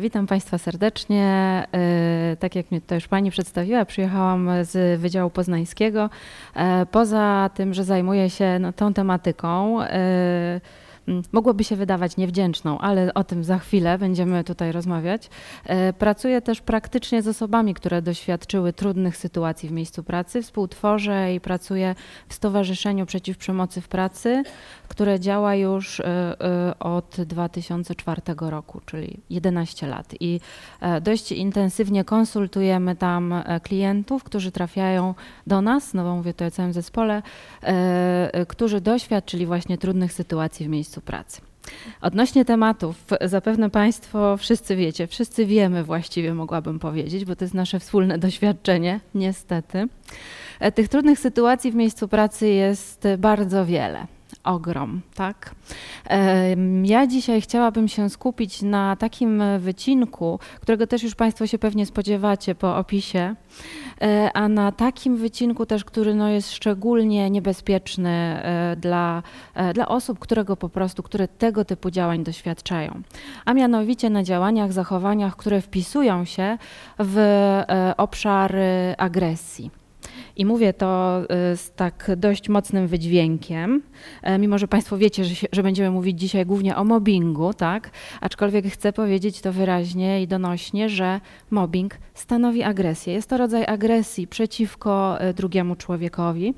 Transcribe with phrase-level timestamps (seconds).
[0.00, 1.24] Witam Państwa serdecznie.
[1.72, 6.10] E, tak jak mnie to już Pani przedstawiła, przyjechałam z Wydziału Poznańskiego.
[6.56, 10.60] E, poza tym, że zajmuję się no, tą tematyką, e,
[11.32, 15.30] mogłoby się wydawać niewdzięczną, ale o tym za chwilę będziemy tutaj rozmawiać.
[15.98, 20.42] Pracuję też praktycznie z osobami, które doświadczyły trudnych sytuacji w miejscu pracy.
[20.42, 21.94] Współtworzę i pracuję
[22.28, 24.42] w Stowarzyszeniu Przeciw Przemocy w Pracy,
[24.88, 26.02] które działa już
[26.80, 30.14] od 2004 roku, czyli 11 lat.
[30.20, 30.40] I
[30.80, 35.14] e, dość intensywnie konsultujemy tam e, klientów, którzy trafiają
[35.46, 37.22] do nas, no bo mówię to o całym zespole,
[37.62, 41.40] e, którzy doświadczyli właśnie trudnych sytuacji w miejscu pracy.
[42.00, 47.80] Odnośnie tematów, zapewne Państwo wszyscy wiecie, wszyscy wiemy właściwie, mogłabym powiedzieć, bo to jest nasze
[47.80, 49.88] wspólne doświadczenie, niestety.
[50.74, 54.06] Tych trudnych sytuacji w miejscu pracy jest bardzo wiele
[54.50, 55.54] ogrom, tak?
[56.82, 62.54] Ja dzisiaj chciałabym się skupić na takim wycinku, którego też już Państwo się pewnie spodziewacie
[62.54, 63.34] po opisie,
[64.00, 69.22] e, a na takim wycinku też, który no jest szczególnie niebezpieczny e, dla,
[69.54, 73.02] e, dla osób, którego po prostu, które tego typu działań doświadczają,
[73.44, 76.58] a mianowicie na działaniach, zachowaniach, które wpisują się
[76.98, 77.16] w
[77.96, 78.56] obszar
[78.98, 79.79] agresji.
[80.36, 83.82] I mówię to y, z tak dość mocnym wydźwiękiem,
[84.22, 87.90] e, mimo że Państwo wiecie, że, się, że, będziemy mówić dzisiaj głównie o mobbingu, tak?
[88.20, 93.12] Aczkolwiek chcę powiedzieć to wyraźnie i donośnie, że mobbing stanowi agresję.
[93.12, 96.54] Jest to rodzaj agresji przeciwko e, drugiemu człowiekowi.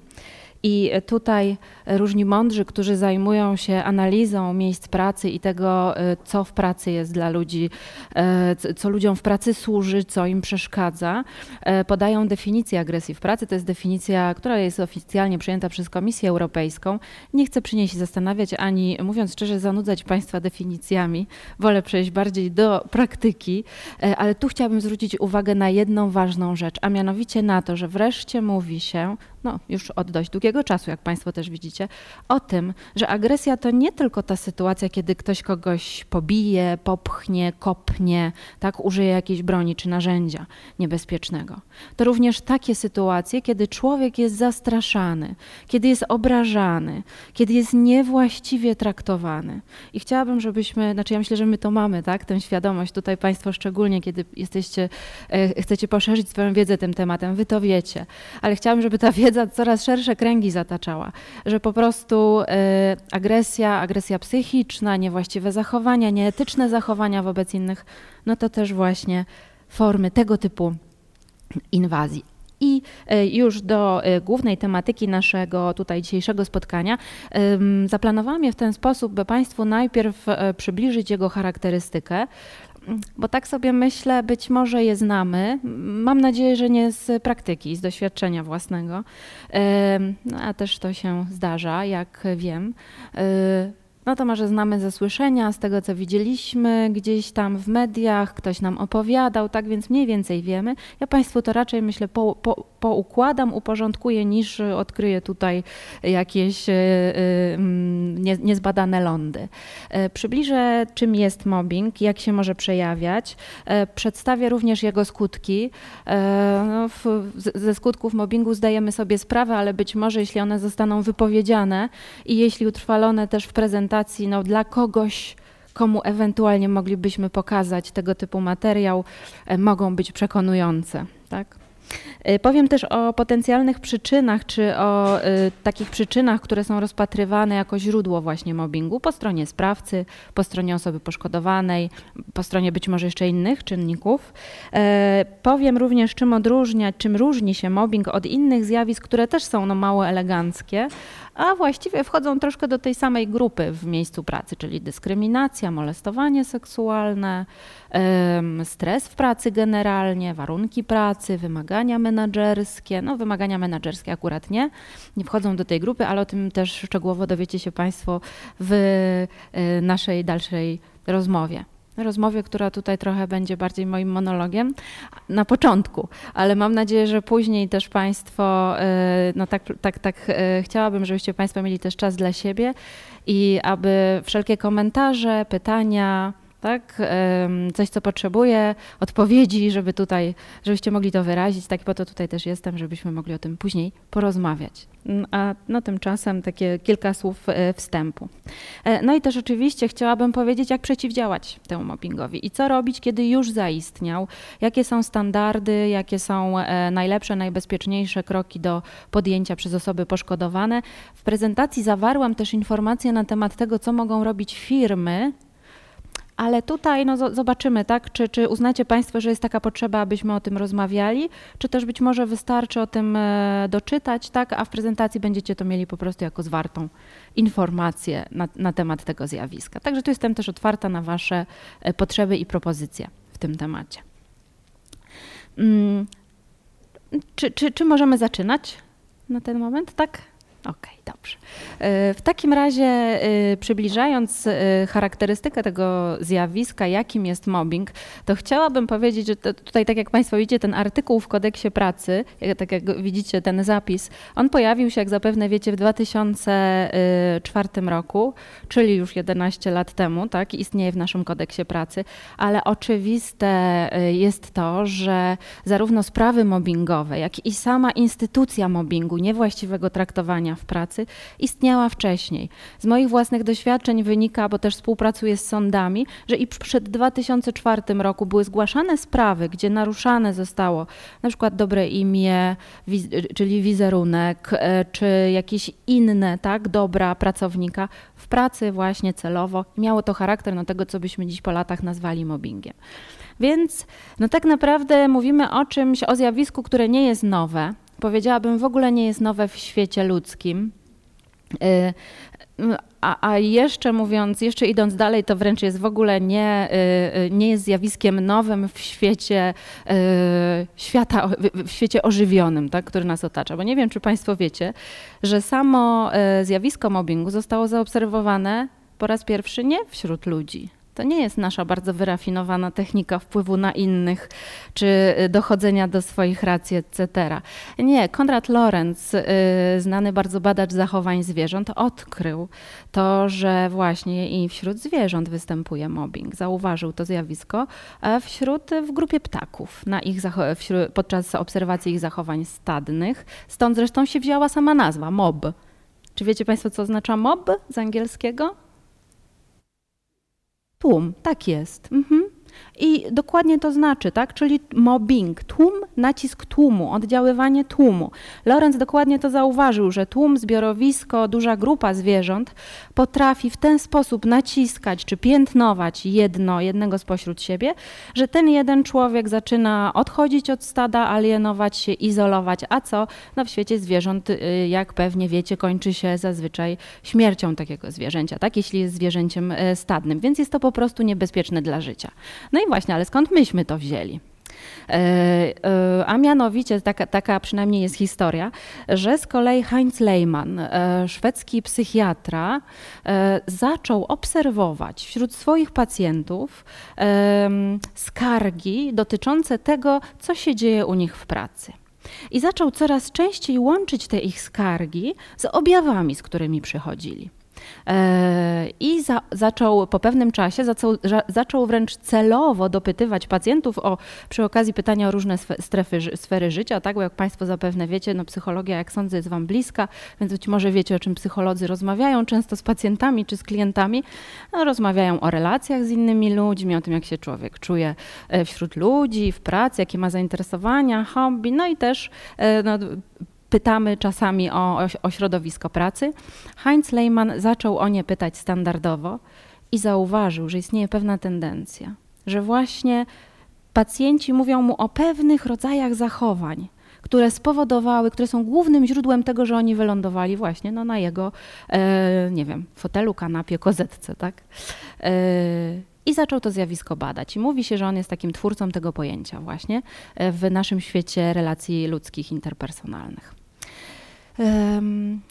[0.62, 6.52] I tutaj różni mądrzy, którzy zajmują się analizą miejsc pracy i tego, e, co w
[6.52, 7.70] pracy jest dla ludzi,
[8.14, 11.24] e, co ludziom w pracy służy, co im przeszkadza,
[11.60, 13.46] e, podają definicję agresji w pracy.
[13.46, 16.98] To jest definicja, która jest oficjalnie przyjęta przez Komisję Europejską.
[17.34, 21.26] Nie chcę przy niej się zastanawiać ani, mówiąc szczerze, zanudzać Państwa definicjami.
[21.58, 23.64] Wolę przejść bardziej do praktyki,
[24.16, 28.42] ale tu chciałabym zwrócić uwagę na jedną ważną rzecz, a mianowicie na to, że wreszcie
[28.42, 31.88] mówi się, no już od dość długiego czasu, jak Państwo też widzicie,
[32.28, 38.32] o tym, że agresja to nie tylko ta sytuacja, kiedy ktoś kogoś pobije, popchnie, kopnie,
[38.58, 40.46] tak, użyje jakiejś broni czy narzędzia
[40.78, 41.60] niebezpiecznego.
[41.96, 45.34] To również takie sytuacje, kiedy człowiek jest zastraszany,
[45.66, 47.02] kiedy jest obrażany,
[47.32, 49.60] kiedy jest niewłaściwie traktowany.
[49.92, 53.52] I chciałabym, żebyśmy, znaczy ja myślę, że my to mamy, tak, tę świadomość, tutaj Państwo
[53.52, 54.88] szczególnie, kiedy jesteście,
[55.28, 58.06] e, chcecie poszerzyć swoją wiedzę tym tematem, Wy to wiecie,
[58.42, 61.12] ale chciałabym, żeby ta wiedza wiedza coraz szersze kręgi zataczała,
[61.46, 62.44] że po prostu y,
[63.12, 67.84] agresja, agresja psychiczna, niewłaściwe zachowania, nieetyczne zachowania wobec innych,
[68.26, 69.24] no to też właśnie
[69.68, 70.74] formy tego typu
[71.72, 72.24] inwazji.
[72.60, 72.82] I
[73.12, 76.98] y, już do y, głównej tematyki naszego tutaj dzisiejszego spotkania
[77.86, 80.26] zaplanowałam je w ten sposób, by Państwu najpierw
[80.56, 82.26] przybliżyć jego charakterystykę,
[83.16, 85.58] bo tak sobie myślę, być może je znamy.
[86.04, 89.04] Mam nadzieję, że nie z praktyki, z doświadczenia własnego.
[90.24, 92.74] No, a też to się zdarza, jak wiem.
[94.06, 98.60] No to może znamy ze słyszenia, z tego co widzieliśmy gdzieś tam w mediach, ktoś
[98.60, 100.74] nam opowiadał, tak więc mniej więcej wiemy.
[101.00, 105.62] Ja Państwu to raczej myślę po, po, poukładam, uporządkuję, niż odkryję tutaj
[106.02, 109.48] jakieś e, e, mm, nie, niezbadane lądy.
[109.90, 113.36] E, przybliżę, czym jest mobbing, jak się może przejawiać.
[113.94, 115.70] Przedstawię również jego skutki.
[116.68, 116.88] No,
[117.54, 121.88] ze skutków mobbingu zdajemy sobie sprawę, ale być może jeśli one zostaną wypowiedziane
[122.26, 123.91] i jeśli utrwalone też w prezentacji
[124.28, 125.36] no, dla kogoś,
[125.72, 129.04] komu ewentualnie moglibyśmy pokazać tego typu materiał,
[129.58, 131.06] mogą być przekonujące.
[131.28, 131.62] Tak?
[132.28, 137.78] Y, powiem też o potencjalnych przyczynach, czy o y, takich przyczynach, które są rozpatrywane jako
[137.78, 140.04] źródło właśnie mobbingu po stronie sprawcy,
[140.34, 141.90] po stronie osoby poszkodowanej,
[142.34, 144.32] po stronie być może jeszcze innych czynników.
[144.66, 144.78] Y,
[145.42, 149.74] powiem również, czym odróżniać, czym różni się mobbing od innych zjawisk, które też są no,
[149.74, 150.88] mało eleganckie,
[151.34, 157.46] a właściwie wchodzą troszkę do tej samej grupy w miejscu pracy, czyli dyskryminacja, molestowanie seksualne,
[158.64, 163.02] stres w pracy generalnie, warunki pracy, wymagania menedżerskie.
[163.02, 164.70] No, wymagania menedżerskie akurat nie,
[165.16, 168.20] nie wchodzą do tej grupy, ale o tym też szczegółowo dowiecie się Państwo
[168.60, 168.72] w
[169.52, 171.64] e, naszej dalszej rozmowie
[171.96, 174.74] rozmowie, która tutaj trochę będzie bardziej moim monologiem
[175.28, 180.62] na początku, ale mam nadzieję, że później też Państwo, e, no tak, tak, tak e,
[180.62, 182.74] chciałabym, żebyście Państwo mieli też czas dla siebie
[183.26, 186.32] i aby wszelkie komentarze, pytania,
[186.62, 187.02] tak?
[187.74, 191.66] Coś, co potrzebuje odpowiedzi, żeby tutaj, żebyście mogli to wyrazić.
[191.66, 194.86] Tak po to tutaj też jestem, żebyśmy mogli o tym później porozmawiać.
[195.30, 198.28] A no tymczasem takie kilka słów e, wstępu.
[198.84, 203.28] E, no i też oczywiście chciałabym powiedzieć, jak przeciwdziałać temu mobbingowi i co robić, kiedy
[203.28, 204.28] już zaistniał,
[204.60, 210.82] jakie są standardy, jakie są e, najlepsze, najbezpieczniejsze kroki do podjęcia przez osoby poszkodowane.
[211.14, 215.32] W prezentacji zawarłam też informacje na temat tego, co mogą robić firmy,
[216.36, 220.40] ale tutaj no, zobaczymy, tak, czy, czy uznacie Państwo, że jest taka potrzeba, abyśmy o
[220.40, 225.20] tym rozmawiali, czy też być może wystarczy o tym e, doczytać, tak, a w prezentacji
[225.20, 226.88] będziecie to mieli po prostu jako zwartą
[227.36, 229.80] informację na, na temat tego zjawiska.
[229.80, 231.46] Także tu jestem też otwarta na Wasze
[231.80, 234.02] e, potrzeby i propozycje w tym temacie.
[235.56, 236.06] Hmm.
[237.36, 238.78] Czy, czy, czy możemy zaczynać
[239.28, 239.94] na ten moment?
[239.94, 240.22] Tak?
[240.60, 241.36] Okej, okay, dobrze.
[241.78, 247.90] E, w takim razie, e, przybliżając e, charakterystykę tego zjawiska, jakim jest mobbing,
[248.24, 252.24] to chciałabym powiedzieć, że tutaj, tak jak Państwo widzicie, ten artykuł w kodeksie pracy,
[252.58, 258.34] tak jak widzicie, ten zapis, on pojawił się, jak zapewne wiecie, w 2004 roku,
[258.68, 262.04] czyli już 11 lat temu, tak, istnieje w naszym kodeksie pracy,
[262.38, 270.54] ale oczywiste jest to, że zarówno sprawy mobbingowe, jak i sama instytucja mobbingu, niewłaściwego traktowania
[270.54, 271.01] w pracy,
[271.38, 272.48] istniała wcześniej.
[272.78, 278.26] Z moich własnych doświadczeń wynika, bo też współpracuję z sądami, że i przed 2004 roku
[278.26, 280.86] były zgłaszane sprawy, gdzie naruszane zostało
[281.22, 282.56] na przykład dobre imię,
[283.34, 289.64] czyli wizerunek, e, czy jakieś inne tak, dobra pracownika w pracy właśnie celowo.
[289.78, 292.74] Miało to charakter no, tego, co byśmy dziś po latach nazwali mobbingiem.
[293.40, 293.86] Więc
[294.18, 297.74] no tak naprawdę mówimy o czymś, o zjawisku, które nie jest nowe.
[298.00, 300.72] Powiedziałabym, w ogóle nie jest nowe w świecie ludzkim.
[301.54, 301.92] Y,
[303.00, 306.68] a, a, jeszcze mówiąc, jeszcze idąc dalej, to wręcz jest w ogóle nie,
[307.14, 309.54] y, y, nie jest zjawiskiem nowym w świecie,
[310.76, 313.56] świata, w świecie ożywionym, tak, który nas otacza.
[313.56, 314.72] Bo nie wiem, czy Państwo wiecie,
[315.22, 316.10] że samo
[316.42, 321.94] zjawisko mobbingu zostało zaobserwowane po raz pierwszy nie wśród ludzi, to nie jest nasza bardzo
[321.94, 324.28] wyrafinowana technika wpływu na innych,
[324.74, 327.08] czy y, dochodzenia do swoich racji, etc.
[327.78, 329.24] Nie, Konrad Lorenz, y,
[329.78, 332.48] znany bardzo badacz zachowań zwierząt, odkrył
[332.92, 336.34] to, że właśnie i wśród zwierząt występuje mobbing.
[336.34, 337.66] Zauważył to zjawisko
[338.20, 340.20] wśród, w grupie ptaków, na ich
[340.56, 343.26] wśród, podczas obserwacji ich zachowań stadnych.
[343.48, 345.46] Stąd zresztą się wzięła sama nazwa, mob.
[346.14, 348.54] Czy wiecie Państwo, co oznacza mob z angielskiego?
[350.82, 351.88] Tłum, tak jest.
[351.92, 352.22] Mhm.
[352.78, 354.34] I dokładnie to znaczy, tak?
[354.34, 358.10] Czyli mobbing, tłum, nacisk tłumu, oddziaływanie tłumu.
[358.44, 362.54] Lorenz dokładnie to zauważył, że tłum, zbiorowisko, duża grupa zwierząt
[362.94, 367.74] potrafi w ten sposób naciskać czy piętnować jedno, jednego spośród siebie,
[368.14, 373.06] że ten jeden człowiek zaczyna odchodzić od stada, alienować się, izolować, a co
[373.36, 378.56] no w świecie zwierząt, y, jak pewnie wiecie, kończy się zazwyczaj śmiercią takiego zwierzęcia, tak?
[378.56, 382.10] Jeśli jest zwierzęciem y, stadnym, więc jest to po prostu niebezpieczne dla życia.
[382.52, 384.31] No i właśnie, ale skąd myśmy to wzięli?
[384.88, 384.94] E,
[385.64, 388.50] e, a mianowicie taka, taka przynajmniej jest historia,
[388.88, 392.60] że z kolei Heinz Lehmann, e, szwedzki psychiatra,
[393.46, 396.64] zaczął obserwować wśród swoich pacjentów
[397.94, 401.72] skargi dotyczące tego, co się dzieje u nich w pracy.
[402.30, 407.30] I zaczął coraz częściej łączyć te ich skargi z objawami, z którymi przychodzili.
[407.86, 410.96] E, I za, zaczął po pewnym czasie, zaczął,
[411.28, 413.98] zaczął wręcz celowo dopytywać pacjentów o,
[414.28, 416.94] przy okazji pytania o różne strefy, sfery życia, tak?
[416.94, 419.88] Bo jak Państwo zapewne wiecie, no psychologia, jak sądzę, jest Wam bliska,
[420.20, 424.02] więc być może wiecie, o czym psycholodzy rozmawiają często z pacjentami czy z klientami.
[424.52, 427.94] No, rozmawiają o relacjach z innymi ludźmi, o tym, jak się człowiek czuje
[428.28, 432.78] e, wśród ludzi, w pracy, jakie ma zainteresowania, hobby, no i też e, no,
[433.52, 436.12] pytamy czasami o, o środowisko pracy.
[436.56, 439.18] Heinz Lehmann zaczął o nie pytać standardowo
[439.72, 441.94] i zauważył, że istnieje pewna tendencja,
[442.26, 443.06] że właśnie
[443.72, 446.68] pacjenci mówią mu o pewnych rodzajach zachowań,
[447.02, 451.32] które spowodowały, które są głównym źródłem tego, że oni wylądowali właśnie no, na jego,
[451.68, 454.42] e, nie wiem, fotelu, kanapie, kozetce, tak?
[455.00, 455.12] E,
[456.06, 457.36] i zaczął to zjawisko badać.
[457.36, 459.82] I mówi się, że on jest takim twórcą tego pojęcia właśnie
[460.14, 463.41] e, w naszym świecie relacji ludzkich, interpersonalnych.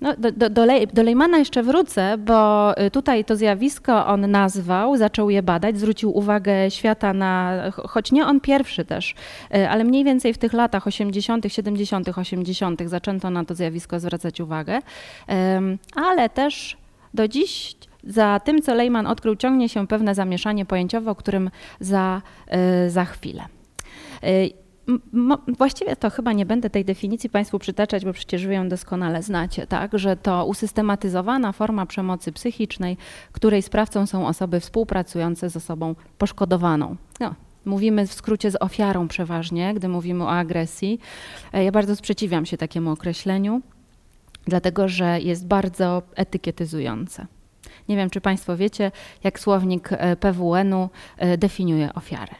[0.02, 5.30] No, do, do, do, Lejmana jeszcze wrócę, bo y, tutaj to zjawisko on nazwał, zaczął
[5.30, 9.16] je badać, zwrócił uwagę świata na, choć nie on pierwszy też,
[9.56, 12.82] y, ale mniej więcej w tych latach 80., 70., 80.
[12.86, 14.80] zaczęto na to zjawisko zwracać uwagę,
[15.96, 16.78] ale też
[17.14, 22.22] do dziś Za tym, co Lejman odkrył, ciągnie się pewne zamieszanie pojęciowe, o którym za,
[22.88, 23.46] za chwilę.
[25.58, 29.68] Właściwie to chyba nie będę tej definicji Państwu przytaczać, bo przecież Wy ją doskonale znacie,
[29.68, 30.00] tak?
[30.00, 32.98] że to usystematyzowana forma przemocy psychicznej,
[33.32, 36.96] której sprawcą są osoby współpracujące z osobą poszkodowaną.
[37.20, 37.36] No,
[37.66, 41.00] Mówimy w skrócie z ofiarą przeważnie, gdy mówimy o agresji.
[41.54, 43.62] E, ja bardzo sprzeciwiam się takiemu określeniu,
[44.46, 47.26] dlatego że jest bardzo etykietyzujące.
[47.90, 48.92] Nie wiem, czy Państwo wiecie,
[49.24, 52.36] jak słownik e, PWN-u e, definiuje ofiarę.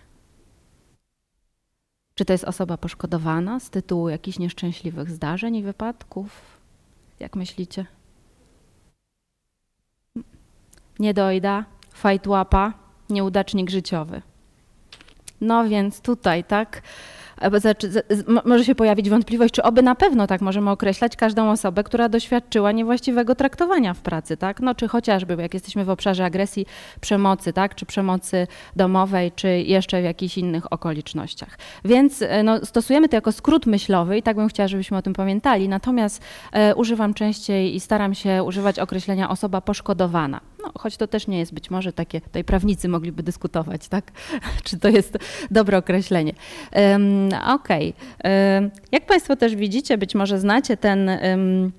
[2.22, 6.60] Czy to jest osoba poszkodowana z tytułu jakichś nieszczęśliwych zdarzeń i wypadków?
[7.20, 7.86] Jak myślicie?
[11.00, 12.74] Niedojda, fajtłapa,
[13.10, 14.22] nieudacznik życiowy.
[15.42, 16.82] No więc tutaj, tak,
[18.46, 22.72] może się pojawić wątpliwość, czy oby na pewno tak możemy określać każdą osobę, która doświadczyła
[22.72, 24.60] niewłaściwego traktowania w pracy, tak?
[24.60, 26.66] No, czy chociażby, jak jesteśmy w obszarze agresji,
[27.02, 27.76] przemocy, tak?
[27.76, 31.58] Czy przemocy domowej, czy jeszcze w jakichś innych okolicznościach.
[31.86, 35.14] Więc e, no, stosujemy to jako skrót myślowy i tak bym chciała, żebyśmy o tym
[35.14, 35.70] pamiętali.
[35.70, 36.22] Natomiast
[36.52, 40.42] e, używam częściej i staram się używać określenia osoba poszkodowana.
[40.64, 44.12] No, choć to też nie jest być może takie, tutaj prawnicy mogliby dyskutować, tak?
[44.64, 45.18] czy to jest
[45.52, 46.34] dobre określenie.
[46.76, 47.94] Um, Okej.
[48.20, 48.72] Okay.
[48.92, 51.72] Jak Państwo też widzicie, być może znacie ten y,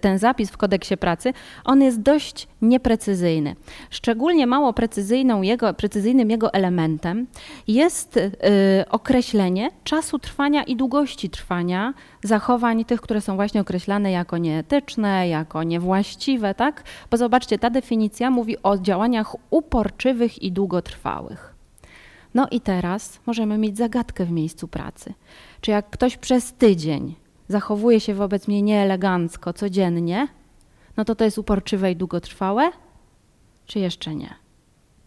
[0.00, 1.32] ten zapis w kodeksie pracy,
[1.64, 3.56] on jest dość nieprecyzyjny.
[3.90, 7.26] Szczególnie mało precyzyjną jego, precyzyjnym jego elementem
[7.68, 8.30] jest y,
[8.90, 15.62] określenie czasu trwania i długości trwania zachowań tych, które są właśnie określane jako nieetyczne, jako
[15.62, 16.82] niewłaściwe, tak?
[17.10, 21.54] Bo zobaczcie, ta definicja mówi o działaniach uporczywych i długotrwałych.
[22.34, 25.14] No i teraz możemy mieć zagadkę w miejscu pracy.
[25.60, 27.14] Czy jak ktoś przez tydzień
[27.48, 30.28] zachowuje się wobec mnie nieelegancko codziennie,
[30.96, 32.70] no to to jest uporczywe i długotrwałe,
[33.66, 34.34] czy jeszcze nie?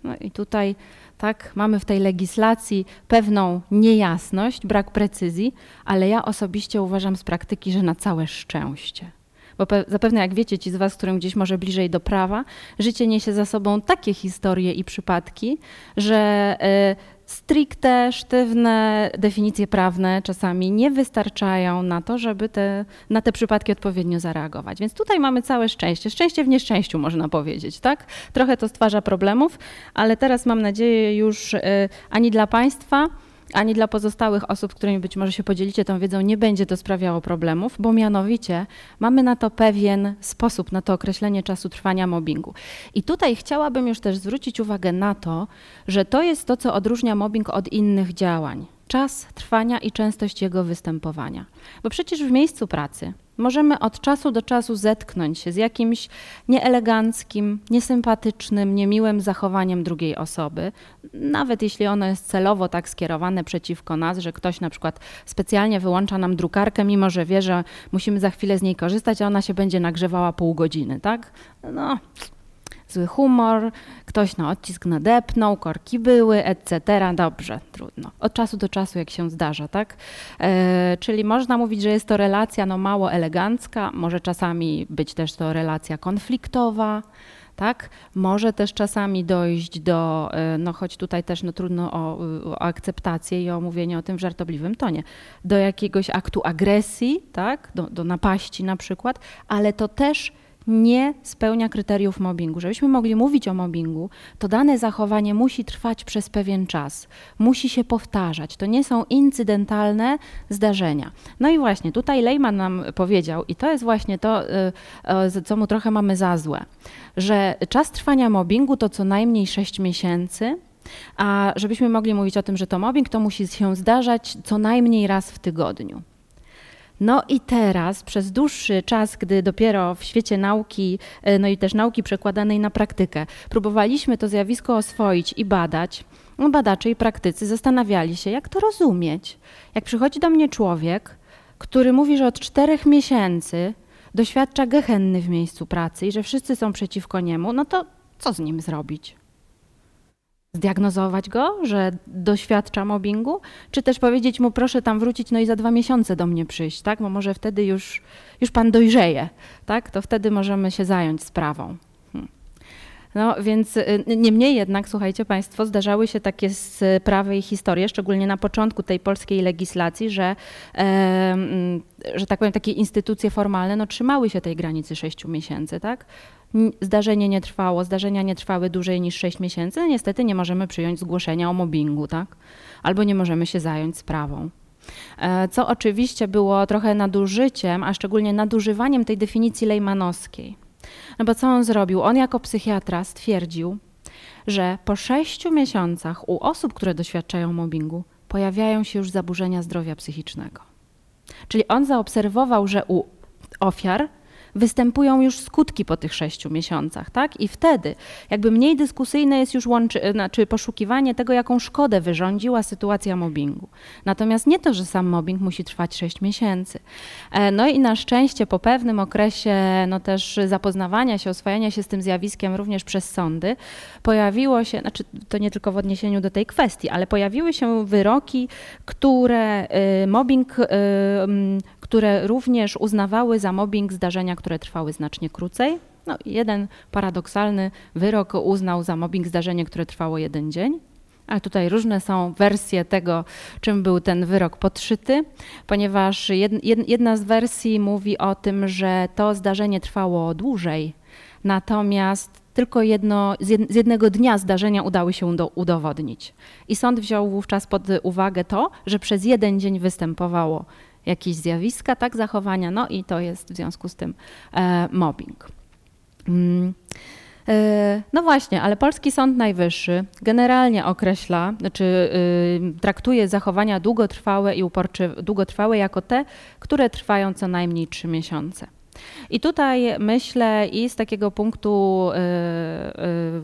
[0.03, 0.75] No i tutaj
[1.17, 5.53] tak, mamy w tej legislacji pewną niejasność, brak precyzji,
[5.85, 9.11] ale ja osobiście uważam z praktyki, że na całe szczęście.
[9.57, 12.45] Bo zapewne jak wiecie, ci z Was, którym gdzieś może bliżej do prawa,
[12.79, 15.57] życie niesie za sobą takie historie i przypadki,
[15.97, 16.57] że
[16.91, 23.71] y, stricte, sztywne definicje prawne czasami nie wystarczają na to, żeby te, na te przypadki
[23.71, 24.79] odpowiednio zareagować.
[24.79, 26.09] Więc tutaj mamy całe szczęście.
[26.09, 28.05] Szczęście w nieszczęściu, można powiedzieć, tak?
[28.33, 29.59] Trochę to stwarza problemów,
[29.93, 31.61] ale teraz mam nadzieję już y,
[32.09, 33.07] ani dla Państwa,
[33.53, 37.21] ani dla pozostałych osób, którymi być może się podzielicie tą wiedzą, nie będzie to sprawiało
[37.21, 38.65] problemów, bo mianowicie
[38.99, 42.53] mamy na to pewien sposób, na to określenie czasu trwania mobbingu.
[42.93, 45.47] I tutaj chciałabym już też zwrócić uwagę na to,
[45.87, 48.65] że to jest to, co odróżnia mobbing od innych działań.
[48.87, 51.45] Czas trwania i częstość jego występowania.
[51.83, 56.09] Bo przecież w miejscu pracy możemy od czasu do czasu zetknąć się z jakimś
[56.47, 60.71] nieeleganckim, niesympatycznym, niemiłym zachowaniem drugiej osoby,
[61.13, 66.17] nawet jeśli ono jest celowo tak skierowane przeciwko nas, że ktoś na przykład specjalnie wyłącza
[66.17, 69.53] nam drukarkę, mimo że wie, że musimy za chwilę z niej korzystać, a ona się
[69.53, 71.31] będzie nagrzewała pół godziny, tak?
[71.73, 71.99] No,
[72.93, 73.71] zły humor,
[74.05, 76.81] ktoś na odcisk nadepnął, korki były, etc.
[77.15, 78.11] Dobrze, trudno.
[78.19, 79.97] Od czasu do czasu, jak się zdarza, tak?
[80.39, 85.33] E, czyli można mówić, że jest to relacja no, mało elegancka, może czasami być też
[85.33, 87.03] to relacja konfliktowa,
[87.59, 87.89] tak?
[88.15, 93.43] Może też czasami dojść do, e, no choć tutaj też no, trudno o, o, akceptację
[93.43, 95.03] i o mówienie o tym w żartobliwym tonie,
[95.45, 97.71] do jakiegoś aktu agresji, tak?
[97.75, 100.31] Do, do napaści na przykład, ale to też
[100.69, 102.59] nie spełnia kryteriów mobbingu.
[102.59, 104.09] Żebyśmy mogli mówić o mobbingu,
[104.39, 107.07] to dane zachowanie musi trwać przez pewien czas,
[107.39, 108.57] musi się powtarzać.
[108.57, 110.17] To nie są incydentalne
[110.49, 111.11] zdarzenia.
[111.39, 114.43] No i właśnie tutaj Lejman nam powiedział, i to jest właśnie to,
[115.37, 116.65] y, co mu trochę mamy za złe,
[117.17, 120.57] że czas trwania mobbingu to co najmniej 6 miesięcy.
[121.17, 125.07] A żebyśmy mogli mówić o tym, że to mobbing, to musi się zdarzać co najmniej
[125.07, 126.01] raz w tygodniu.
[126.99, 131.73] No i teraz przez dłuższy czas, gdy dopiero w świecie nauki, e, no i też
[131.73, 136.03] nauki przekładanej na praktykę, próbowaliśmy to zjawisko oswoić i badać,
[136.37, 139.37] no badacze i praktycy zastanawiali się, jak to rozumieć.
[139.75, 141.15] Jak przychodzi do mnie człowiek,
[141.57, 143.73] który mówi, że od czterech miesięcy
[144.15, 147.85] doświadcza gehenny w miejscu pracy i że wszyscy są przeciwko niemu, no to
[148.19, 149.18] co z nim zrobić?
[150.55, 153.41] Zdiagnozować go, że doświadcza mobbingu,
[153.71, 156.81] czy też powiedzieć mu, proszę tam wrócić, no i za dwa miesiące do mnie przyjść,
[156.81, 156.99] tak?
[156.99, 158.01] Bo może wtedy już,
[158.41, 159.29] już pan dojrzeje,
[159.65, 159.91] tak?
[159.91, 161.77] To wtedy możemy się zająć sprawą.
[163.15, 168.37] No więc y, niemniej jednak, słuchajcie Państwo, zdarzały się takie sprawy i historie, szczególnie na
[168.37, 170.35] początku tej polskiej legislacji, że,
[170.75, 171.35] e,
[172.15, 176.05] że tak powiem, takie instytucje formalne no, trzymały się tej granicy 6 miesięcy, tak?
[176.81, 180.99] Zdarzenie nie trwało, zdarzenia nie trwały dłużej niż 6 miesięcy, no niestety nie możemy przyjąć
[180.99, 182.35] zgłoszenia o mobbingu, tak?
[182.83, 184.49] Albo nie możemy się zająć sprawą.
[185.17, 190.68] E, co oczywiście było trochę nadużyciem, a szczególnie nadużywaniem tej definicji lejmanowskiej.
[191.19, 192.01] No bo co on zrobił?
[192.01, 193.77] On jako psychiatra stwierdził,
[194.47, 200.61] że po sześciu miesiącach u osób, które doświadczają mobbingu, pojawiają się już zaburzenia zdrowia psychicznego.
[201.47, 203.03] Czyli on zaobserwował, że u
[203.59, 204.09] ofiar
[204.55, 207.41] występują już skutki po tych sześciu miesiącach, tak?
[207.41, 207.95] I wtedy
[208.29, 213.67] jakby mniej dyskusyjne jest już łączy, znaczy poszukiwanie tego, jaką szkodę wyrządziła sytuacja mobbingu.
[214.05, 216.79] Natomiast nie to, że sam mobbing musi trwać sześć miesięcy.
[217.31, 219.55] E, no i na szczęście po pewnym okresie
[219.87, 223.55] no też zapoznawania się, oswajania się z tym zjawiskiem również przez sądy,
[224.03, 228.47] pojawiło się, znaczy to nie tylko w odniesieniu do tej kwestii, ale pojawiły się wyroki,
[228.85, 229.67] które
[230.03, 230.67] y, mobbing y,
[231.89, 235.79] które również uznawały za mobbing zdarzenia, które trwały znacznie krócej.
[236.07, 240.79] No, jeden paradoksalny wyrok uznał za mobbing zdarzenie, które trwało jeden dzień.
[241.27, 243.25] Ale tutaj różne są wersje tego,
[243.61, 245.23] czym był ten wyrok podszyty,
[245.67, 246.31] ponieważ
[246.87, 250.93] jedna z wersji mówi o tym, że to zdarzenie trwało dłużej,
[251.43, 256.33] natomiast tylko jedno, z jednego dnia zdarzenia udały się do, udowodnić.
[256.67, 260.65] I sąd wziął wówczas pod uwagę to, że przez jeden dzień występowało
[261.09, 264.13] jakieś zjawiska, tak, zachowania, no i to jest w związku z tym
[264.53, 265.47] e, mobbing.
[266.27, 266.73] Mm.
[267.49, 274.63] E, no właśnie, ale Polski Sąd Najwyższy generalnie określa, znaczy y, traktuje zachowania długotrwałe i
[274.63, 276.25] uporcze, długotrwałe jako te,
[276.59, 278.67] które trwają co najmniej trzy miesiące.
[279.29, 283.41] I tutaj myślę i z takiego punktu y, y,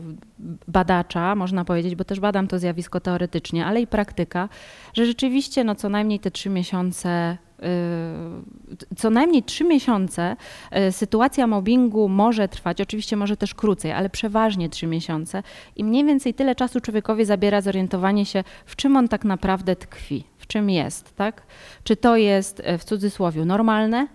[0.68, 4.48] badacza, można powiedzieć, bo też badam to zjawisko teoretycznie, ale i praktyka,
[4.94, 7.38] że rzeczywiście no, co najmniej te trzy miesiące
[8.96, 10.36] co najmniej trzy miesiące
[10.88, 15.42] y, sytuacja mobbingu może trwać, oczywiście może też krócej, ale przeważnie trzy miesiące
[15.76, 20.24] i mniej więcej tyle czasu człowiekowi zabiera zorientowanie się, w czym on tak naprawdę tkwi,
[20.38, 21.42] w czym jest, tak?
[21.84, 24.06] Czy to jest w cudzysłowie normalne,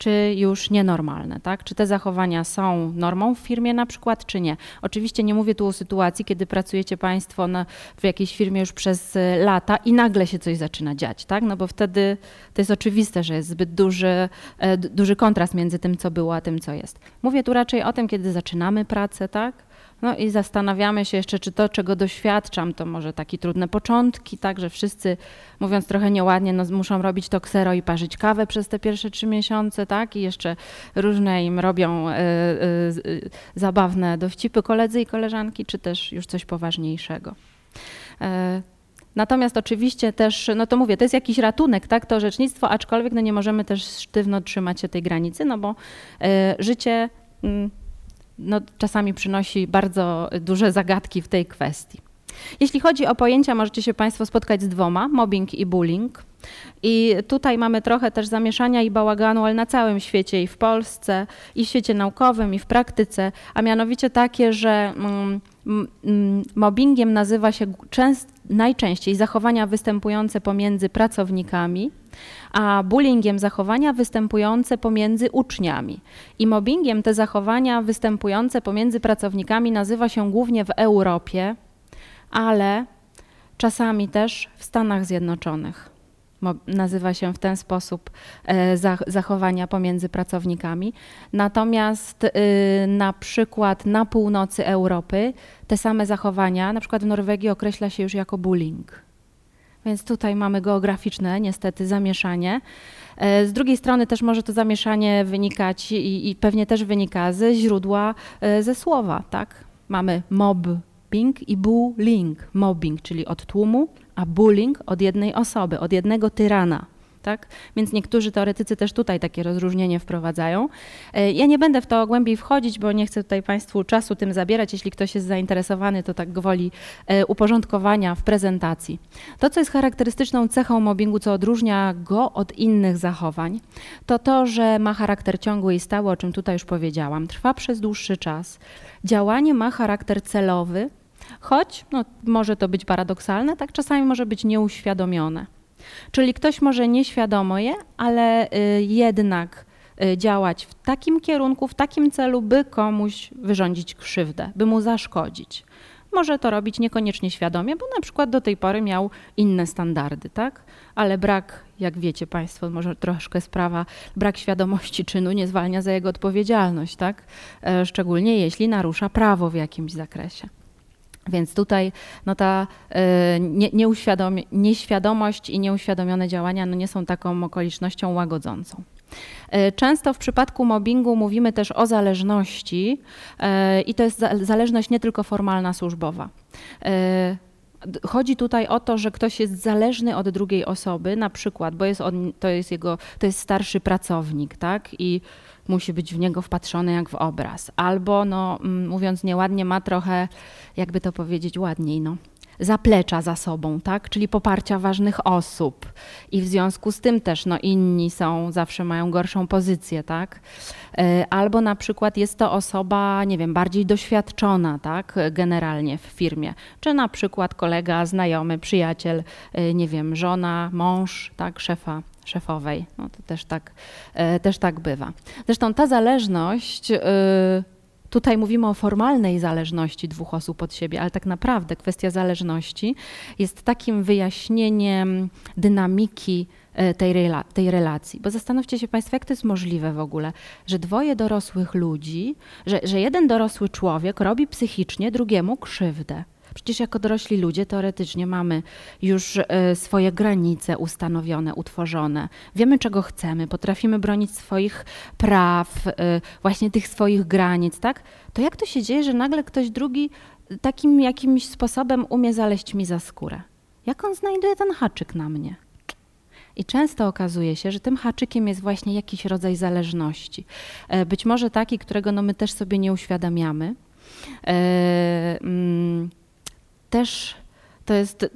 [0.00, 1.64] czy już nienormalne, tak?
[1.64, 4.56] Czy te zachowania są normą w firmie na przykład, czy nie?
[4.82, 7.66] Oczywiście nie mówię tu o sytuacji, kiedy pracujecie Państwo na,
[7.96, 11.42] w jakiejś firmie już przez e, lata i nagle się coś zaczyna dziać, tak?
[11.42, 12.16] No bo wtedy
[12.54, 16.40] to jest oczywiste, że jest zbyt duży, e, duży kontrast między tym, co było, a
[16.40, 16.98] tym, co jest.
[17.22, 19.69] Mówię tu raczej o tym, kiedy zaczynamy pracę, tak?
[20.02, 24.60] No i zastanawiamy się jeszcze, czy to, czego doświadczam, to może takie trudne początki, tak,
[24.60, 25.16] że wszyscy,
[25.60, 29.26] mówiąc trochę nieładnie, no, muszą robić to ksero i parzyć kawę przez te pierwsze trzy
[29.26, 30.56] miesiące, tak, i jeszcze
[30.94, 32.12] różne im robią y,
[33.06, 37.34] y, zabawne dowcipy koledzy i koleżanki, czy też już coś poważniejszego.
[38.20, 38.24] Y,
[39.16, 43.20] Natomiast oczywiście też, no to mówię, to jest jakiś ratunek, tak, to orzecznictwo, aczkolwiek no
[43.20, 45.74] nie możemy też sztywno trzymać się tej granicy, no bo
[46.58, 47.08] życie
[47.42, 47.70] mm,
[48.40, 52.00] no, czasami przynosi bardzo duże zagadki w tej kwestii.
[52.60, 56.24] Jeśli chodzi o pojęcia, możecie się Państwo spotkać z dwoma, mobbing i bullying.
[56.82, 61.26] I tutaj mamy trochę też zamieszania i bałaganu, ale na całym świecie i w Polsce,
[61.54, 65.40] i w świecie naukowym, i w praktyce, a mianowicie takie, że mm,
[66.04, 71.90] mm, mobbingiem nazywa się częst, najczęściej zachowania występujące pomiędzy pracownikami,
[72.52, 76.00] a bullyingiem zachowania występujące pomiędzy uczniami.
[76.38, 81.56] I mobbingiem te zachowania występujące pomiędzy pracownikami nazywa się głównie w Europie,
[82.30, 82.86] ale
[83.56, 85.90] czasami też w Stanach Zjednoczonych.
[86.66, 88.10] Nazywa się w ten sposób
[88.44, 90.92] e, zachowania pomiędzy pracownikami.
[91.32, 92.30] Natomiast y,
[92.86, 95.32] na przykład na północy Europy
[95.66, 99.09] te same zachowania, na przykład w Norwegii określa się już jako bullying.
[99.86, 102.60] Więc tutaj mamy geograficzne niestety zamieszanie.
[103.16, 107.54] E, z drugiej strony też może to zamieszanie wynikać i, i pewnie też wynika ze
[107.54, 109.64] źródła, e, ze słowa, tak?
[109.88, 112.48] Mamy mobbing i bullying.
[112.54, 116.86] Mobbing, czyli od tłumu, a bullying od jednej osoby, od jednego tyrana.
[117.22, 117.46] Tak?
[117.76, 120.68] Więc niektórzy teoretycy też tutaj takie rozróżnienie wprowadzają.
[121.14, 124.32] E, ja nie będę w to głębiej wchodzić, bo nie chcę tutaj Państwu czasu tym
[124.32, 124.72] zabierać.
[124.72, 126.72] Jeśli ktoś jest zainteresowany, to tak gwoli
[127.06, 128.98] e, uporządkowania w prezentacji.
[129.38, 133.60] To, co jest charakterystyczną cechą mobbingu, co odróżnia go od innych zachowań,
[134.06, 137.26] to to, że ma charakter ciągły i stały, o czym tutaj już powiedziałam.
[137.26, 138.58] Trwa przez dłuższy czas.
[139.04, 140.90] Działanie ma charakter celowy,
[141.40, 145.46] choć no, może to być paradoksalne, tak czasami może być nieuświadomione.
[146.12, 149.64] Czyli ktoś może nieświadomo je, ale y, jednak
[150.04, 155.64] y, działać w takim kierunku, w takim celu, by komuś wyrządzić krzywdę, by mu zaszkodzić.
[156.12, 160.62] Może to robić niekoniecznie świadomie, bo na przykład do tej pory miał inne standardy, tak?
[160.94, 166.08] Ale brak, jak wiecie Państwo, może troszkę sprawa, brak świadomości czynu nie zwalnia za jego
[166.08, 167.22] odpowiedzialność, tak?
[167.62, 170.48] E, szczególnie jeśli narusza prawo w jakimś zakresie.
[171.30, 171.92] Więc tutaj
[172.26, 173.70] no ta e, nie,
[174.52, 178.82] nieświadomość i nieuświadomione działania no nie są taką okolicznością łagodzącą.
[179.50, 183.00] E, często w przypadku mobbingu mówimy też o zależności
[183.38, 186.28] e, i to jest zależność nie tylko formalna, służbowa.
[188.06, 192.00] Chodzi tutaj o to, że ktoś jest zależny od drugiej osoby, na przykład, bo jest
[192.00, 194.88] on, to jest jego, to jest starszy pracownik, tak?
[194.98, 195.20] I
[195.68, 197.70] musi być w niego wpatrzony jak w obraz.
[197.76, 200.28] Albo, no, mm, mówiąc nieładnie, ma trochę,
[200.76, 202.16] jakby to powiedzieć ładniej, no,
[202.60, 204.08] zaplecza za sobą, tak?
[204.08, 205.92] czyli poparcia ważnych osób.
[206.32, 210.02] I w związku z tym też no, inni są, zawsze mają gorszą pozycję.
[210.02, 210.40] Tak?
[210.98, 215.14] E, albo na przykład jest to osoba, nie wiem, bardziej doświadczona tak?
[215.30, 221.60] generalnie w firmie, czy na przykład kolega, znajomy, przyjaciel, e, nie wiem, żona, mąż tak?
[221.60, 222.86] szefa szefowej.
[222.98, 223.72] No to też tak,
[224.14, 225.12] e, też tak bywa.
[225.46, 226.92] Zresztą ta zależność
[228.10, 232.94] Tutaj mówimy o formalnej zależności dwóch osób od siebie, ale tak naprawdę kwestia zależności
[233.38, 237.14] jest takim wyjaśnieniem dynamiki e, tej,
[237.54, 238.20] tej relacji.
[238.20, 240.32] Bo zastanówcie się Państwo, jak to jest możliwe w ogóle,
[240.66, 242.34] że dwoje dorosłych ludzi,
[242.66, 246.24] że, że jeden dorosły człowiek robi psychicznie drugiemu krzywdę.
[246.54, 248.62] Przecież jako dorośli ludzie teoretycznie mamy
[249.02, 252.28] już e, swoje granice ustanowione, utworzone.
[252.56, 254.84] Wiemy, czego chcemy, potrafimy bronić swoich
[255.18, 255.92] praw, e,
[256.42, 258.02] właśnie tych swoich granic, tak?
[258.32, 260.10] To jak to się dzieje, że nagle ktoś drugi
[260.60, 263.40] takim jakimś sposobem umie zaleść mi za skórę?
[263.86, 265.56] Jak on znajduje ten haczyk na mnie?
[266.56, 270.46] I często okazuje się, że tym haczykiem jest właśnie jakiś rodzaj zależności.
[270.88, 273.74] E, być może taki, którego no my też sobie nie uświadamiamy.
[274.42, 276.10] Mm,
[276.90, 277.36] też
[277.84, 278.26] to jest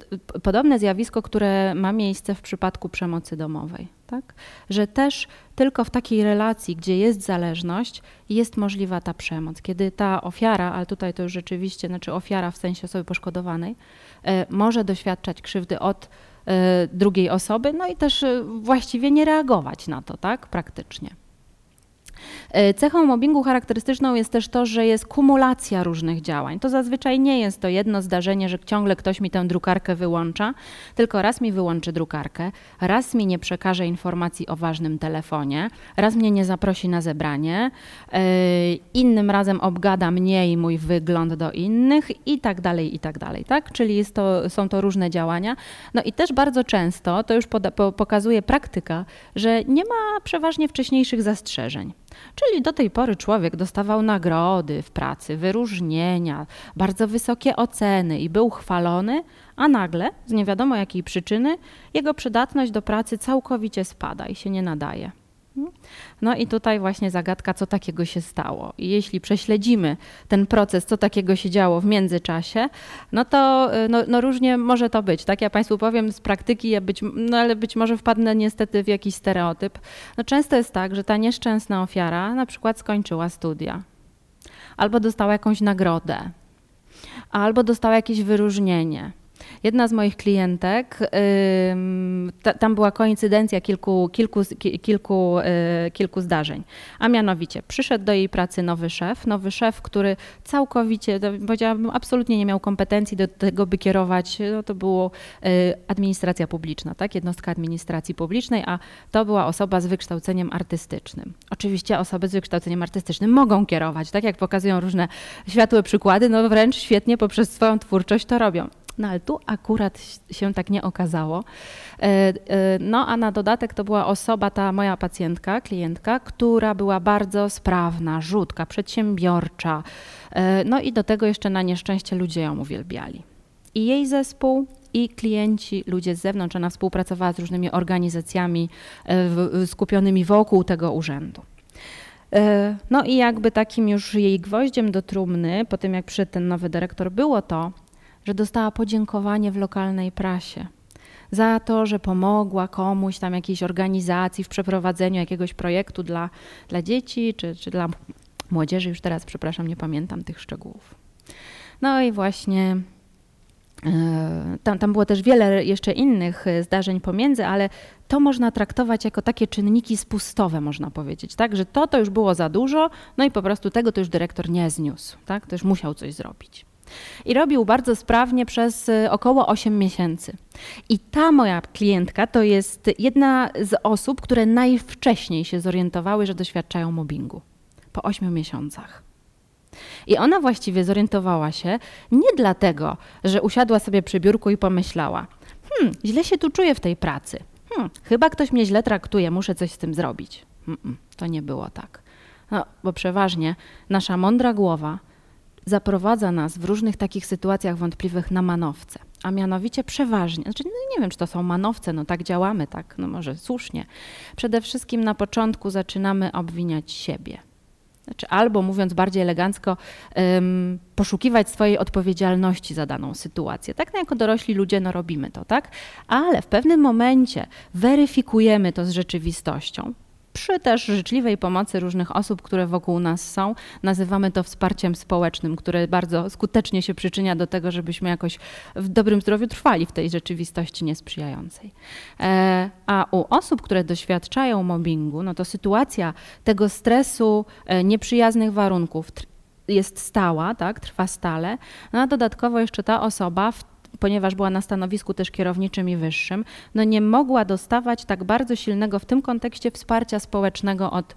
[0.43, 3.87] podobne zjawisko, które ma miejsce w przypadku przemocy domowej.
[4.07, 4.33] Tak?
[4.69, 9.61] Że też tylko w takiej relacji, gdzie jest zależność, jest możliwa ta przemoc.
[9.61, 13.75] Kiedy ta ofiara, ale tutaj to już rzeczywiście, znaczy ofiara w sensie osoby poszkodowanej,
[14.23, 16.09] e, może doświadczać krzywdy od
[16.45, 21.09] e, drugiej osoby, no i też e, właściwie nie reagować na to, tak, praktycznie.
[22.51, 26.59] E, cechą mobbingu charakterystyczną jest też to, że jest kumulacja różnych działań.
[26.59, 30.53] To zazwyczaj nie jest to jedno zdarzenie, że ciągle ktoś mi tę drukarkę wyłącza,
[30.95, 32.51] tylko raz mi wyłączy drukarkę,
[32.81, 37.71] raz mi nie przekaże informacji o ważnym telefonie, raz mnie nie zaprosi na zebranie,
[38.13, 38.21] e,
[38.93, 43.45] innym razem obgada mnie i mój wygląd do innych i tak dalej, i tak dalej.
[43.45, 43.71] Tak?
[43.71, 45.55] Czyli to, są to różne działania.
[45.93, 50.67] No i też bardzo często, to już poda, po, pokazuje praktyka, że nie ma przeważnie
[50.67, 51.93] wcześniejszych zastrzeżeń.
[52.35, 58.49] Czyli do tej pory człowiek dostawał nagrody w pracy, wyróżnienia, bardzo wysokie oceny i był
[58.49, 59.23] chwalony,
[59.55, 61.57] a nagle, z nie wiadomo jakiej przyczyny,
[61.93, 65.11] jego przydatność do pracy całkowicie spada i się nie nadaje.
[66.21, 68.73] No i tutaj właśnie zagadka, co takiego się stało.
[68.77, 72.69] I jeśli prześledzimy ten proces, co takiego się działo w międzyczasie,
[73.11, 75.25] no to y, no, no różnie może to być.
[75.25, 78.87] Tak ja Państwu powiem z praktyki, ja być, no ale być może wpadnę niestety w
[78.87, 79.79] jakiś stereotyp.
[80.17, 83.83] No często jest tak, że ta nieszczęsna ofiara na przykład skończyła studia,
[84.77, 86.29] albo dostała jakąś nagrodę,
[87.31, 89.11] albo dostała jakieś wyróżnienie
[89.63, 90.99] Jedna z moich klientek,
[92.59, 94.41] tam była koincydencja kilku, kilku,
[94.81, 95.39] kilku,
[95.87, 96.63] y, kilku zdarzeń,
[96.99, 102.45] a mianowicie przyszedł do jej pracy nowy szef, nowy szef, który całkowicie, powiedziałabym, absolutnie nie
[102.45, 105.11] miał kompetencji do tego, by kierować, no to było
[105.45, 105.49] y,
[105.87, 108.79] administracja publiczna, tak, jednostka administracji publicznej, a
[109.11, 111.33] to była osoba z wykształceniem artystycznym.
[111.49, 115.07] Oczywiście osoby z wykształceniem artystycznym mogą kierować, tak jak pokazują różne
[115.47, 118.67] światłe przykłady, no wręcz świetnie poprzez swoją twórczość to robią.
[118.97, 119.99] No ale tu akurat
[120.31, 121.43] się tak nie okazało.
[121.99, 122.33] E, e,
[122.79, 128.21] no a na dodatek to była osoba, ta moja pacjentka, klientka, która była bardzo sprawna,
[128.21, 129.83] rzutka, przedsiębiorcza.
[130.31, 133.23] E, no i do tego jeszcze na nieszczęście ludzie ją uwielbiali.
[133.75, 136.55] I jej zespół, i klienci, ludzie z zewnątrz.
[136.55, 138.69] Ona współpracowała z różnymi organizacjami
[139.65, 141.41] skupionymi wokół tego urzędu.
[142.89, 146.69] No i jakby takim już jej gwoździem do trumny, po tym jak przyszedł ten nowy
[146.69, 147.71] dyrektor, było to,
[148.25, 150.67] że dostała podziękowanie w lokalnej prasie
[151.31, 156.29] za to, że pomogła komuś tam jakiejś organizacji w przeprowadzeniu jakiegoś projektu dla,
[156.67, 157.87] dla dzieci czy, czy dla
[158.51, 158.89] młodzieży.
[158.89, 160.95] Już teraz, przepraszam, nie pamiętam tych szczegółów.
[161.81, 162.77] No i właśnie
[164.63, 167.69] tam, tam było też wiele jeszcze innych zdarzeń pomiędzy, ale
[168.07, 171.55] to można traktować jako takie czynniki spustowe, można powiedzieć, tak?
[171.55, 174.49] Że to to już było za dużo, no i po prostu tego to już dyrektor
[174.49, 175.47] nie zniósł, tak?
[175.47, 176.65] To już musiał coś zrobić.
[177.25, 180.37] I robił bardzo sprawnie przez y, około 8 miesięcy.
[180.89, 186.91] I ta moja klientka to jest jedna z osób, które najwcześniej się zorientowały, że doświadczają
[186.91, 187.41] mobbingu.
[187.91, 189.03] Po 8 miesiącach.
[190.07, 191.79] I ona właściwie zorientowała się
[192.11, 195.27] nie dlatego, że usiadła sobie przy biurku i pomyślała:
[195.69, 197.39] Hmm, źle się tu czuję w tej pracy.
[197.69, 200.45] Hmm, chyba ktoś mnie źle traktuje, muszę coś z tym zrobić.
[200.67, 202.01] Mm -mm, to nie było tak.
[202.51, 203.55] No, bo przeważnie
[203.89, 204.99] nasza mądra głowa
[205.65, 208.99] zaprowadza nas w różnych takich sytuacjach wątpliwych na manowce.
[209.23, 212.95] A mianowicie przeważnie, znaczy no nie wiem, czy to są manowce, no tak działamy, tak,
[212.97, 213.85] no może słusznie.
[214.35, 217.37] Przede wszystkim na początku zaczynamy obwiniać siebie.
[218.03, 219.77] Znaczy, albo mówiąc bardziej elegancko,
[220.95, 223.73] poszukiwać swojej odpowiedzialności za daną sytuację.
[223.73, 225.71] Tak no, jako dorośli ludzie no, robimy to, tak?
[226.07, 229.93] Ale w pewnym momencie weryfikujemy to z rzeczywistością
[230.35, 233.55] przy też życzliwej pomocy różnych osób, które wokół nas są.
[233.83, 238.39] Nazywamy to wsparciem społecznym, które bardzo skutecznie się przyczynia do tego, żebyśmy jakoś
[238.75, 241.73] w dobrym zdrowiu trwali w tej rzeczywistości niesprzyjającej.
[242.19, 249.07] E, a u osób, które doświadczają mobbingu, no to sytuacja tego stresu, e, nieprzyjaznych warunków
[249.67, 251.57] jest stała, tak, trwa stale,
[251.93, 253.74] no a dodatkowo jeszcze ta osoba w
[254.05, 258.99] ponieważ była na stanowisku też kierowniczym i wyższym, no nie mogła dostawać tak bardzo silnego
[258.99, 261.15] w tym kontekście wsparcia społecznego od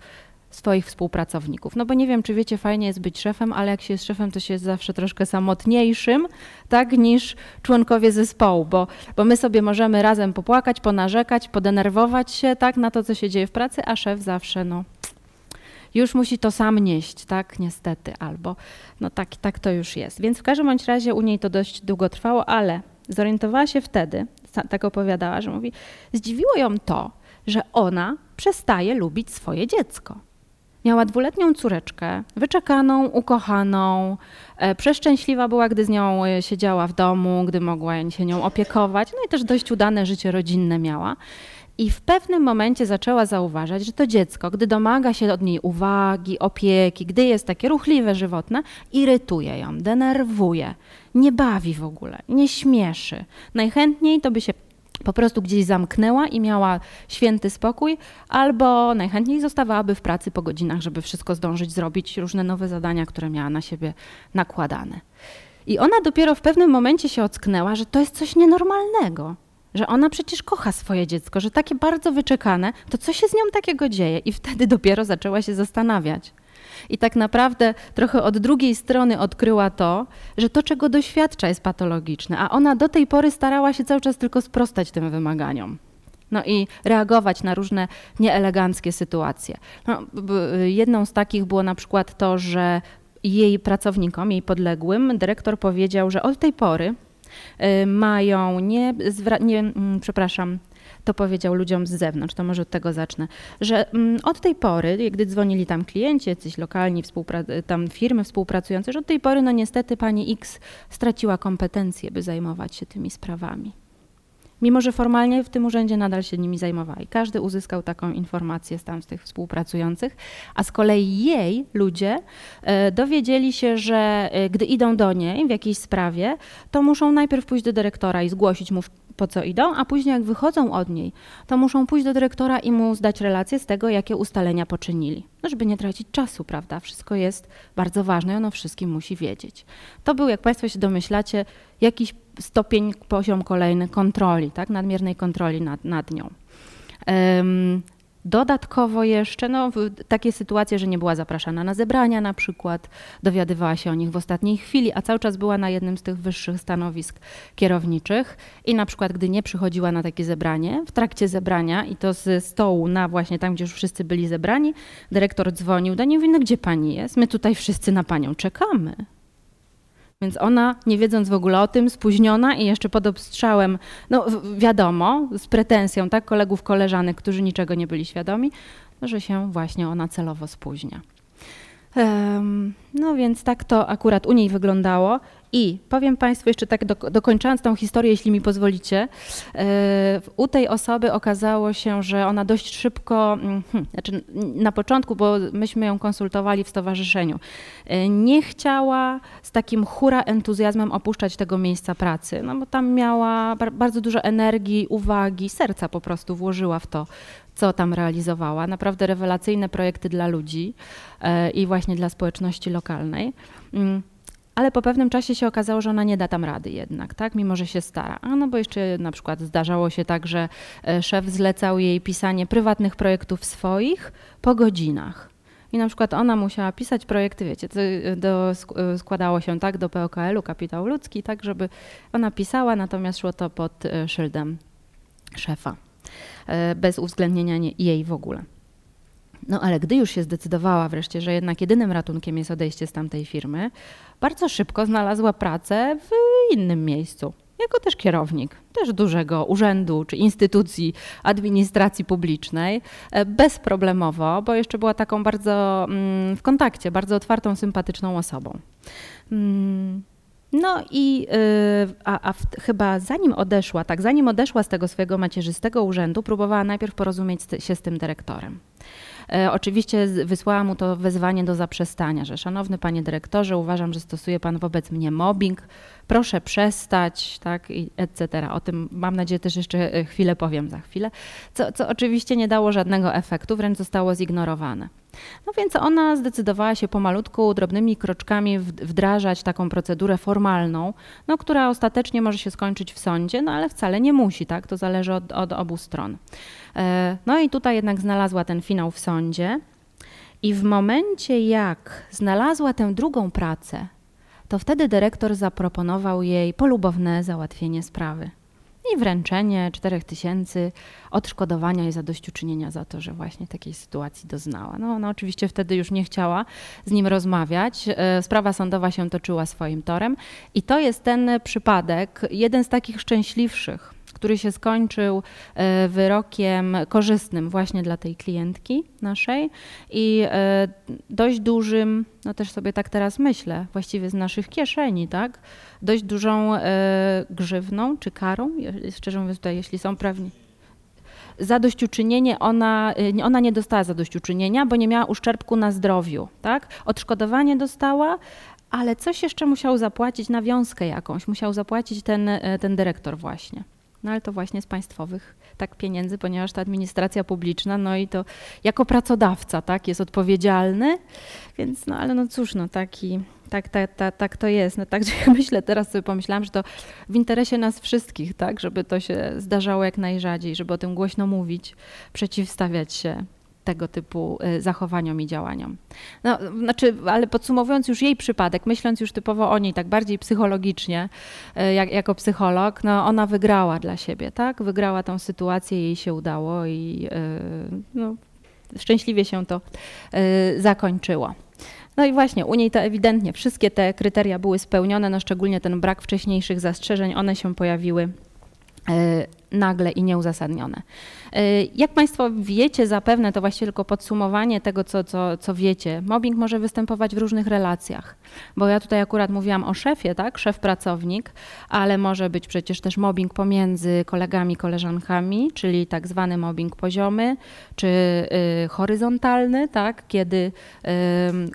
[0.51, 1.77] swoich współpracowników.
[1.77, 4.31] No bo nie wiem, czy wiecie, fajnie jest być szefem, ale jak się jest szefem,
[4.31, 6.27] to się jest zawsze troszkę samotniejszym,
[6.69, 12.77] tak, niż członkowie zespołu, bo, bo my sobie możemy razem popłakać, ponarzekać, podenerwować się, tak,
[12.77, 14.85] na to, co się dzieje w pracy, a szef zawsze, no,
[15.99, 18.57] już musi to sam nieść, tak, niestety, albo
[19.01, 20.21] no tak, tak to już jest.
[20.21, 24.27] Więc w każdym bądź razie u niej to dość długo trwało, ale zorientowała się wtedy,
[24.69, 25.73] tak opowiadała, że mówi,
[26.13, 27.11] zdziwiło ją to,
[27.47, 30.19] że ona przestaje lubić swoje dziecko.
[30.85, 34.17] Miała dwuletnią córeczkę, wyczekaną, ukochaną,
[34.57, 39.13] e, przeszczęśliwa była, gdy z nią e, siedziała w domu, gdy mogła się nią opiekować,
[39.13, 41.17] no i też dość udane życie rodzinne miała.
[41.79, 46.39] I w pewnym momencie zaczęła zauważać, że to dziecko, gdy domaga się od niej uwagi,
[46.39, 48.63] opieki, gdy jest takie ruchliwe, żywotne,
[48.93, 50.75] irytuje ją, denerwuje,
[51.15, 53.25] nie bawi w ogóle, nie śmieszy.
[53.55, 54.55] Najchętniej to by się
[55.05, 60.81] po prostu gdzieś zamknęła i miała święty spokój, albo najchętniej zostawałaby w pracy po godzinach,
[60.81, 63.95] żeby wszystko zdążyć zrobić, różne nowe zadania, które miała na siebie
[64.35, 65.01] nakładane.
[65.67, 69.35] I ona dopiero w pewnym momencie się ocknęła, że to jest coś nienormalnego
[69.75, 73.41] że ona przecież kocha swoje dziecko, że takie bardzo wyczekane, to co się z nią
[73.53, 74.19] takiego dzieje?
[74.19, 76.33] I wtedy dopiero zaczęła się zastanawiać.
[76.89, 80.07] I tak naprawdę trochę od drugiej strony odkryła to,
[80.39, 84.17] że to, czego doświadcza, jest patologiczne, a ona do tej pory starała się cały czas
[84.17, 85.79] tylko sprostać tym wymaganiom.
[86.31, 87.89] No i reagować na różne
[88.21, 89.57] nieeleganckie sytuacje.
[89.87, 90.03] No,
[90.65, 92.83] jedną z takich było na przykład to, że
[93.25, 96.95] jej pracownikom, jej podległym, dyrektor powiedział, że od tej pory
[97.87, 98.95] mają nie,
[99.41, 100.59] nie mm, przepraszam,
[101.05, 103.29] to powiedział ludziom z zewnątrz, to może od tego zacznę,
[103.61, 107.03] że mm, od tej pory, gdy dzwonili tam klienci, jacyś lokalni
[107.67, 112.75] tam firmy współpracujące, że od tej pory no niestety pani X straciła kompetencje, by zajmować
[112.75, 113.73] się tymi sprawami
[114.63, 117.07] mimo że formalnie w tym urzędzie nadal się nimi zajmowali.
[117.07, 120.17] Każdy uzyskał taką informację tam z tych współpracujących,
[120.55, 122.19] a z kolei jej ludzie
[122.63, 126.37] e, dowiedzieli się, że e, gdy idą do niej w jakiejś sprawie,
[126.71, 128.83] to muszą najpierw pójść do dyrektora i zgłosić mu
[129.19, 131.13] po co idą, a później jak wychodzą od niej,
[131.47, 135.27] to muszą pójść do dyrektora i mu zdać relację z tego, jakie ustalenia poczynili.
[135.43, 136.81] No, żeby nie tracić czasu, prawda?
[136.81, 139.67] Wszystko jest bardzo ważne i ono wszystkim musi wiedzieć.
[140.05, 141.45] To był, jak Państwo się domyślacie,
[141.81, 144.71] jakiś stopień, poziom kolejny kontroli, tak?
[144.71, 146.31] nadmiernej kontroli nad, nad nią.
[147.07, 147.83] Um,
[148.25, 149.71] Dodatkowo jeszcze no,
[150.09, 152.91] takie sytuacje, że nie była zapraszana na zebrania na przykład,
[153.23, 156.17] dowiadywała się o nich w ostatniej chwili, a cały czas była na jednym z tych
[156.17, 157.21] wyższych stanowisk
[157.57, 162.15] kierowniczych i na przykład gdy nie przychodziła na takie zebranie, w trakcie zebrania i to
[162.15, 164.75] z stołu na właśnie tam, gdzie już wszyscy byli zebrani,
[165.13, 167.17] dyrektor dzwonił do niej i mówi, no gdzie pani jest?
[167.17, 168.97] My tutaj wszyscy na panią czekamy.
[170.23, 173.79] Więc ona, nie wiedząc w ogóle o tym, spóźniona i jeszcze pod obstrzałem,
[174.11, 174.27] no
[174.57, 178.51] wiadomo, z pretensją, tak, kolegów, koleżanek, którzy niczego nie byli świadomi,
[179.03, 181.01] że się właśnie ona celowo spóźnia.
[182.95, 185.21] No więc tak to akurat u niej wyglądało
[185.53, 189.09] I powiem Państwu jeszcze tak do, dokończając tą historię, jeśli mi pozwolicie,
[190.37, 195.37] u tej osoby okazało się, że ona dość szybko, mm, hmm, znaczy na początku, bo
[195.53, 197.39] myśmy ją konsultowali w stowarzyszeniu,
[198.09, 204.01] nie chciała z takim hura entuzjazmem opuszczać tego miejsca pracy, no bo tam miała bardzo
[204.01, 207.07] dużo energii, uwagi, serca po prostu włożyła w to,
[207.55, 208.67] co tam realizowała.
[208.67, 210.75] Naprawdę rewelacyjne projekty dla ludzi
[211.21, 213.33] e, i właśnie dla społeczności lokalnej.
[214.59, 217.35] Ale po pewnym czasie się okazało, że ona nie da tam rady jednak, tak?
[217.35, 218.19] mimo że się stara.
[218.23, 220.49] A no bo jeszcze na przykład zdarzało się tak, że
[220.85, 225.31] e, szef zlecał jej pisanie prywatnych projektów swoich po godzinach.
[225.73, 227.69] I na przykład ona musiała pisać projekty, wiecie,
[228.17, 231.69] do, e, składało się tak do POKL-u, kapitał ludzki, tak, żeby
[232.13, 234.59] ona pisała, natomiast szło to pod szyldem
[235.37, 235.77] szefa.
[236.47, 238.43] E, bez uwzględnienia jej w ogóle.
[239.49, 243.25] No ale gdy już się zdecydowała wreszcie, że jednak jedynym ratunkiem jest odejście z tamtej
[243.25, 243.71] firmy,
[244.21, 246.11] bardzo szybko znalazła pracę w
[246.55, 247.33] innym miejscu.
[247.61, 252.83] Jako też kierownik, też dużego urzędu czy instytucji administracji publicznej,
[253.13, 258.59] e, bezproblemowo, bo jeszcze była taką bardzo mm, w kontakcie, bardzo otwartą, sympatyczną osobą.
[259.33, 260.03] Mm,
[260.53, 261.27] no i
[261.89, 266.23] y, a, a w, chyba zanim odeszła, tak, zanim odeszła z tego swojego macierzystego urzędu,
[266.23, 268.59] próbowała najpierw porozumieć się z tym dyrektorem.
[269.33, 274.41] E, oczywiście wysłała mu to wezwanie do zaprzestania, że szanowny panie dyrektorze, uważam, że stosuje
[274.41, 275.63] pan wobec mnie mobbing,
[276.07, 278.51] proszę przestać, tak, etc.
[278.51, 281.11] O tym mam nadzieję też jeszcze e, chwilę powiem za chwilę,
[281.55, 284.89] co, co oczywiście nie dało żadnego efektu, wręcz zostało zignorowane.
[285.47, 290.95] No więc ona zdecydowała się pomalutku, drobnymi kroczkami wdrażać taką procedurę formalną,
[291.29, 294.67] no, która ostatecznie może się skończyć w sądzie, no ale wcale nie musi, tak?
[294.67, 296.17] To zależy od, od obu stron.
[296.79, 299.61] E, no i tutaj jednak znalazła ten finał w sądzie.
[300.43, 303.87] I w momencie, jak znalazła tę drugą pracę,
[304.49, 308.31] to wtedy dyrektor zaproponował jej polubowne załatwienie sprawy
[308.95, 310.73] i wręczenie 4 tysięcy
[311.11, 314.77] odszkodowania i zadośćuczynienia za to, że właśnie takiej sytuacji doznała.
[314.79, 316.45] No ona oczywiście wtedy już nie chciała
[316.85, 317.89] z nim rozmawiać.
[317.89, 320.17] E, sprawa sądowa się toczyła swoim torem
[320.55, 325.23] i to jest ten przypadek, jeden z takich szczęśliwszych, który się skończył
[325.55, 329.51] e, wyrokiem korzystnym właśnie dla tej klientki naszej
[329.91, 330.69] i e,
[331.11, 335.39] dość dużym, no też sobie tak teraz myślę, właściwie z naszych kieszeni, tak?
[335.83, 338.51] Dość dużą e, grzywną czy karą,
[338.97, 340.31] szczerze mówiąc tutaj, jeśli są prawni
[341.39, 346.69] zadośćuczynienie, ona, ona nie dostała zadośćuczynienia, bo nie miała uszczerbku na zdrowiu, tak?
[346.85, 348.19] Odszkodowanie dostała,
[348.71, 353.65] ale coś jeszcze musiał zapłacić, nawiązkę jakąś, musiał zapłacić ten, ten dyrektor właśnie.
[354.03, 358.25] No ale to właśnie z państwowych tak pieniędzy, ponieważ ta administracja publiczna, no i to
[358.65, 360.99] jako pracodawca, tak, jest odpowiedzialny,
[361.59, 364.79] więc no ale no cóż, no taki, tak, tak, tak, tak to jest.
[364.79, 366.63] No także ja myślę, teraz sobie pomyślałam, że to
[367.09, 371.27] w interesie nas wszystkich, tak, żeby to się zdarzało jak najrzadziej, żeby o tym głośno
[371.27, 371.77] mówić,
[372.13, 373.25] przeciwstawiać się
[373.69, 375.77] tego typu y, zachowaniom i działaniom.
[376.25, 381.09] No, znaczy, ale podsumowując już jej przypadek, myśląc już typowo o niej tak bardziej psychologicznie,
[381.57, 384.63] y, jak, jako psycholog, no ona wygrała dla siebie, tak?
[384.63, 388.15] Wygrała tą sytuację, jej się udało i y, no,
[388.79, 389.61] szczęśliwie się to
[390.59, 391.35] zakończyło.
[391.97, 395.81] No i właśnie, u niej to ewidentnie wszystkie te kryteria były spełnione, no szczególnie ten
[395.81, 398.09] brak wcześniejszych zastrzeżeń, one się pojawiły
[399.53, 400.83] nagle i nieuzasadnione.
[401.37, 406.03] Y, jak Państwo wiecie zapewne, to właściwie tylko podsumowanie tego, co, co, co wiecie.
[406.07, 408.17] Mobbing może występować w różnych relacjach,
[408.57, 411.33] bo ja tutaj akurat mówiłam o szefie, tak, szef-pracownik,
[411.69, 417.37] ale może być przecież też mobbing pomiędzy kolegami, koleżankami, czyli tak zwany mobbing poziomy,
[417.77, 417.87] czy
[418.65, 420.91] y, horyzontalny, tak, kiedy y,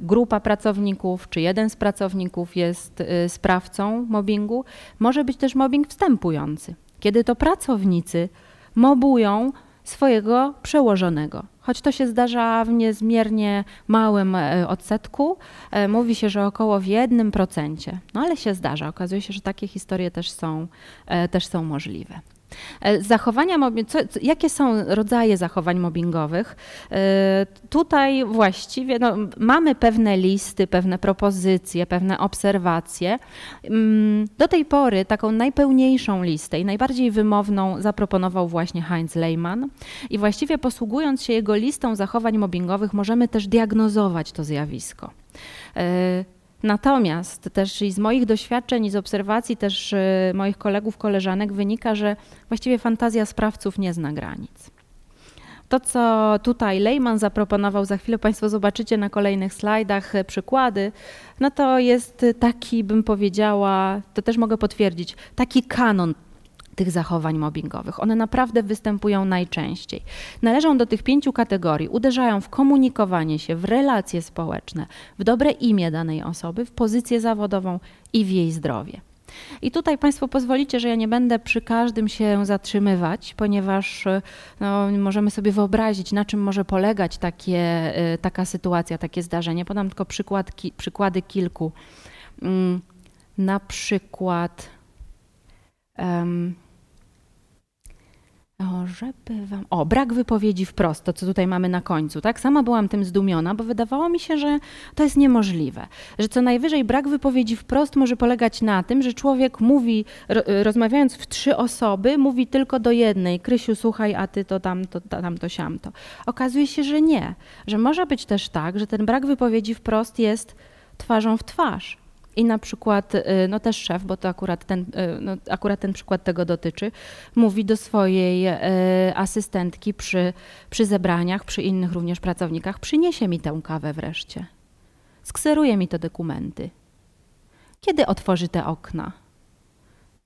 [0.01, 4.65] grupa pracowników, czy jeden z pracowników jest y, sprawcą mobbingu.
[4.99, 8.29] Może być też mobbing wstępujący, kiedy to pracownicy
[8.75, 9.51] mobują
[9.83, 11.43] swojego przełożonego.
[11.61, 15.37] Choć to się zdarza w niezmiernie małym e, odsetku,
[15.71, 17.99] e, mówi się, że około w jednym procencie.
[18.13, 18.87] No ale się zdarza.
[18.87, 20.67] Okazuje się, że takie historie też są,
[21.05, 22.19] e, też są możliwe.
[22.81, 23.55] E, zachowania,
[23.87, 26.55] co, jakie są rodzaje zachowań mobbingowych?
[26.91, 33.19] E, tutaj właściwie no, mamy pewne listy, pewne propozycje, pewne obserwacje.
[33.63, 39.69] Mm, do tej pory taką najpełniejszą listę i najbardziej wymowną zaproponował właśnie Heinz Lehmann
[40.09, 45.11] i właściwie posługując się jego listą zachowań mobbingowych możemy też diagnozować to zjawisko.
[46.63, 49.97] Natomiast też i z moich doświadczeń i z obserwacji też y,
[50.33, 52.15] moich kolegów, koleżanek wynika, że
[52.49, 54.71] właściwie fantazja sprawców nie zna granic.
[55.69, 60.91] to, co tutaj Lejman zaproponował, za chwilę Państwo zobaczycie na kolejnych slajdach e, przykłady,
[61.39, 66.13] no to jest taki, bym powiedziała, to też mogę potwierdzić, taki kanon
[66.75, 68.03] tych zachowań mobbingowych.
[68.03, 70.01] One naprawdę występują najczęściej.
[70.41, 71.89] Należą do tych pięciu kategorii.
[71.89, 74.87] Uderzają w komunikowanie się, w relacje społeczne,
[75.19, 77.79] w dobre imię danej osoby, w pozycję zawodową
[78.13, 79.01] i w jej zdrowie.
[79.61, 84.05] I tutaj Państwo pozwolicie, że ja nie będę przy każdym się zatrzymywać, ponieważ
[84.59, 89.65] no, możemy sobie wyobrazić, na czym może polegać takie, y, taka sytuacja, takie zdarzenie.
[89.65, 91.71] Podam tylko przykład, ki, przykłady kilku.
[92.41, 92.81] Mm,
[93.37, 94.69] na przykład.
[95.97, 96.55] Um,
[98.59, 99.65] o, żeby wam.
[99.69, 102.39] O, brak wypowiedzi wprost, to co tutaj mamy na końcu, tak?
[102.39, 104.59] Sama byłam tym zdumiona, bo wydawało mi się, że
[104.95, 105.87] to jest niemożliwe.
[106.19, 110.05] Że co najwyżej brak wypowiedzi wprost może polegać na tym, że człowiek mówi,
[110.63, 113.39] rozmawiając w trzy osoby, mówi tylko do jednej.
[113.39, 115.91] Krysiu, słuchaj, a ty to tam, to tam, to siam to.
[116.25, 117.35] Okazuje się, że nie.
[117.67, 120.55] Że może być też tak, że ten brak wypowiedzi wprost jest
[120.97, 122.02] twarzą w twarz
[122.35, 125.93] i na przykład, y, no też szef, bo to akurat ten, y, no akurat ten
[125.93, 126.91] przykład tego dotyczy,
[127.35, 130.33] mówi do swojej y, asystentki przy,
[130.69, 134.45] przy zebraniach, przy innych również pracownikach, przyniesie mi tę kawę wreszcie.
[135.23, 136.69] Skseruje mi te dokumenty.
[137.81, 139.11] Kiedy otworzy te okna?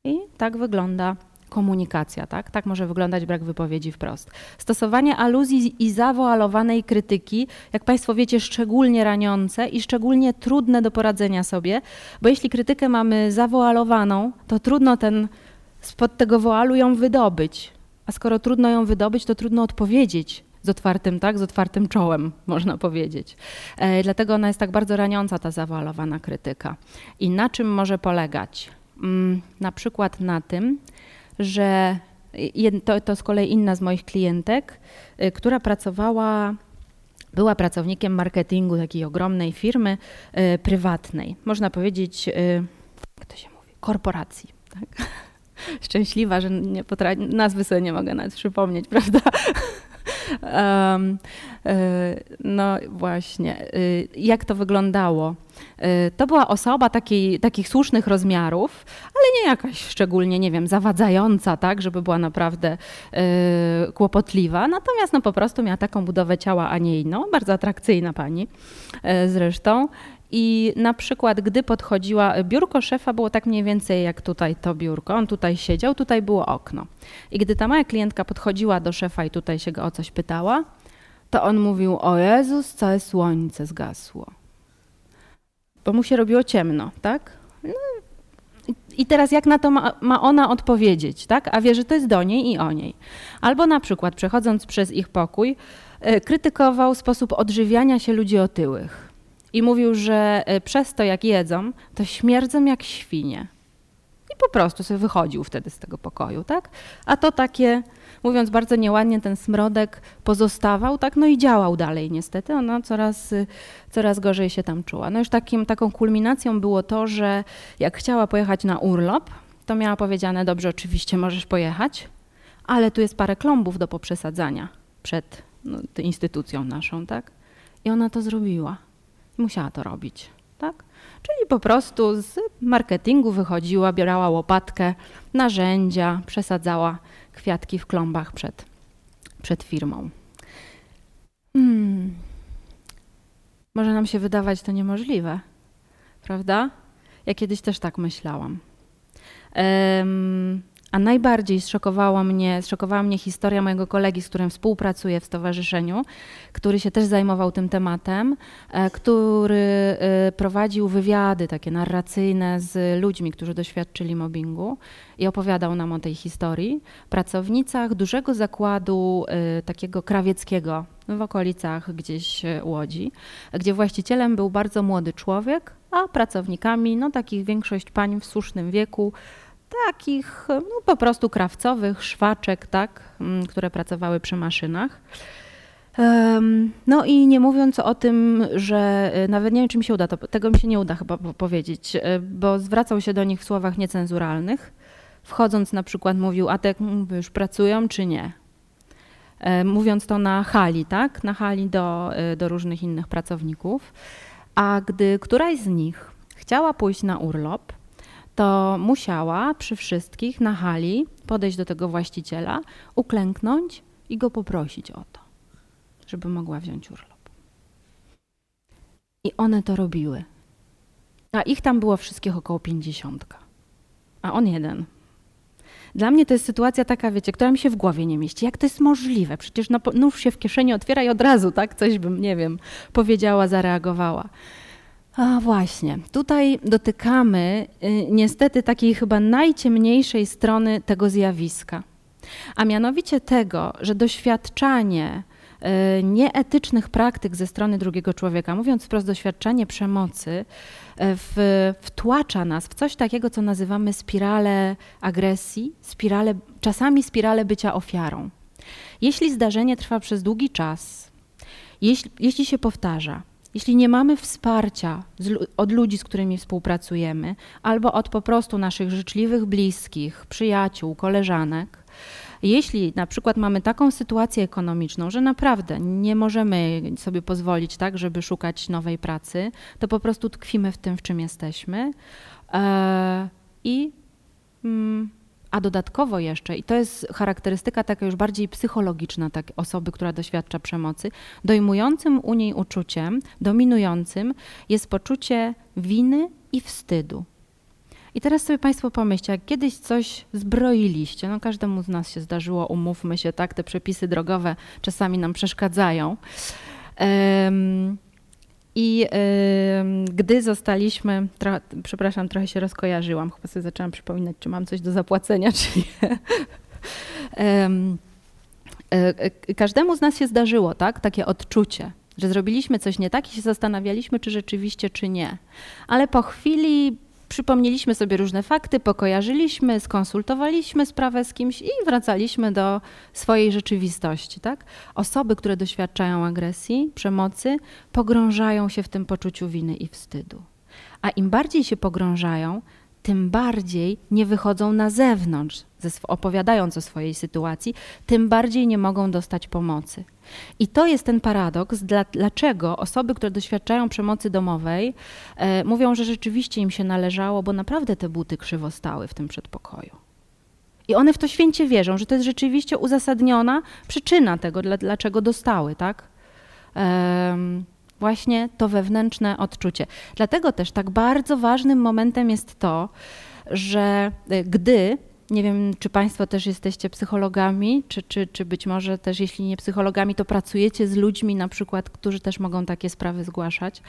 [0.03, 1.15] I tak wygląda
[1.49, 2.51] komunikacja, tak?
[2.51, 4.31] Tak może wyglądać brak wypowiedzi wprost.
[4.57, 11.43] Stosowanie aluzji i zawoalowanej krytyki, jak Państwo wiecie, szczególnie raniące i szczególnie trudne do poradzenia
[11.43, 11.81] sobie,
[12.21, 15.27] bo jeśli krytykę mamy zawoalowaną, to trudno ten
[15.81, 17.71] spod tego woalu ją wydobyć.
[18.05, 22.77] A skoro trudno ją wydobyć, to trudno odpowiedzieć z otwartym, tak, z otwartym czołem, można
[22.77, 23.37] powiedzieć.
[23.77, 26.75] E, dlatego ona jest tak bardzo raniąca, ta zawoalowana krytyka.
[27.19, 28.69] I na czym może polegać?
[29.03, 30.79] Mm, na przykład na tym,
[31.39, 31.99] że
[32.85, 34.79] to, to z kolei inna z moich klientek,
[35.23, 36.53] y, która pracowała
[37.33, 39.97] była pracownikiem marketingu takiej ogromnej firmy
[40.53, 42.31] y, prywatnej, można powiedzieć, y,
[43.19, 44.49] jak to się mówi, korporacji.
[44.69, 45.07] Tak?
[45.85, 49.19] Szczęśliwa, że nie potra- nazwy sobie nie mogę nawet przypomnieć, prawda?
[50.41, 51.17] Um,
[52.43, 53.65] no właśnie,
[54.15, 55.35] jak to wyglądało?
[56.17, 61.81] To była osoba takiej, takich słusznych rozmiarów, ale nie jakaś szczególnie, nie wiem, zawadzająca, tak,
[61.81, 62.77] żeby była naprawdę
[63.93, 64.67] kłopotliwa.
[64.67, 67.23] Natomiast no, po prostu miała taką budowę ciała, a nie inną.
[67.31, 68.47] Bardzo atrakcyjna pani
[69.27, 69.87] zresztą.
[70.31, 75.15] I na przykład, gdy podchodziła, biurko szefa było tak mniej więcej jak tutaj to biurko.
[75.15, 76.85] On tutaj siedział, tutaj było okno.
[77.31, 80.63] I gdy ta moja klientka podchodziła do szefa i tutaj się go o coś pytała,
[81.29, 84.31] to on mówił: O Jezus, całe słońce zgasło.
[85.85, 87.31] Bo mu się robiło ciemno, tak?
[87.63, 87.73] No,
[88.97, 91.49] i teraz jak na to ma, ma, ona odpowiedzieć, tak?
[91.55, 92.95] A wie, że to jest do niej i o niej.
[93.41, 95.55] Albo na przykład przechodząc przez ich pokój,
[96.01, 99.06] e, krytykował sposób odżywiania się ludzi otyłych
[99.57, 103.47] i mówił, że e, przez to jak jedzą, to śmierdzą jak świnie.
[104.33, 106.69] I po prostu sobie wychodził wtedy z tego pokoju, tak?
[107.05, 107.83] A to takie,
[108.23, 111.15] mówiąc bardzo nieładnie, ten smrodek pozostawał, tak?
[111.15, 112.53] No i działał dalej niestety.
[112.53, 113.47] Ona coraz, y,
[113.91, 115.09] coraz gorzej się tam czuła.
[115.09, 117.43] No już takim, taką kulminacją było to, że
[117.79, 119.29] jak chciała pojechać na urlop,
[119.65, 122.09] to miała powiedziane, dobrze, oczywiście możesz pojechać,
[122.63, 124.67] ale tu jest parę klombów do poprzesadzania
[125.03, 127.31] przed no, instytucją naszą, tak?
[127.85, 128.86] I ona to zrobiła
[129.37, 130.29] musiała to robić.
[130.57, 130.83] Tak?
[131.21, 134.93] Czyli po prostu z marketingu wychodziła, bierała łopatkę,
[135.33, 136.99] narzędzia, przesadzała
[137.33, 138.65] kwiatki w klombach przed,
[139.41, 140.09] przed firmą.
[141.53, 142.15] Hmm.
[143.75, 145.39] Może nam się wydawać to niemożliwe,
[146.21, 146.69] prawda?
[147.25, 148.59] Ja kiedyś też tak myślałam.
[150.97, 156.01] A najbardziej zszokowała mnie, zszokowała mnie historia mojego kolegi, z którym współpracuję w stowarzyszeniu,
[156.53, 158.37] który się też zajmował tym tematem,
[158.71, 164.77] e, który e, prowadził wywiady takie narracyjne z ludźmi, którzy doświadczyli mobbingu
[165.17, 166.83] i opowiadał nam o tej historii.
[167.09, 173.11] Pracownicach dużego zakładu e, takiego krawieckiego w okolicach gdzieś Łodzi,
[173.53, 179.13] gdzie właścicielem był bardzo młody człowiek, a pracownikami, no takich większość pań w słusznym wieku,
[179.85, 185.01] takich no, po prostu krawcowych, szwaczek, tak, mm, które pracowały przy maszynach.
[186.87, 190.07] No i nie mówiąc o tym, że y, nawet nie wiem, czy mi się uda,
[190.07, 193.43] to, tego mi się nie uda chyba powiedzieć, y, bo zwracał się do nich w
[193.43, 194.73] słowach niecenzuralnych.
[195.23, 196.75] Wchodząc na przykład mówił, a te
[197.11, 198.31] już pracują czy nie?
[199.39, 201.23] E, mówiąc to na hali, tak?
[201.23, 203.93] Na hali do, y, do różnych innych pracowników.
[204.55, 207.73] A gdy któraś z nich chciała pójść na urlop,
[208.37, 212.61] to musiała przy wszystkich na hali podejść do tego właściciela,
[212.95, 215.19] uklęknąć i go poprosić o to.
[216.07, 217.29] żeby mogła wziąć urlop.
[219.23, 220.23] I one to robiły.
[221.31, 223.37] A ich tam było wszystkich około pięćdziesiątka.
[224.21, 224.85] A on jeden.
[225.95, 228.45] Dla mnie to jest sytuacja taka, wiecie, która mi się w głowie nie mieści.
[228.45, 229.37] Jak to jest możliwe?
[229.37, 231.75] Przecież no, nóż się w kieszeni otwiera i od razu, tak?
[231.75, 232.59] Coś bym, nie wiem,
[232.93, 234.29] powiedziała, zareagowała.
[235.17, 241.83] A właśnie, tutaj dotykamy y, niestety takiej chyba najciemniejszej strony tego zjawiska.
[242.55, 245.23] A mianowicie tego, że doświadczanie
[245.99, 250.45] y, nieetycznych praktyk ze strony drugiego człowieka, mówiąc wprost, doświadczanie przemocy, y,
[250.99, 258.29] w, wtłacza nas w coś takiego, co nazywamy spirale agresji, spirale, czasami spirale bycia ofiarą.
[259.01, 261.11] Jeśli zdarzenie trwa przez długi czas,
[261.81, 263.21] jeśli, jeśli się powtarza,
[263.57, 268.91] jeśli nie mamy wsparcia z, od ludzi, z którymi współpracujemy, albo od po prostu naszych
[268.91, 271.77] życzliwych bliskich, przyjaciół, koleżanek,
[272.43, 278.21] jeśli na przykład mamy taką sytuację ekonomiczną, że naprawdę nie możemy sobie pozwolić tak, żeby
[278.21, 281.91] szukać nowej pracy, to po prostu tkwimy w tym, w czym jesteśmy.
[282.53, 283.29] E,
[283.63, 283.91] I
[284.63, 285.09] mm,
[285.51, 290.59] a dodatkowo jeszcze, i to jest charakterystyka taka już bardziej psychologiczna tak, osoby, która doświadcza
[290.59, 291.11] przemocy,
[291.45, 294.33] dojmującym u niej uczuciem, dominującym
[294.69, 297.23] jest poczucie winy i wstydu.
[298.15, 302.67] I teraz sobie Państwo pomyślcie, jak kiedyś coś zbroiliście, no każdemu z nas się zdarzyło,
[302.67, 306.17] umówmy się, tak, te przepisy drogowe czasami nam przeszkadzają.
[308.79, 309.07] I
[310.13, 311.27] gdy zostaliśmy,
[311.83, 316.17] przepraszam, trochę się rozkojarzyłam, chyba sobie zaczęłam przypominać, czy mam coś do zapłacenia, czy nie.
[318.93, 319.13] E,
[319.47, 323.35] e, każdemu z nas się zdarzyło, tak, takie odczucie, że zrobiliśmy coś nie tak i
[323.35, 325.37] się zastanawialiśmy, czy rzeczywiście, czy nie.
[325.87, 326.97] Ale po chwili
[327.29, 332.81] przypomnieliśmy sobie różne fakty, pokojarzyliśmy, skonsultowaliśmy sprawę z kimś i wracaliśmy do
[333.13, 334.39] swojej rzeczywistości.
[334.39, 334.65] Tak?
[334.95, 337.57] Osoby, które doświadczają agresji, przemocy,
[337.91, 340.41] pogrążają się w tym poczuciu winy i wstydu.
[341.01, 342.61] A im bardziej się pogrążają,
[343.07, 345.63] tym bardziej nie wychodzą na zewnątrz,
[346.07, 347.73] opowiadając o swojej sytuacji,
[348.05, 350.03] tym bardziej nie mogą dostać pomocy.
[350.59, 354.93] I to jest ten paradoks, dlaczego osoby, które doświadczają przemocy domowej,
[355.37, 359.27] e, mówią, że rzeczywiście im się należało, bo naprawdę te buty krzywo stały w tym
[359.27, 359.95] przedpokoju.
[360.87, 365.75] I one w to święcie wierzą, że to jest rzeczywiście uzasadniona przyczyna tego, dlaczego dostały,
[365.75, 366.03] tak?
[367.99, 369.87] Właśnie to wewnętrzne odczucie.
[370.15, 372.89] Dlatego też tak bardzo ważnym momentem jest to,
[373.51, 374.97] że e, gdy
[375.29, 379.57] nie wiem, czy Państwo też jesteście psychologami, czy, czy, czy być może też, jeśli nie
[379.57, 383.81] psychologami, to pracujecie z ludźmi, na przykład, którzy też mogą takie sprawy zgłaszać.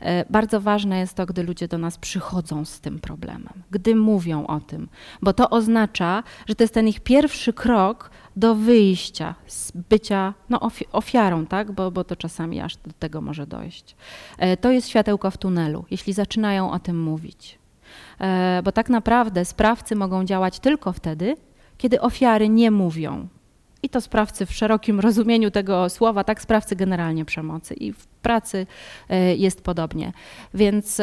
[0.00, 4.46] E, bardzo ważne jest to, gdy ludzie do nas przychodzą z tym problemem, gdy mówią
[4.46, 4.88] o tym,
[5.22, 10.60] bo to oznacza, że to jest ten ich pierwszy krok do wyjścia z bycia no,
[10.92, 11.72] ofiarą, tak?
[11.72, 13.96] bo, bo to czasami aż do tego może dojść.
[14.38, 17.58] E, to jest światełko w tunelu, jeśli zaczynają o tym mówić.
[18.20, 21.36] E, bo tak naprawdę sprawcy mogą działać tylko wtedy,
[21.78, 23.28] kiedy ofiary nie mówią.
[23.82, 27.74] I to sprawcy w szerokim rozumieniu tego słowa, tak sprawcy generalnie przemocy.
[27.74, 28.66] I w pracy
[29.08, 30.12] e, jest podobnie.
[30.54, 31.00] Więc,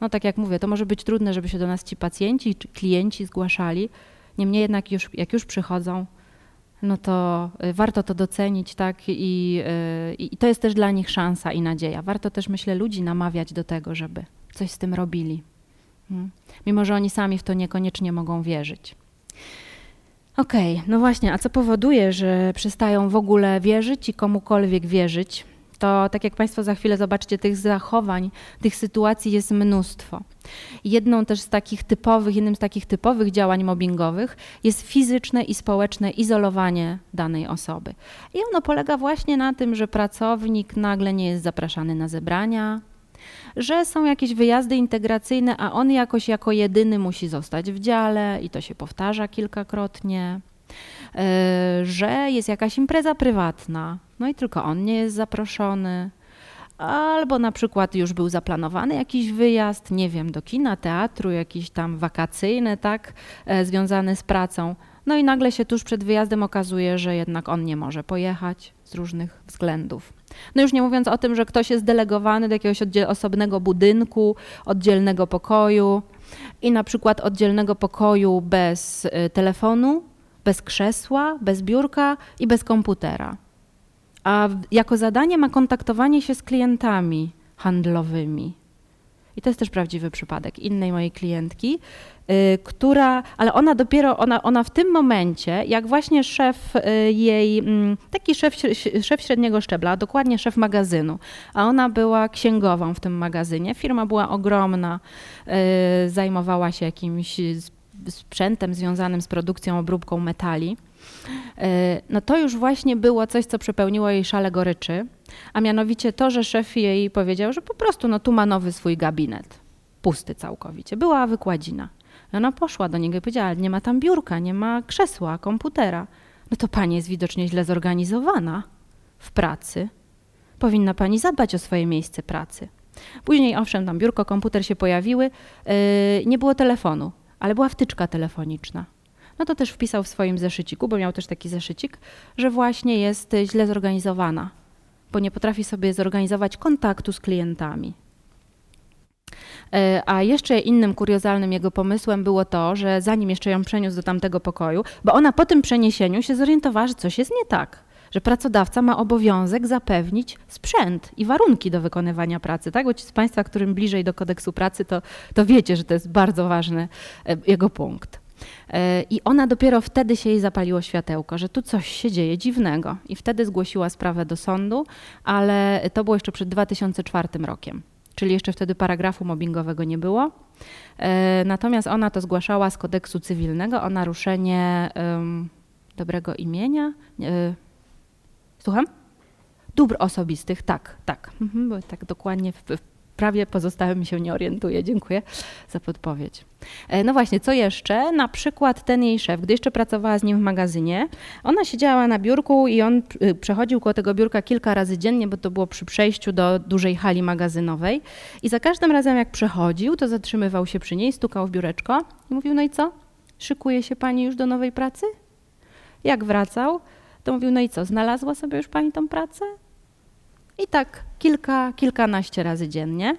[0.00, 2.68] no tak jak mówię, to może być trudne, żeby się do nas ci pacjenci czy
[2.68, 3.88] klienci zgłaszali.
[4.38, 6.06] Niemniej jednak, już, jak już przychodzą,
[6.82, 8.96] no to warto to docenić, tak?
[9.08, 9.62] I,
[10.18, 12.02] I to jest też dla nich szansa i nadzieja.
[12.02, 14.24] Warto też, myślę, ludzi namawiać do tego, żeby
[14.54, 15.42] coś z tym robili.
[16.08, 16.30] Hmm.
[16.66, 18.94] Mimo, że oni sami w to niekoniecznie mogą wierzyć.
[20.36, 25.44] Okej, okay, no właśnie, a co powoduje, że przestają w ogóle wierzyć i komukolwiek wierzyć?
[25.76, 30.20] To tak jak Państwo za chwilę zobaczycie, tych zachowań, tych sytuacji jest mnóstwo.
[30.84, 36.10] Jedną też z takich typowych, jednym z takich typowych działań mobbingowych jest fizyczne i społeczne
[36.10, 37.94] izolowanie danej osoby.
[38.34, 42.80] I ono polega właśnie na tym, że pracownik nagle nie jest zapraszany na zebrania,
[43.56, 48.50] że są jakieś wyjazdy integracyjne, a on jakoś jako jedyny musi zostać w dziale i
[48.50, 50.40] to się powtarza kilkakrotnie,
[51.82, 56.10] że jest jakaś impreza prywatna, no i tylko on nie jest zaproszony.
[56.78, 61.98] Albo na przykład już był zaplanowany jakiś wyjazd, nie wiem, do kina, teatru, jakiś tam
[61.98, 63.12] wakacyjny, tak,
[63.46, 64.74] e, związany z pracą.
[65.06, 68.94] No i nagle się tuż przed wyjazdem okazuje, że jednak on nie może pojechać z
[68.94, 70.12] różnych względów.
[70.54, 74.36] No już nie mówiąc o tym, że ktoś jest delegowany do jakiegoś osobnego budynku,
[74.66, 76.02] oddzielnego pokoju
[76.62, 80.02] i na przykład oddzielnego pokoju bez y, telefonu,
[80.46, 83.36] bez krzesła, bez biurka i bez komputera.
[84.24, 88.52] A jako zadanie ma kontaktowanie się z klientami handlowymi.
[89.36, 91.78] I to jest też prawdziwy przypadek innej mojej klientki,
[92.30, 97.58] y, która, ale ona dopiero, ona, ona w tym momencie, jak właśnie szef y, jej,
[97.58, 98.56] mm, taki szef,
[99.02, 101.18] szef średniego szczebla, dokładnie szef magazynu,
[101.54, 105.00] a ona była księgową w tym magazynie, firma była ogromna,
[106.06, 107.40] y, zajmowała się jakimś
[108.08, 110.76] sprzętem związanym z produkcją, obróbką metali.
[112.10, 115.06] No to już właśnie było coś, co przepełniło jej szale goryczy,
[115.52, 118.96] a mianowicie to, że szef jej powiedział, że po prostu no tu ma nowy swój
[118.96, 119.60] gabinet,
[120.02, 120.96] pusty całkowicie.
[120.96, 121.88] Była wykładzina.
[122.32, 126.06] I ona poszła do niego i powiedziała, nie ma tam biurka, nie ma krzesła, komputera.
[126.50, 128.62] No to pani jest widocznie źle zorganizowana
[129.18, 129.88] w pracy.
[130.58, 132.68] Powinna pani zadbać o swoje miejsce pracy.
[133.24, 135.24] Później, owszem, tam biurko, komputer się pojawiły,
[135.66, 135.72] yy,
[136.26, 138.84] nie było telefonu, ale była wtyczka telefoniczna.
[139.38, 141.98] No to też wpisał w swoim zeszyciku, bo miał też taki zeszycik,
[142.36, 144.50] że właśnie jest źle zorganizowana,
[145.12, 147.94] bo nie potrafi sobie zorganizować kontaktu z klientami.
[149.72, 154.02] E, a jeszcze innym kuriozalnym jego pomysłem było to, że zanim jeszcze ją przeniósł do
[154.02, 158.20] tamtego pokoju, bo ona po tym przeniesieniu się zorientowała, że coś jest nie tak, że
[158.20, 162.72] pracodawca ma obowiązek zapewnić sprzęt i warunki do wykonywania pracy.
[162.72, 162.86] Tak?
[162.86, 165.02] Bo ci z Państwa, którym bliżej do kodeksu pracy, to,
[165.34, 166.88] to wiecie, że to jest bardzo ważny
[167.26, 168.20] e, jego punkt.
[168.70, 172.96] E, I ona dopiero wtedy się jej zapaliło światełko, że tu coś się dzieje dziwnego.
[173.08, 174.86] I wtedy zgłosiła sprawę do sądu,
[175.24, 177.82] ale to było jeszcze przed 2004 rokiem.
[178.14, 180.30] Czyli jeszcze wtedy paragrafu mobbingowego nie było.
[180.98, 185.48] E, natomiast ona to zgłaszała z kodeksu cywilnego o naruszenie um,
[185.96, 186.92] dobrego imienia.
[188.66, 188.86] Słucham?
[189.76, 191.30] Dóbr osobistych, tak, tak.
[191.40, 192.80] Mhm, bo tak dokładnie w, w
[193.16, 194.84] prawie pozostałym się nie orientuję.
[194.84, 195.22] Dziękuję
[195.68, 196.44] za podpowiedź.
[196.88, 198.12] E, no właśnie, co jeszcze?
[198.12, 201.08] Na przykład ten jej szef, gdy jeszcze pracowała z nim w magazynie,
[201.44, 205.36] ona siedziała na biurku i on y, przechodził koło tego biurka kilka razy dziennie, bo
[205.36, 208.02] to było przy przejściu do dużej hali magazynowej.
[208.42, 212.34] I za każdym razem, jak przechodził, to zatrzymywał się przy niej, stukał w biureczko i
[212.34, 212.92] mówił: No i co?
[213.38, 215.06] Szykuje się pani już do nowej pracy?
[216.04, 216.80] Jak wracał,
[217.26, 217.84] to mówił: No i co?
[217.84, 219.44] Znalazła sobie już pani tą pracę?
[220.58, 223.16] I tak kilka, kilkanaście razy dziennie.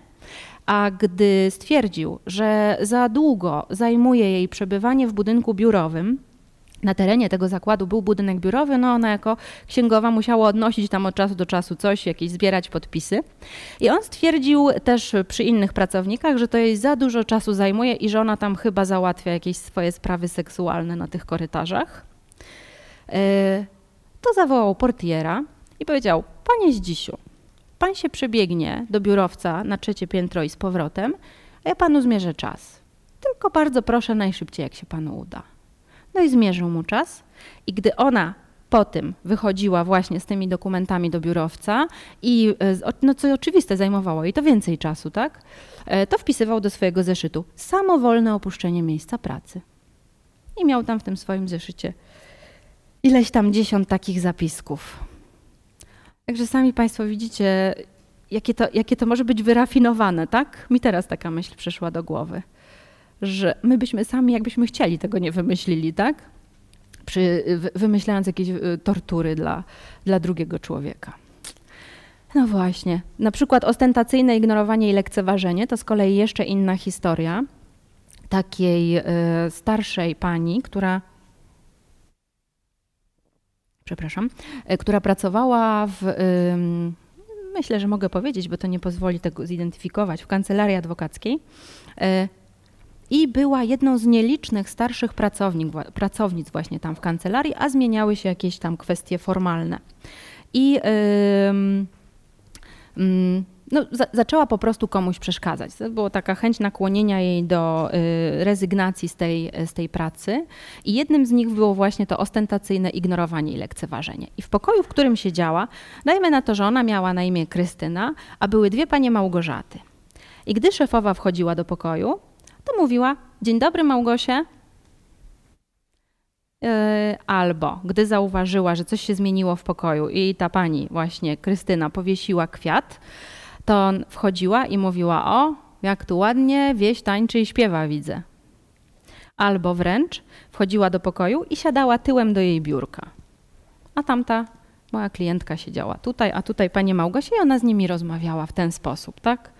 [0.65, 6.19] A gdy stwierdził, że za długo zajmuje jej przebywanie w budynku biurowym,
[6.83, 9.37] na terenie tego zakładu był budynek biurowy, no ona jako
[9.67, 13.19] księgowa musiała odnosić tam od czasu do czasu coś, jakieś zbierać podpisy.
[13.79, 18.09] I on stwierdził też przy innych pracownikach, że to jej za dużo czasu zajmuje i
[18.09, 22.05] że ona tam chyba załatwia jakieś swoje sprawy seksualne na tych korytarzach.
[24.27, 25.43] To zawołał portiera
[25.79, 27.17] i powiedział: Panie Zdzisiu,
[27.79, 31.15] Pan się przebiegnie do biurowca na trzecie piętro i z powrotem,
[31.63, 32.79] a ja panu zmierzę czas.
[33.21, 35.43] Tylko bardzo proszę najszybciej, jak się panu uda.
[36.13, 37.23] No i zmierzył mu czas
[37.67, 38.33] i gdy ona
[38.69, 41.87] po tym wychodziła właśnie z tymi dokumentami do biurowca
[42.21, 45.41] i e, no co oczywiste zajmowało jej to więcej czasu, tak?
[45.85, 49.61] E, to wpisywał do swojego zeszytu samowolne opuszczenie miejsca pracy.
[50.57, 51.93] I miał tam w tym swoim zeszycie
[53.07, 55.03] ileś tam dziesiąt takich zapisków.
[56.25, 57.75] Także sami Państwo widzicie,
[58.31, 60.67] jakie to, jakie to może być wyrafinowane, tak?
[60.69, 62.41] Mi teraz taka myśl przyszła do głowy,
[63.21, 66.15] że my byśmy sami, jakbyśmy chcieli, tego nie wymyślili, tak?
[67.05, 67.43] Przy,
[67.75, 69.63] wymyślając jakieś y, tortury dla,
[70.05, 71.13] dla drugiego człowieka.
[72.35, 73.01] No właśnie.
[73.19, 77.43] Na przykład ostentacyjne ignorowanie i lekceważenie to z kolei jeszcze inna historia
[78.29, 79.03] takiej y,
[79.49, 81.01] starszej pani, która
[83.87, 84.29] przepraszam,
[84.65, 86.13] e, która pracowała w,
[87.55, 91.39] myślę, że mogę powiedzieć, bo to nie pozwoli tego zidentyfikować, w kancelarii adwokackiej
[92.01, 92.27] e,
[93.09, 98.29] i była jedną z nielicznych starszych pracownik, pracownic właśnie tam w kancelarii, a zmieniały się
[98.29, 99.79] jakieś tam kwestie formalne.
[100.53, 100.81] I yy,
[102.97, 105.75] yy, no, za, zaczęła po prostu komuś przeszkadzać.
[105.75, 110.45] To była taka chęć nakłonienia jej do y, rezygnacji z tej, z tej pracy
[110.85, 114.27] i jednym z nich było właśnie to ostentacyjne ignorowanie i lekceważenie.
[114.37, 115.67] I w pokoju, w którym siedziała,
[116.05, 119.79] dajmy na to, że ona miała na imię Krystyna, a były dwie panie Małgorzaty.
[120.45, 122.19] I gdy szefowa wchodziła do pokoju,
[122.63, 124.45] to mówiła: Dzień dobry, Małgosie.
[126.61, 126.69] Yy,
[127.27, 132.47] albo gdy zauważyła, że coś się zmieniło w pokoju i ta pani, właśnie Krystyna, powiesiła
[132.47, 132.99] kwiat,
[133.67, 138.21] to wchodziła i mówiła: O, jak tu ładnie wieś tańczy i śpiewa, widzę.
[139.37, 143.01] Albo wręcz wchodziła do pokoju i siadała tyłem do jej biurka.
[143.95, 144.45] A tamta
[144.91, 148.71] moja klientka siedziała tutaj, a tutaj pani Małgosia i ona z nimi rozmawiała w ten
[148.71, 149.51] sposób, tak?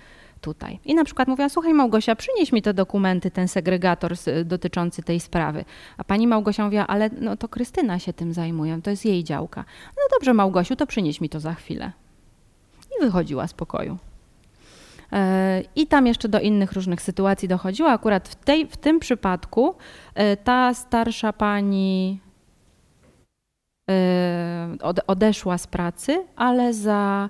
[0.42, 0.80] Tutaj.
[0.86, 4.14] I na przykład mówiła, słuchaj Małgosia, przynieś mi te dokumenty, ten segregator
[4.46, 5.66] dotyczący tej sprawy.
[5.98, 9.66] A pani Małgosia mówiła, ale no to Krystyna się tym zajmuje, to jest jej działka.
[9.98, 11.92] No dobrze Małgosiu, to przynieś mi to za chwilę
[13.02, 13.98] wychodziła z pokoju.
[15.76, 17.90] I tam jeszcze do innych różnych sytuacji dochodziło.
[17.90, 19.76] Akurat w, tej, w tym przypadku
[20.44, 22.20] ta starsza pani
[25.08, 27.30] odeszła z pracy, ale za,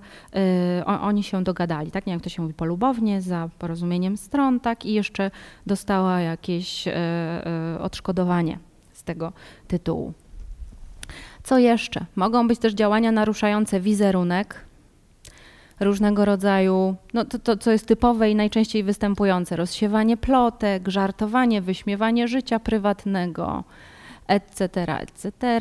[1.02, 2.06] oni się dogadali, tak?
[2.06, 4.86] Nie jak to się mówi, polubownie, za porozumieniem stron, tak?
[4.86, 5.32] I jeszcze
[5.66, 6.86] dostała jakieś
[7.80, 8.60] odszkodowanie
[8.94, 9.34] z tego
[9.68, 10.14] tytułu.
[11.44, 12.06] Co jeszcze?
[12.16, 14.67] Mogą być też działania naruszające wizerunek,
[15.80, 22.28] różnego rodzaju, no to, to co jest typowe i najczęściej występujące, rozsiewanie plotek, żartowanie, wyśmiewanie
[22.28, 23.64] życia prywatnego,
[24.28, 25.60] etc., etc.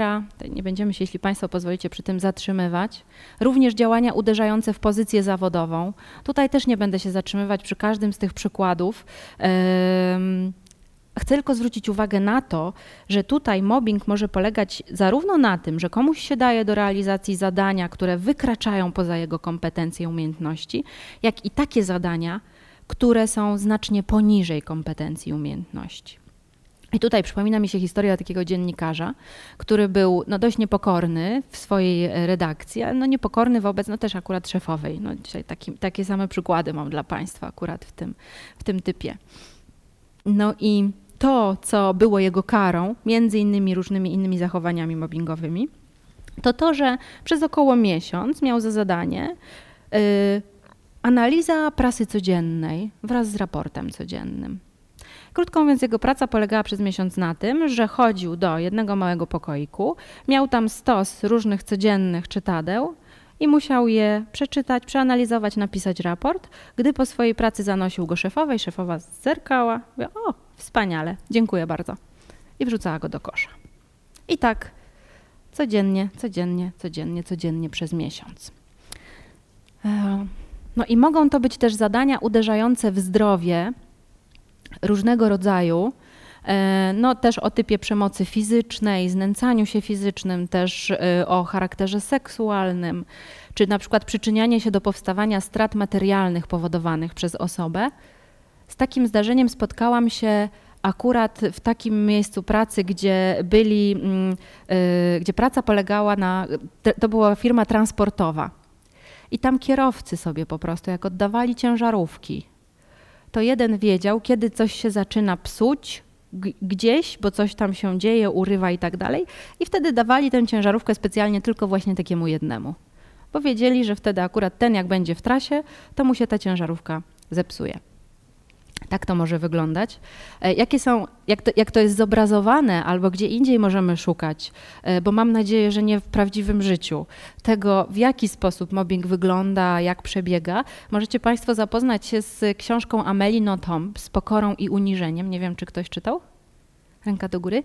[0.51, 3.05] Nie będziemy się, jeśli Państwo pozwolicie, przy tym zatrzymywać.
[3.41, 5.93] Również działania uderzające w pozycję zawodową.
[6.25, 9.05] Tutaj też nie będę się zatrzymywać przy każdym z tych przykładów.
[11.19, 12.73] Chcę tylko zwrócić uwagę na to,
[13.09, 17.89] że tutaj mobbing może polegać zarówno na tym, że komuś się daje do realizacji zadania,
[17.89, 20.85] które wykraczają poza jego kompetencje i umiejętności,
[21.23, 22.41] jak i takie zadania,
[22.87, 26.19] które są znacznie poniżej kompetencji i umiejętności.
[26.93, 29.15] I tutaj przypomina mi się historia takiego dziennikarza,
[29.57, 34.49] który był no, dość niepokorny w swojej redakcji, ale no, niepokorny wobec no, też akurat
[34.49, 35.01] szefowej.
[35.01, 38.15] No, dzisiaj taki, takie same przykłady mam dla Państwa akurat w tym,
[38.59, 39.17] w tym typie.
[40.27, 45.69] No i to, co było jego karą, między innymi różnymi innymi zachowaniami mobbingowymi,
[46.43, 49.37] to to, że przez około miesiąc miał za zadanie
[49.93, 49.99] yy,
[51.03, 54.59] analiza prasy codziennej wraz z raportem codziennym.
[55.33, 59.97] Krótko mówiąc, jego praca polegała przez miesiąc na tym, że chodził do jednego małego pokoiku,
[60.29, 62.95] miał tam stos różnych codziennych czytadeł
[63.41, 66.49] i musiał je przeczytać, przeanalizować, napisać raport.
[66.77, 71.97] Gdy po swojej pracy zanosił go szefowej, szefowa zerkała, mówiła, o, wspaniale, dziękuję bardzo.
[72.59, 73.49] I wrzucała go do kosza.
[74.29, 74.71] I tak
[75.53, 78.53] codziennie, codziennie, codziennie, codziennie przez miesiąc.
[79.85, 80.27] E,
[80.77, 83.73] no i mogą to być też zadania uderzające w zdrowie
[84.83, 85.93] różnego rodzaju,
[86.45, 93.05] e, no też o typie przemocy fizycznej, znęcaniu się fizycznym, też e, o charakterze seksualnym,
[93.55, 97.91] czy na przykład przyczynianie się do powstawania strat materialnych powodowanych przez osobę.
[98.69, 100.49] Z takim zdarzeniem spotkałam się
[100.83, 104.37] akurat w takim miejscu pracy, gdzie byli, mm,
[104.69, 106.47] e, gdzie praca polegała na,
[107.01, 108.51] to była firma transportowa.
[109.31, 112.47] I tam kierowcy sobie po prostu, jak oddawali ciężarówki,
[113.33, 116.03] to jeden wiedział, kiedy coś się zaczyna psuć
[116.63, 119.27] gdzieś, bo coś tam się dzieje, urywa i tak dalej.
[119.61, 122.75] I wtedy dawali tę ciężarówkę specjalnie tylko właśnie takiemu jednemu.
[123.33, 125.63] Bo wiedzieli, że wtedy akurat ten, jak będzie w trasie,
[125.95, 127.79] to mu się ta ciężarówka zepsuje.
[128.89, 130.01] Tak to może wyglądać.
[130.41, 134.53] E, jakie są, jak, to, jak to jest zobrazowane, albo gdzie indziej możemy szukać,
[134.83, 137.07] e, bo mam nadzieję, że nie w prawdziwym życiu,
[137.43, 143.41] tego w jaki sposób mobbing wygląda, jak przebiega, możecie Państwo zapoznać się z książką Amelie
[143.41, 145.31] Nothomb z pokorą i uniżeniem.
[145.31, 146.21] Nie wiem, czy ktoś czytał?
[147.07, 147.63] Ręka do góry?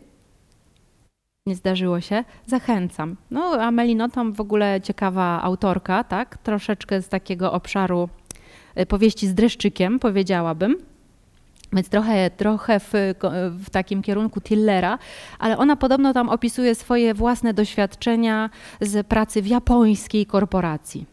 [1.46, 2.24] Nie zdarzyło się?
[2.46, 3.16] Zachęcam.
[3.32, 6.38] No, Amelie Nothomb w ogóle ciekawa autorka, tak?
[6.38, 8.10] Troszeczkę z takiego obszaru
[8.76, 10.91] e, powieści z dreszczykiem, powiedziałabym.
[11.74, 12.92] Więc trochę, trochę w,
[13.52, 15.00] w, takim kierunku Tillera,
[15.40, 18.50] ale ona podobno tam opisuje swoje własne doświadczenia
[18.82, 21.06] z pracy w japońskiej korporacji.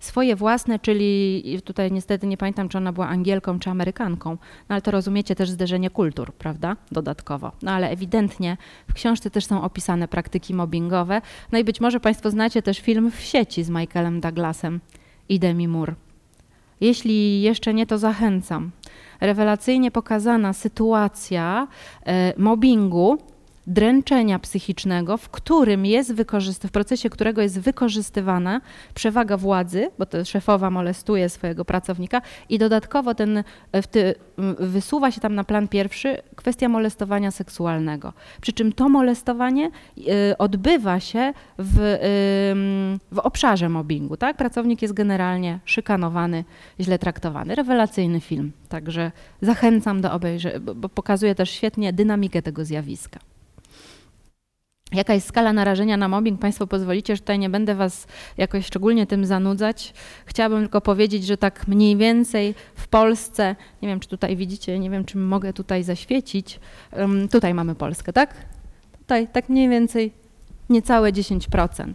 [0.00, 4.82] Swoje własne, czyli tutaj niestety nie pamiętam, czy ona była Angielką czy Amerykanką, no ale
[4.82, 6.76] to rozumiecie też zderzenie kultur, prawda?
[6.92, 7.52] Dodatkowo.
[7.62, 8.56] No ale ewidentnie
[8.88, 11.22] w książce też są opisane praktyki mobbingowe.
[11.52, 14.80] No i być może Państwo znacie też film w sieci z Michaelem Douglasem
[15.28, 15.94] i Demi Moore.
[16.80, 18.70] Jeśli jeszcze nie, to zachęcam
[19.20, 21.66] rewelacyjnie pokazana sytuacja
[22.06, 23.18] e, mobbingu,
[23.70, 28.60] dręczenia psychicznego, w którym jest wykorzyst- w procesie którego jest wykorzystywana
[28.94, 33.44] przewaga władzy, bo to szefowa molestuje swojego pracownika i dodatkowo ten,
[33.90, 34.14] ty,
[34.58, 38.12] wysuwa się tam na plan pierwszy kwestia molestowania seksualnego.
[38.40, 41.98] Przy czym to molestowanie y, odbywa się w,
[43.12, 44.16] w obszarze mobbingu.
[44.16, 44.36] Tak?
[44.36, 46.44] Pracownik jest generalnie szykanowany,
[46.80, 47.54] źle traktowany.
[47.54, 49.12] Rewelacyjny film, także
[49.42, 53.29] zachęcam do obejrzenia, bo pokazuje też świetnie dynamikę tego zjawiska.
[54.92, 56.40] Jaka jest skala narażenia na mobbing?
[56.40, 59.94] Państwo pozwolicie, że tutaj nie będę Was jakoś szczególnie tym zanudzać.
[60.26, 64.90] Chciałabym tylko powiedzieć, że tak mniej więcej w Polsce, nie wiem czy tutaj widzicie, nie
[64.90, 66.60] wiem czy mogę tutaj zaświecić,
[67.30, 68.34] tutaj mamy Polskę, tak?
[68.98, 70.12] Tutaj tak mniej więcej
[70.70, 71.92] niecałe 10%.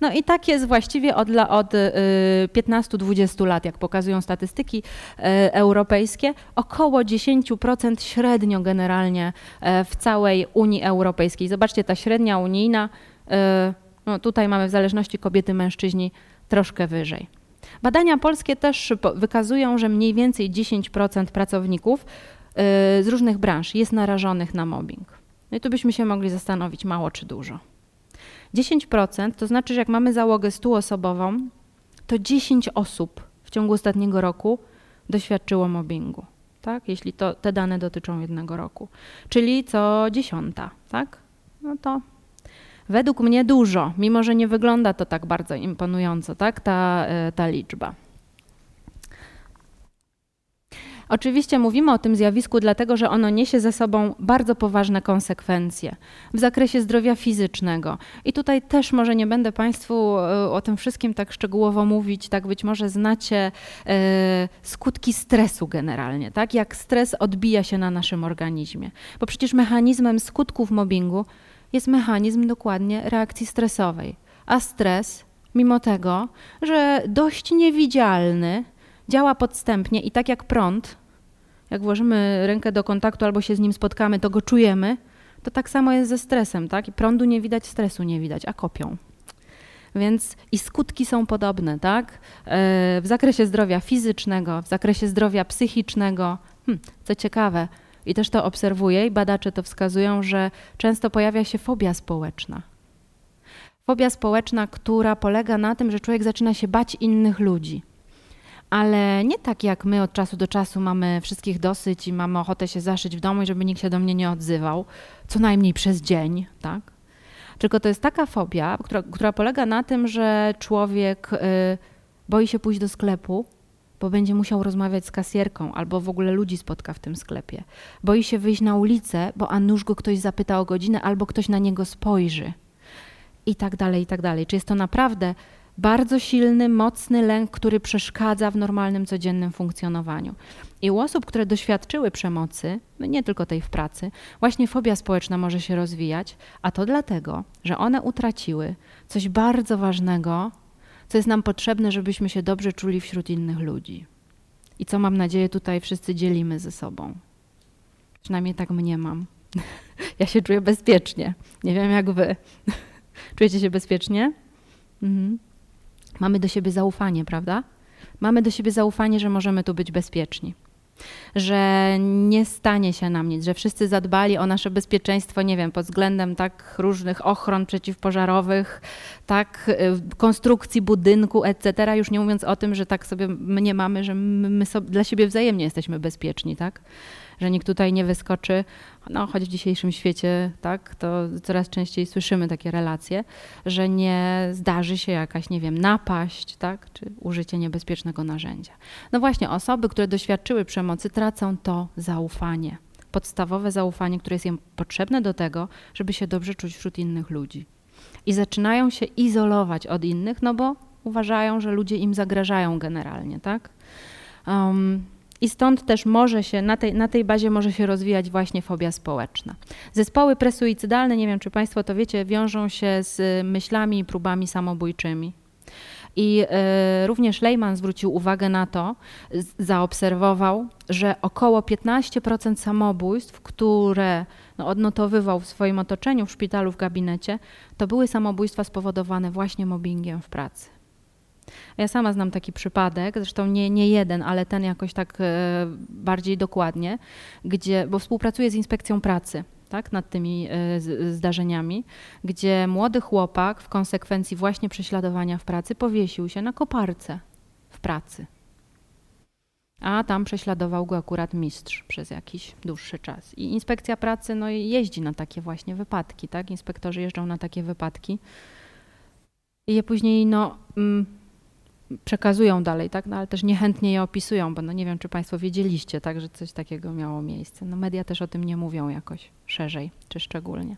[0.00, 6.34] No i tak jest właściwie od, od 15-20 y, lat, jak pokazują statystyki y, europejskie,
[6.54, 11.48] około 10% średnio generalnie e, w całej Unii Europejskiej.
[11.48, 12.88] Zobaczcie, ta średnia unijna,
[13.26, 13.30] y,
[14.06, 16.12] no tutaj mamy w zależności kobiety, mężczyźni
[16.48, 17.26] troszkę wyżej.
[17.82, 22.06] Badania polskie też wykazują, że mniej więcej 10% pracowników
[23.02, 25.08] z różnych branż jest narażonych na mobbing.
[25.50, 27.58] No i tu byśmy się mogli zastanowić, mało czy dużo.
[28.54, 31.38] 10% to znaczy, że jak mamy załogę stuosobową,
[32.06, 34.58] to 10 osób w ciągu ostatniego roku
[35.10, 36.24] doświadczyło mobbingu,
[36.62, 36.88] tak?
[36.88, 38.88] jeśli to, te dane dotyczą jednego roku.
[39.28, 41.18] Czyli co dziesiąta, tak?
[41.62, 42.00] No to
[42.88, 46.60] według mnie dużo, mimo że nie wygląda to tak bardzo imponująco, tak?
[46.60, 47.94] ta, e, ta liczba.
[51.12, 55.96] Oczywiście mówimy o tym zjawisku dlatego, że ono niesie ze sobą bardzo poważne konsekwencje
[56.34, 57.98] w zakresie zdrowia fizycznego.
[58.24, 62.46] I tutaj też może nie będę Państwu e, o tym wszystkim tak szczegółowo mówić, tak
[62.46, 63.52] być może znacie
[63.86, 66.54] e, skutki stresu generalnie, tak?
[66.54, 68.90] Jak stres odbija się na naszym organizmie.
[69.20, 71.24] Bo przecież mechanizmem skutków mobbingu
[71.72, 74.16] jest mechanizm dokładnie reakcji stresowej.
[74.46, 76.28] A stres, mimo tego,
[76.62, 78.64] że dość niewidzialny,
[79.08, 81.01] działa podstępnie i tak jak prąd,
[81.72, 84.96] jak włożymy rękę do kontaktu albo się z nim spotkamy, to go czujemy,
[85.42, 86.88] to tak samo jest ze stresem, tak?
[86.88, 88.96] I prądu nie widać, stresu nie widać, a kopią.
[89.94, 92.12] Więc i skutki są podobne, tak?
[92.12, 92.18] E,
[93.00, 96.38] w zakresie zdrowia fizycznego, w zakresie zdrowia psychicznego.
[96.66, 97.68] Hm, co ciekawe,
[98.06, 102.62] i też to obserwuję i badacze to wskazują, że często pojawia się fobia społeczna.
[103.86, 107.82] Fobia społeczna, która polega na tym, że człowiek zaczyna się bać innych ludzi
[108.72, 112.68] ale nie tak jak my od czasu do czasu mamy wszystkich dosyć i mamy ochotę
[112.68, 114.84] się zaszyć w domu i żeby nikt się do mnie nie odzywał,
[115.28, 116.92] co najmniej przez dzień, tak?
[117.58, 121.38] Tylko to jest taka fobia, która, która polega na tym, że człowiek y,
[122.28, 123.44] boi się pójść do sklepu,
[124.00, 127.64] bo będzie musiał rozmawiać z kasjerką albo w ogóle ludzi spotka w tym sklepie.
[128.04, 131.48] Boi się wyjść na ulicę, bo a nuż go ktoś zapyta o godzinę albo ktoś
[131.48, 132.52] na niego spojrzy.
[133.46, 134.46] I tak dalej, i tak dalej.
[134.46, 135.34] Czy jest to naprawdę
[135.78, 140.34] bardzo silny, mocny lęk, który przeszkadza w normalnym, codziennym funkcjonowaniu.
[140.82, 144.10] I u osób, które doświadczyły przemocy, no nie tylko tej w pracy,
[144.40, 148.74] właśnie fobia społeczna może się rozwijać, a to dlatego, że one utraciły
[149.08, 150.50] coś bardzo ważnego,
[151.08, 154.06] co jest nam potrzebne, żebyśmy się dobrze czuli wśród innych ludzi.
[154.78, 157.14] I co mam nadzieję tutaj wszyscy dzielimy ze sobą.
[158.22, 159.26] Przynajmniej tak mnie mam.
[160.18, 161.34] Ja się czuję bezpiecznie.
[161.64, 162.36] Nie wiem jak wy.
[163.36, 164.32] Czujecie się bezpiecznie?
[165.02, 165.38] Mhm.
[166.22, 167.62] Mamy do siebie zaufanie, prawda?
[168.20, 170.54] Mamy do siebie zaufanie, że możemy tu być bezpieczni.
[171.34, 175.84] Że nie stanie się nam nic, że wszyscy zadbali o nasze bezpieczeństwo, nie wiem, pod
[175.84, 178.80] względem tak różnych ochron przeciwpożarowych,
[179.26, 181.96] tak y, konstrukcji budynku, etc.
[181.96, 185.26] Już nie mówiąc o tym, że tak sobie my mamy, że my sobie, dla siebie
[185.26, 186.80] wzajemnie jesteśmy bezpieczni, tak?
[187.40, 188.64] Że nikt tutaj nie wyskoczy.
[189.10, 193.24] No, choć w dzisiejszym świecie, tak, to coraz częściej słyszymy takie relacje,
[193.66, 198.72] że nie zdarzy się jakaś, nie wiem, napaść, tak, czy użycie niebezpiecznego narzędzia.
[199.12, 202.76] No właśnie, osoby, które doświadczyły przemocy, tracą to zaufanie.
[203.12, 207.66] Podstawowe zaufanie, które jest im potrzebne do tego, żeby się dobrze czuć wśród innych ludzi.
[208.26, 213.70] I zaczynają się izolować od innych, no bo uważają, że ludzie im zagrażają generalnie, tak?
[214.46, 215.04] Um,
[215.42, 218.92] i stąd też może się, na tej, na tej bazie może się rozwijać właśnie fobia
[218.92, 219.54] społeczna.
[219.92, 225.32] Zespoły presuicydalne, nie wiem czy Państwo to wiecie, wiążą się z myślami i próbami samobójczymi.
[226.16, 226.44] I
[227.04, 228.96] y, również Lehman zwrócił uwagę na to,
[229.58, 234.26] zaobserwował, że około 15% samobójstw, które
[234.58, 237.38] no, odnotowywał w swoim otoczeniu, w szpitalu, w gabinecie,
[237.76, 240.81] to były samobójstwa spowodowane właśnie mobbingiem w pracy.
[241.78, 246.36] Ja sama znam taki przypadek, zresztą nie, nie jeden, ale ten jakoś tak e, bardziej
[246.36, 246.98] dokładnie,
[247.44, 249.44] gdzie, bo współpracuję z inspekcją pracy.
[249.68, 250.80] Tak, nad tymi e,
[251.12, 251.84] zdarzeniami,
[252.24, 257.18] gdzie młody chłopak w konsekwencji właśnie prześladowania w pracy powiesił się na koparce
[257.70, 258.26] w pracy.
[259.82, 263.38] A tam prześladował go akurat mistrz przez jakiś dłuższy czas.
[263.38, 266.50] I inspekcja pracy no, jeździ na takie właśnie wypadki, tak?
[266.50, 268.18] Inspektorzy jeżdżą na takie wypadki.
[269.66, 270.58] I je później, no.
[272.04, 273.06] Przekazują dalej, tak?
[273.06, 276.28] No, ale też niechętnie je opisują, bo no nie wiem, czy Państwo wiedzieliście, tak, że
[276.28, 277.64] coś takiego miało miejsce.
[277.64, 280.76] No, media też o tym nie mówią jakoś szerzej czy szczególnie.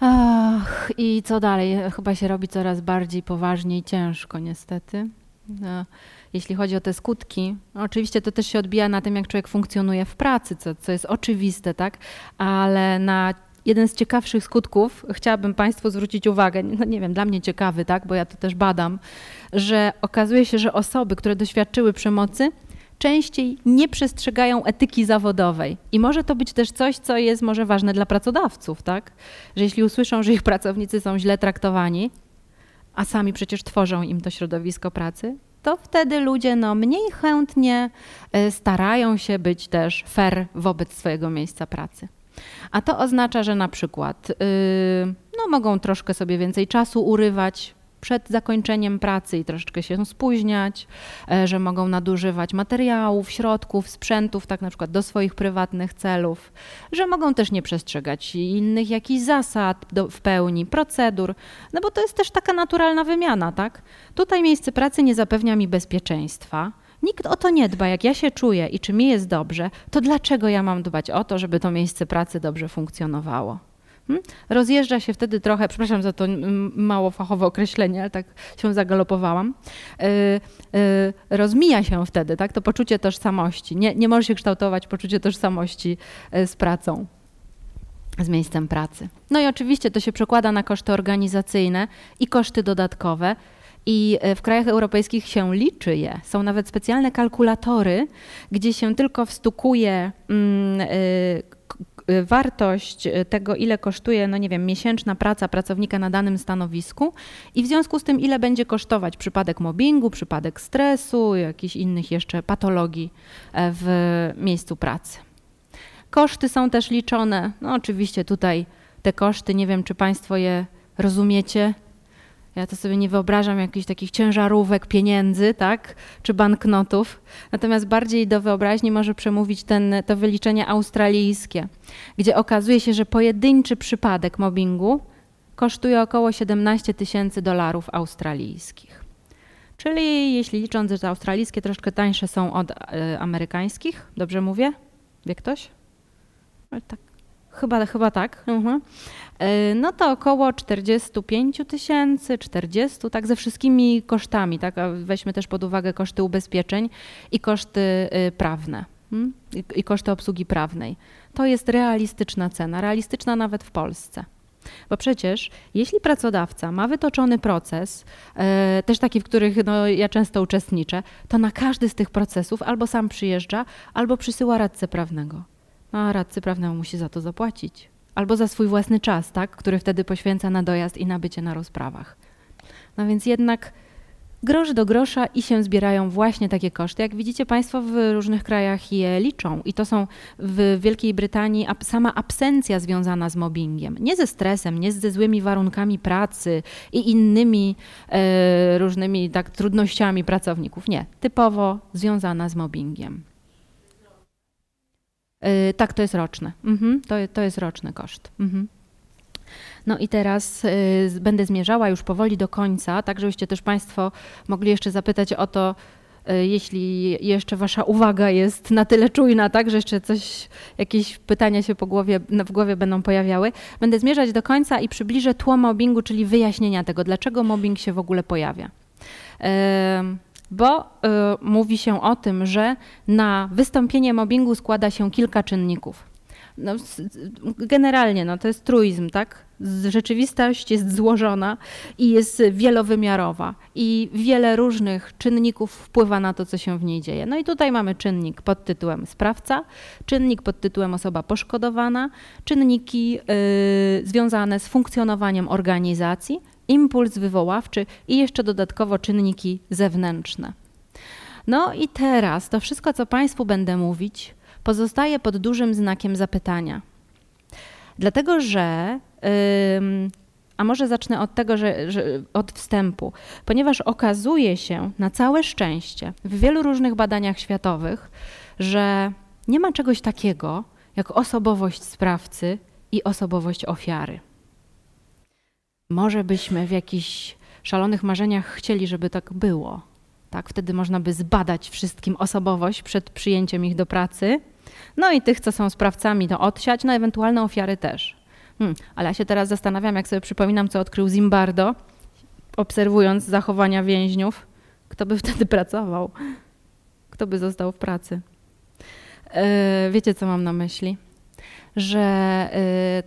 [0.00, 1.90] Ach, I co dalej?
[1.96, 5.08] Chyba się robi coraz bardziej poważnie i ciężko, niestety.
[5.48, 5.84] No,
[6.32, 9.48] jeśli chodzi o te skutki, no oczywiście to też się odbija na tym, jak człowiek
[9.48, 11.98] funkcjonuje w pracy, co, co jest oczywiste, tak?
[12.38, 13.34] Ale na
[13.68, 18.06] jeden z ciekawszych skutków, chciałabym Państwu zwrócić uwagę, no nie wiem, dla mnie ciekawy, tak,
[18.06, 18.98] bo ja to też badam,
[19.52, 22.50] że okazuje się, że osoby, które doświadczyły przemocy,
[22.98, 25.76] częściej nie przestrzegają etyki zawodowej.
[25.92, 29.12] I może to być też coś, co jest może ważne dla pracodawców, tak?
[29.56, 32.10] Że jeśli usłyszą, że ich pracownicy są źle traktowani,
[32.94, 37.90] a sami przecież tworzą im to środowisko pracy, to wtedy ludzie no, mniej chętnie
[38.36, 42.08] y, starają się być też fair wobec swojego miejsca pracy.
[42.70, 48.28] A to oznacza, że na przykład yy, no, mogą troszkę sobie więcej czasu urywać przed
[48.28, 50.86] zakończeniem pracy i troszeczkę się spóźniać,
[51.30, 56.52] e, że mogą nadużywać materiałów, środków, sprzętów, tak na przykład do swoich prywatnych celów,
[56.92, 61.34] że mogą też nie przestrzegać innych jakichś zasad do, w pełni, procedur,
[61.72, 63.82] no bo to jest też taka naturalna wymiana, tak?
[64.14, 66.72] Tutaj miejsce pracy nie zapewnia mi bezpieczeństwa.
[67.02, 70.00] Nikt o to nie dba, jak ja się czuję i czy mi jest dobrze, to
[70.00, 73.58] dlaczego ja mam dbać o to, żeby to miejsce pracy dobrze funkcjonowało?
[74.08, 74.24] Hmm?
[74.48, 76.24] Rozjeżdża się wtedy trochę, przepraszam za to
[76.76, 78.26] mało fachowe określenie, ale tak
[78.62, 79.54] się zagalopowałam.
[80.00, 80.06] Yy,
[80.72, 82.52] yy, rozmija się wtedy, tak?
[82.52, 83.76] To poczucie tożsamości.
[83.76, 85.96] Nie, nie może się kształtować poczucie tożsamości
[86.32, 87.06] yy, z pracą
[88.18, 89.08] z miejscem pracy.
[89.30, 91.88] No i oczywiście to się przekłada na koszty organizacyjne
[92.20, 93.36] i koszty dodatkowe.
[93.90, 96.20] I w krajach europejskich się liczy je.
[96.24, 98.06] Są nawet specjalne kalkulatory,
[98.52, 100.88] gdzie się tylko wstukuje mm,
[102.10, 107.14] Y, wartość y, tego, ile kosztuje, no nie wiem, miesięczna praca pracownika na danym stanowisku
[107.54, 112.42] i w związku z tym, ile będzie kosztować przypadek mobbingu, przypadek stresu, jakichś innych jeszcze
[112.42, 113.12] patologii
[113.52, 113.86] e, w
[114.36, 115.18] miejscu pracy.
[116.10, 117.52] Koszty są też liczone.
[117.60, 118.66] No oczywiście tutaj
[119.02, 120.66] te koszty, nie wiem, czy Państwo je
[120.98, 121.74] rozumiecie,
[122.58, 127.20] ja to sobie nie wyobrażam jakichś takich ciężarówek pieniędzy, tak, czy banknotów.
[127.52, 131.68] Natomiast bardziej do wyobraźni może przemówić ten, to wyliczenie australijskie,
[132.18, 135.00] gdzie okazuje się, że pojedynczy przypadek mobbingu
[135.56, 139.04] kosztuje około 17 tysięcy dolarów australijskich.
[139.76, 142.74] Czyli jeśli licząc, że australijskie troszkę tańsze są od y,
[143.18, 144.72] amerykańskich, dobrze mówię?
[145.26, 145.68] Wie ktoś?
[146.70, 147.07] Tak,
[147.58, 148.44] chyba, chyba tak.
[148.46, 148.80] -huh.
[149.38, 155.64] E, no to około 45 tysięcy, 40, tak ze wszystkimi kosztami, tak, weźmy też pod
[155.64, 156.90] uwagę koszty ubezpieczeń
[157.32, 158.84] i koszty y, prawne.
[159.10, 159.32] Hmm?
[159.76, 160.96] I koszty obsługi prawnej.
[161.34, 164.24] To jest realistyczna cena, realistyczna nawet w Polsce.
[164.90, 168.04] Bo przecież, jeśli pracodawca ma wytoczony proces,
[168.36, 172.62] e, też taki, w których no, ja często uczestniczę, to na każdy z tych procesów
[172.62, 175.42] albo sam przyjeżdża, albo przysyła radcę prawnego.
[175.92, 180.04] A radcy prawnemu musi za to zapłacić albo za swój własny czas, tak, który wtedy
[180.04, 182.16] poświęca na dojazd i na bycie na rozprawach.
[182.96, 183.72] No więc jednak
[184.42, 187.02] grosz do grosza i się zbierają właśnie takie koszty.
[187.02, 190.06] Jak widzicie Państwo w różnych krajach je liczą i to są
[190.38, 193.96] w Wielkiej Brytanii sama absencja związana z mobbingiem.
[194.00, 196.62] Nie ze stresem, nie ze złymi warunkami pracy
[196.92, 197.76] i innymi
[198.08, 200.88] e, różnymi tak, trudnościami pracowników.
[200.88, 203.22] Nie, typowo związana z mobbingiem.
[205.42, 206.52] Yy, tak, to jest roczne.
[206.64, 208.30] Mhm, to, to jest roczny koszt.
[208.40, 208.68] Mhm.
[209.86, 214.12] No i teraz y, będę zmierzała już powoli do końca, tak żebyście też Państwo
[214.48, 215.74] mogli jeszcze zapytać o to,
[216.30, 221.62] y, jeśli jeszcze Wasza uwaga jest na tyle czujna, tak, że jeszcze coś, jakieś pytania
[221.62, 223.52] się po głowie, w głowie będą pojawiały.
[223.80, 227.98] Będę zmierzać do końca i przybliżę tło mobbingu, czyli wyjaśnienia tego, dlaczego mobbing się w
[227.98, 228.66] ogóle pojawia.
[228.66, 230.86] Y, bo y,
[231.40, 232.76] mówi się o tym, że
[233.08, 236.08] na wystąpienie mobbingu składa się kilka czynników.
[236.58, 236.74] No,
[237.58, 239.44] generalnie no, to jest truizm, tak?
[239.88, 241.56] Rzeczywistość jest złożona
[241.98, 247.26] i jest wielowymiarowa i wiele różnych czynników wpływa na to, co się w niej dzieje.
[247.26, 249.64] No i tutaj mamy czynnik pod tytułem sprawca,
[250.06, 252.10] czynnik pod tytułem osoba poszkodowana,
[252.44, 253.20] czynniki yy,
[254.04, 260.52] związane z funkcjonowaniem organizacji impuls wywoławczy i jeszcze dodatkowo czynniki zewnętrzne.
[261.46, 266.82] No i teraz to wszystko, co Państwu będę mówić, pozostaje pod dużym znakiem zapytania.
[267.98, 269.00] Dlatego, że.
[269.22, 270.10] Yy,
[270.56, 273.12] a może zacznę od tego, że, że, od wstępu,
[273.44, 278.10] ponieważ okazuje się na całe szczęście w wielu różnych badaniach światowych,
[278.58, 279.12] że
[279.48, 280.64] nie ma czegoś takiego
[280.96, 282.58] jak osobowość sprawcy
[282.92, 284.20] i osobowość ofiary.
[285.90, 289.82] Może byśmy w jakichś szalonych marzeniach chcieli, żeby tak było.
[290.30, 294.40] Tak, wtedy można by zbadać wszystkim osobowość przed przyjęciem ich do pracy.
[294.96, 298.16] No i tych, co są sprawcami, to odsiać, no ewentualne ofiary też.
[298.58, 301.74] Hmm, ale ja się teraz zastanawiam, jak sobie przypominam, co odkrył Zimbardo,
[302.56, 304.46] obserwując zachowania więźniów.
[304.88, 306.10] Kto by wtedy pracował?
[307.10, 308.20] Kto by został w pracy?
[309.34, 310.96] Yy, wiecie, co mam na myśli?
[311.76, 312.48] Że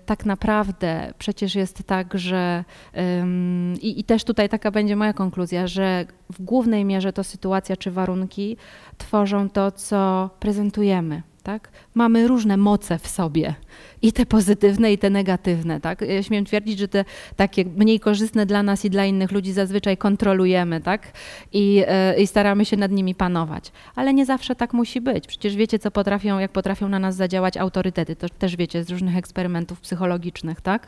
[0.01, 2.63] y, tak naprawdę przecież jest tak, że
[3.81, 7.91] i, i też tutaj taka będzie moja konkluzja, że w głównej mierze to sytuacja czy
[7.91, 8.57] warunki
[8.97, 11.21] tworzą to, co prezentujemy.
[11.43, 11.69] Tak?
[11.95, 13.55] Mamy różne moce w sobie,
[14.01, 15.81] i te pozytywne, i te negatywne.
[15.81, 16.01] Tak?
[16.01, 19.97] Ja śmiem twierdzić, że te takie mniej korzystne dla nas i dla innych ludzi zazwyczaj
[19.97, 21.11] kontrolujemy tak?
[21.53, 21.83] I,
[22.17, 23.71] i staramy się nad nimi panować.
[23.95, 25.27] Ale nie zawsze tak musi być.
[25.27, 28.15] Przecież wiecie, co potrafią, jak potrafią na nas zadziałać autorytety.
[28.15, 30.87] To też wiecie z różnych eksperymentów psychologicznych, tak?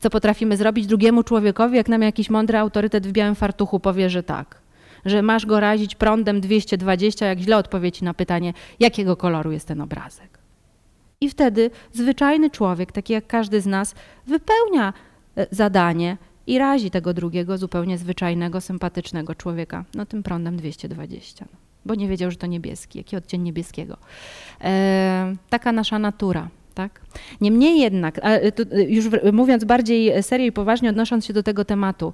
[0.00, 4.22] Co potrafimy zrobić drugiemu człowiekowi, jak nam jakiś mądry autorytet w białym fartuchu powie, że
[4.22, 4.61] tak
[5.04, 9.80] że masz go razić prądem 220, jak źle odpowiedzi na pytanie, jakiego koloru jest ten
[9.80, 10.42] obrazek.
[11.22, 13.94] I wtedy zwyczajny człowiek, taki jak każdy z nas,
[14.26, 14.92] wypełnia
[15.36, 21.44] e, zadanie i razi tego drugiego, zupełnie zwyczajnego, sympatycznego człowieka, no tym prądem 220.
[21.52, 23.96] No, bo nie wiedział, że to niebieski, jaki odcień niebieskiego.
[24.60, 26.48] E, taka nasza natura.
[26.74, 27.00] Tak?
[27.40, 28.40] Niemniej jednak, e,
[28.88, 32.12] już mówiąc bardziej serio i poważnie, odnosząc się do tego tematu,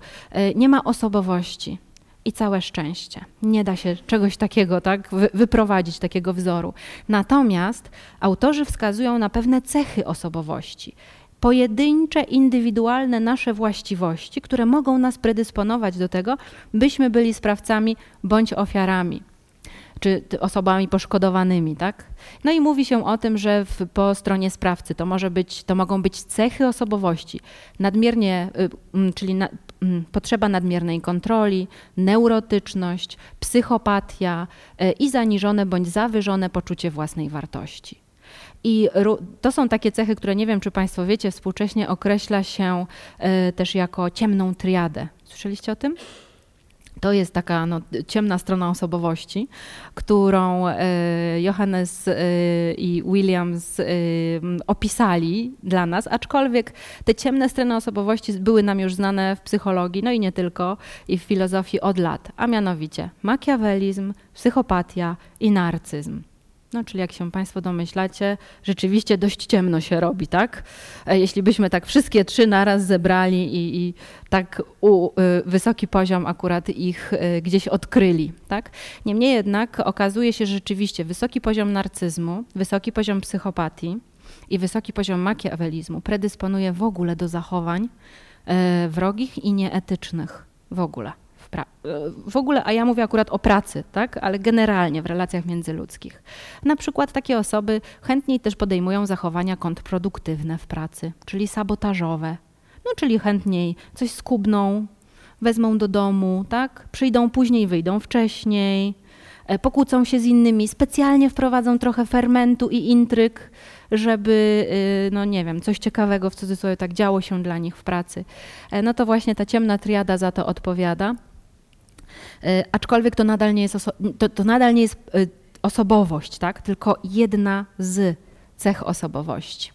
[0.54, 1.78] nie ma osobowości
[2.24, 3.24] i całe szczęście.
[3.42, 6.74] Nie da się czegoś takiego, tak, wyprowadzić takiego wzoru.
[7.08, 7.90] Natomiast
[8.20, 10.94] autorzy wskazują na pewne cechy osobowości,
[11.40, 16.36] pojedyncze, indywidualne nasze właściwości, które mogą nas predysponować do tego,
[16.74, 19.22] byśmy byli sprawcami bądź ofiarami
[20.00, 22.04] czy osobami poszkodowanymi, tak?
[22.44, 25.74] No i mówi się o tym, że w, po stronie sprawcy to może być, to
[25.74, 27.40] mogą być cechy osobowości,
[27.78, 28.50] nadmiernie,
[29.08, 29.48] y, czyli na,
[30.12, 34.46] potrzeba nadmiernej kontroli, neurotyczność, psychopatia
[34.82, 38.00] y, i zaniżone bądź zawyżone poczucie własnej wartości.
[38.64, 38.88] I
[39.40, 42.86] to są takie cechy, które nie wiem, czy Państwo wiecie, współcześnie określa się
[43.48, 45.08] y, też jako ciemną triadę.
[45.24, 45.96] Słyszeliście o tym?
[47.00, 49.48] To jest taka no, ciemna strona osobowości,
[49.94, 52.14] którą e, Johannes e,
[52.72, 53.84] i Williams e,
[54.66, 56.72] opisali dla nas, aczkolwiek
[57.04, 60.76] te ciemne strony osobowości były nam już znane w psychologii, no i nie tylko,
[61.08, 66.22] i w filozofii od lat, a mianowicie makiawelizm, psychopatia i narcyzm.
[66.72, 70.62] No, czyli jak się Państwo domyślacie, rzeczywiście dość ciemno się robi, tak?
[71.06, 73.94] E, jeśli byśmy tak wszystkie trzy naraz zebrali i, i
[74.28, 75.12] tak u, y,
[75.46, 78.70] wysoki poziom akurat ich y, gdzieś odkryli, tak?
[79.06, 83.98] Niemniej jednak okazuje się, że rzeczywiście wysoki poziom narcyzmu, wysoki poziom psychopatii
[84.50, 91.12] i wysoki poziom makiawelizmu predysponuje w ogóle do zachowań y, wrogich i nieetycznych w ogóle
[92.26, 94.18] w ogóle, a ja mówię akurat o pracy, tak?
[94.20, 96.22] ale generalnie w relacjach międzyludzkich.
[96.64, 102.36] Na przykład takie osoby chętniej też podejmują zachowania kontrproduktywne w pracy, czyli sabotażowe.
[102.84, 104.86] No, czyli chętniej coś skubną,
[105.42, 106.88] wezmą do domu, tak?
[106.92, 108.94] Przyjdą później, wyjdą wcześniej,
[109.46, 113.50] e, pokłócą się z innymi, specjalnie wprowadzą trochę fermentu i intryg,
[113.92, 114.66] żeby,
[115.08, 118.24] y, no nie wiem, coś ciekawego w cudzysłowie tak działo się dla nich w pracy.
[118.70, 121.14] E, no to właśnie ta ciemna triada za to odpowiada.
[122.44, 123.76] E, aczkolwiek to nadal nie jest,
[124.18, 125.26] to, to nadal nie jest e,
[125.62, 126.62] osobowość, tak?
[126.62, 128.16] tylko jedna z
[128.56, 129.72] cech osobowości.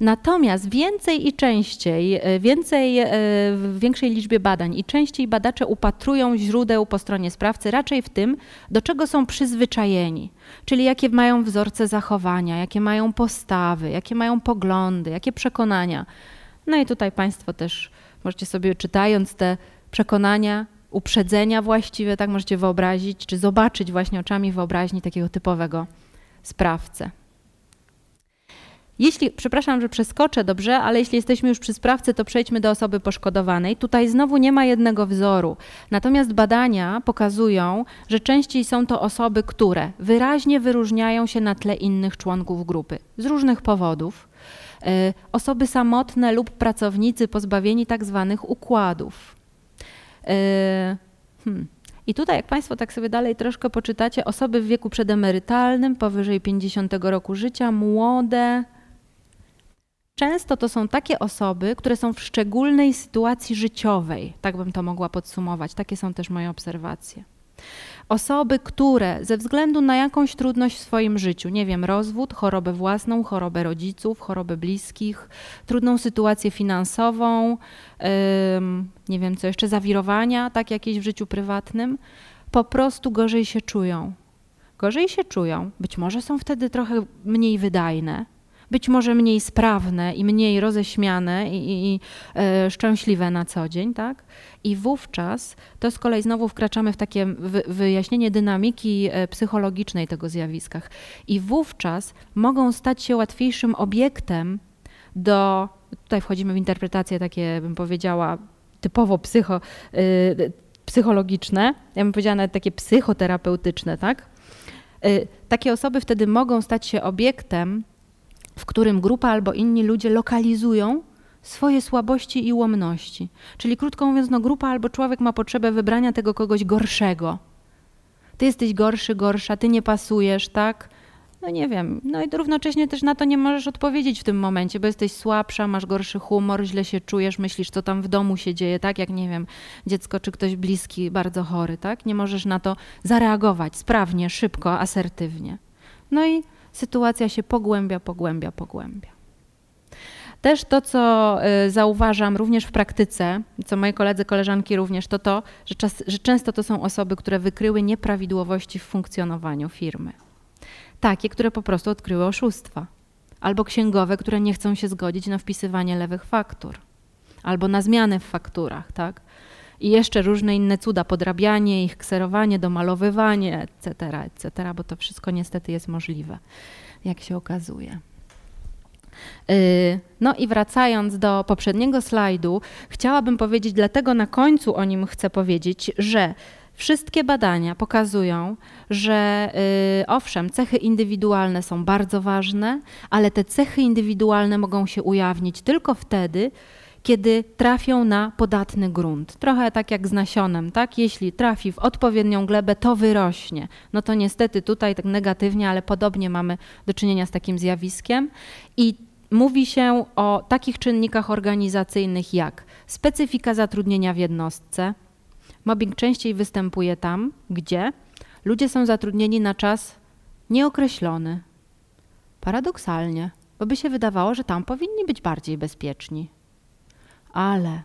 [0.00, 3.04] Natomiast więcej i częściej, e, więcej,
[3.52, 8.36] w większej liczbie badań i częściej badacze upatrują źródeł po stronie sprawcy raczej w tym,
[8.70, 10.30] do czego są przyzwyczajeni,
[10.64, 16.06] czyli jakie mają wzorce zachowania, jakie mają postawy, jakie mają poglądy, jakie przekonania.
[16.66, 17.90] No i tutaj Państwo też
[18.24, 19.56] możecie sobie czytając te
[19.90, 25.86] przekonania uprzedzenia właściwie, tak możecie wyobrazić, czy zobaczyć właśnie oczami wyobraźni takiego typowego
[26.42, 27.10] sprawcę.
[28.98, 33.00] Jeśli, przepraszam, że przeskoczę dobrze, ale jeśli jesteśmy już przy sprawcy, to przejdźmy do osoby
[33.00, 33.76] poszkodowanej.
[33.76, 35.56] Tutaj znowu nie ma jednego wzoru.
[35.90, 42.16] Natomiast badania pokazują, że częściej są to osoby, które wyraźnie wyróżniają się na tle innych
[42.16, 44.28] członków grupy z różnych powodów.
[44.82, 49.43] Y, osoby samotne lub pracownicy pozbawieni tak zwanych układów.
[50.26, 50.96] E,
[51.44, 51.66] hmm.
[52.06, 56.94] I tutaj, jak Państwo tak sobie dalej troszkę poczytacie, osoby w wieku przedemerytalnym, powyżej 50
[57.00, 58.64] roku życia, młode.
[60.14, 65.08] Często to są takie osoby, które są w szczególnej sytuacji życiowej, tak bym to mogła
[65.08, 65.74] podsumować.
[65.74, 67.24] Takie są też moje obserwacje.
[68.08, 73.24] Osoby, które ze względu na jakąś trudność w swoim życiu, nie wiem, rozwód, chorobę własną,
[73.24, 75.28] chorobę rodziców, chorobę bliskich,
[75.66, 77.56] trudną sytuację finansową,
[79.08, 81.98] nie wiem co jeszcze, zawirowania, tak jakieś w życiu prywatnym,
[82.50, 84.12] po prostu gorzej się czują.
[84.78, 88.26] Gorzej się czują, być może są wtedy trochę mniej wydajne,
[88.70, 92.00] być może mniej sprawne i mniej roześmiane i, i, i
[92.36, 94.24] e, szczęśliwe na co dzień, tak?
[94.64, 97.26] I wówczas to z kolei znowu wkraczamy w takie
[97.68, 100.80] wyjaśnienie dynamiki e, psychologicznej tego zjawiska.
[101.28, 104.58] I wówczas mogą stać się łatwiejszym obiektem
[105.16, 105.68] do,
[106.04, 108.38] tutaj wchodzimy w interpretacje takie, bym powiedziała,
[108.80, 109.60] typowo psycho,
[109.94, 110.00] e,
[110.86, 114.26] psychologiczne, ja bym powiedziała nawet takie psychoterapeutyczne, tak?
[115.06, 117.84] Y, takie osoby wtedy mogą stać się obiektem,
[118.56, 121.02] w którym grupa albo inni ludzie lokalizują
[121.42, 123.28] swoje słabości i ułomności.
[123.58, 127.38] Czyli krótko mówiąc, no, grupa albo człowiek ma potrzebę wybrania tego kogoś gorszego.
[128.38, 130.88] Ty jesteś gorszy, gorsza, ty nie pasujesz, tak?
[131.42, 132.00] No nie wiem.
[132.04, 135.68] No i równocześnie też na to nie możesz odpowiedzieć w tym momencie, bo jesteś słabsza,
[135.68, 138.98] masz gorszy humor, źle się czujesz, myślisz, co tam w domu się dzieje, tak?
[138.98, 139.46] Jak nie wiem,
[139.86, 142.06] dziecko czy ktoś bliski, bardzo chory, tak?
[142.06, 145.58] Nie możesz na to zareagować sprawnie, szybko, asertywnie.
[146.10, 146.42] No i
[146.74, 149.08] sytuacja się pogłębia, pogłębia, pogłębia.
[150.40, 155.42] Też to, co y, zauważam również w praktyce, co moi koledzy, koleżanki również, to to,
[155.66, 160.12] że, czas, że często to są osoby, które wykryły nieprawidłowości w funkcjonowaniu firmy.
[161.00, 162.86] Takie, które po prostu odkryły oszustwa.
[163.40, 166.78] Albo księgowe, które nie chcą się zgodzić na wpisywanie lewych faktur.
[167.42, 169.20] Albo na zmiany w fakturach, tak?
[169.80, 175.72] I jeszcze różne inne cuda, podrabianie ich, kserowanie, domalowywanie, etc., etc., bo to wszystko niestety
[175.72, 176.38] jest możliwe,
[177.04, 177.98] jak się okazuje.
[179.50, 185.30] Y, no i wracając do poprzedniego slajdu, chciałabym powiedzieć, dlatego na końcu o nim chcę
[185.30, 186.34] powiedzieć, że
[186.76, 188.56] Wszystkie badania pokazują,
[188.90, 189.50] że
[190.02, 192.80] y, owszem, cechy indywidualne są bardzo ważne,
[193.10, 196.50] ale te cechy indywidualne mogą się ujawnić tylko wtedy,
[197.04, 199.36] kiedy trafią na podatny grunt.
[199.36, 200.98] Trochę tak jak z nasionem, tak?
[200.98, 203.68] Jeśli trafi w odpowiednią glebę, to wyrośnie.
[203.92, 208.30] No to niestety tutaj tak negatywnie, ale podobnie mamy do czynienia z takim zjawiskiem.
[208.76, 208.94] I
[209.30, 214.94] mówi się o takich czynnikach organizacyjnych jak specyfika zatrudnienia w jednostce.
[215.64, 217.92] Mobbing częściej występuje tam, gdzie
[218.44, 219.94] ludzie są zatrudnieni na czas
[220.50, 221.40] nieokreślony.
[222.40, 226.33] Paradoksalnie, bo by się wydawało, że tam powinni być bardziej bezpieczni.
[227.34, 227.82] Ale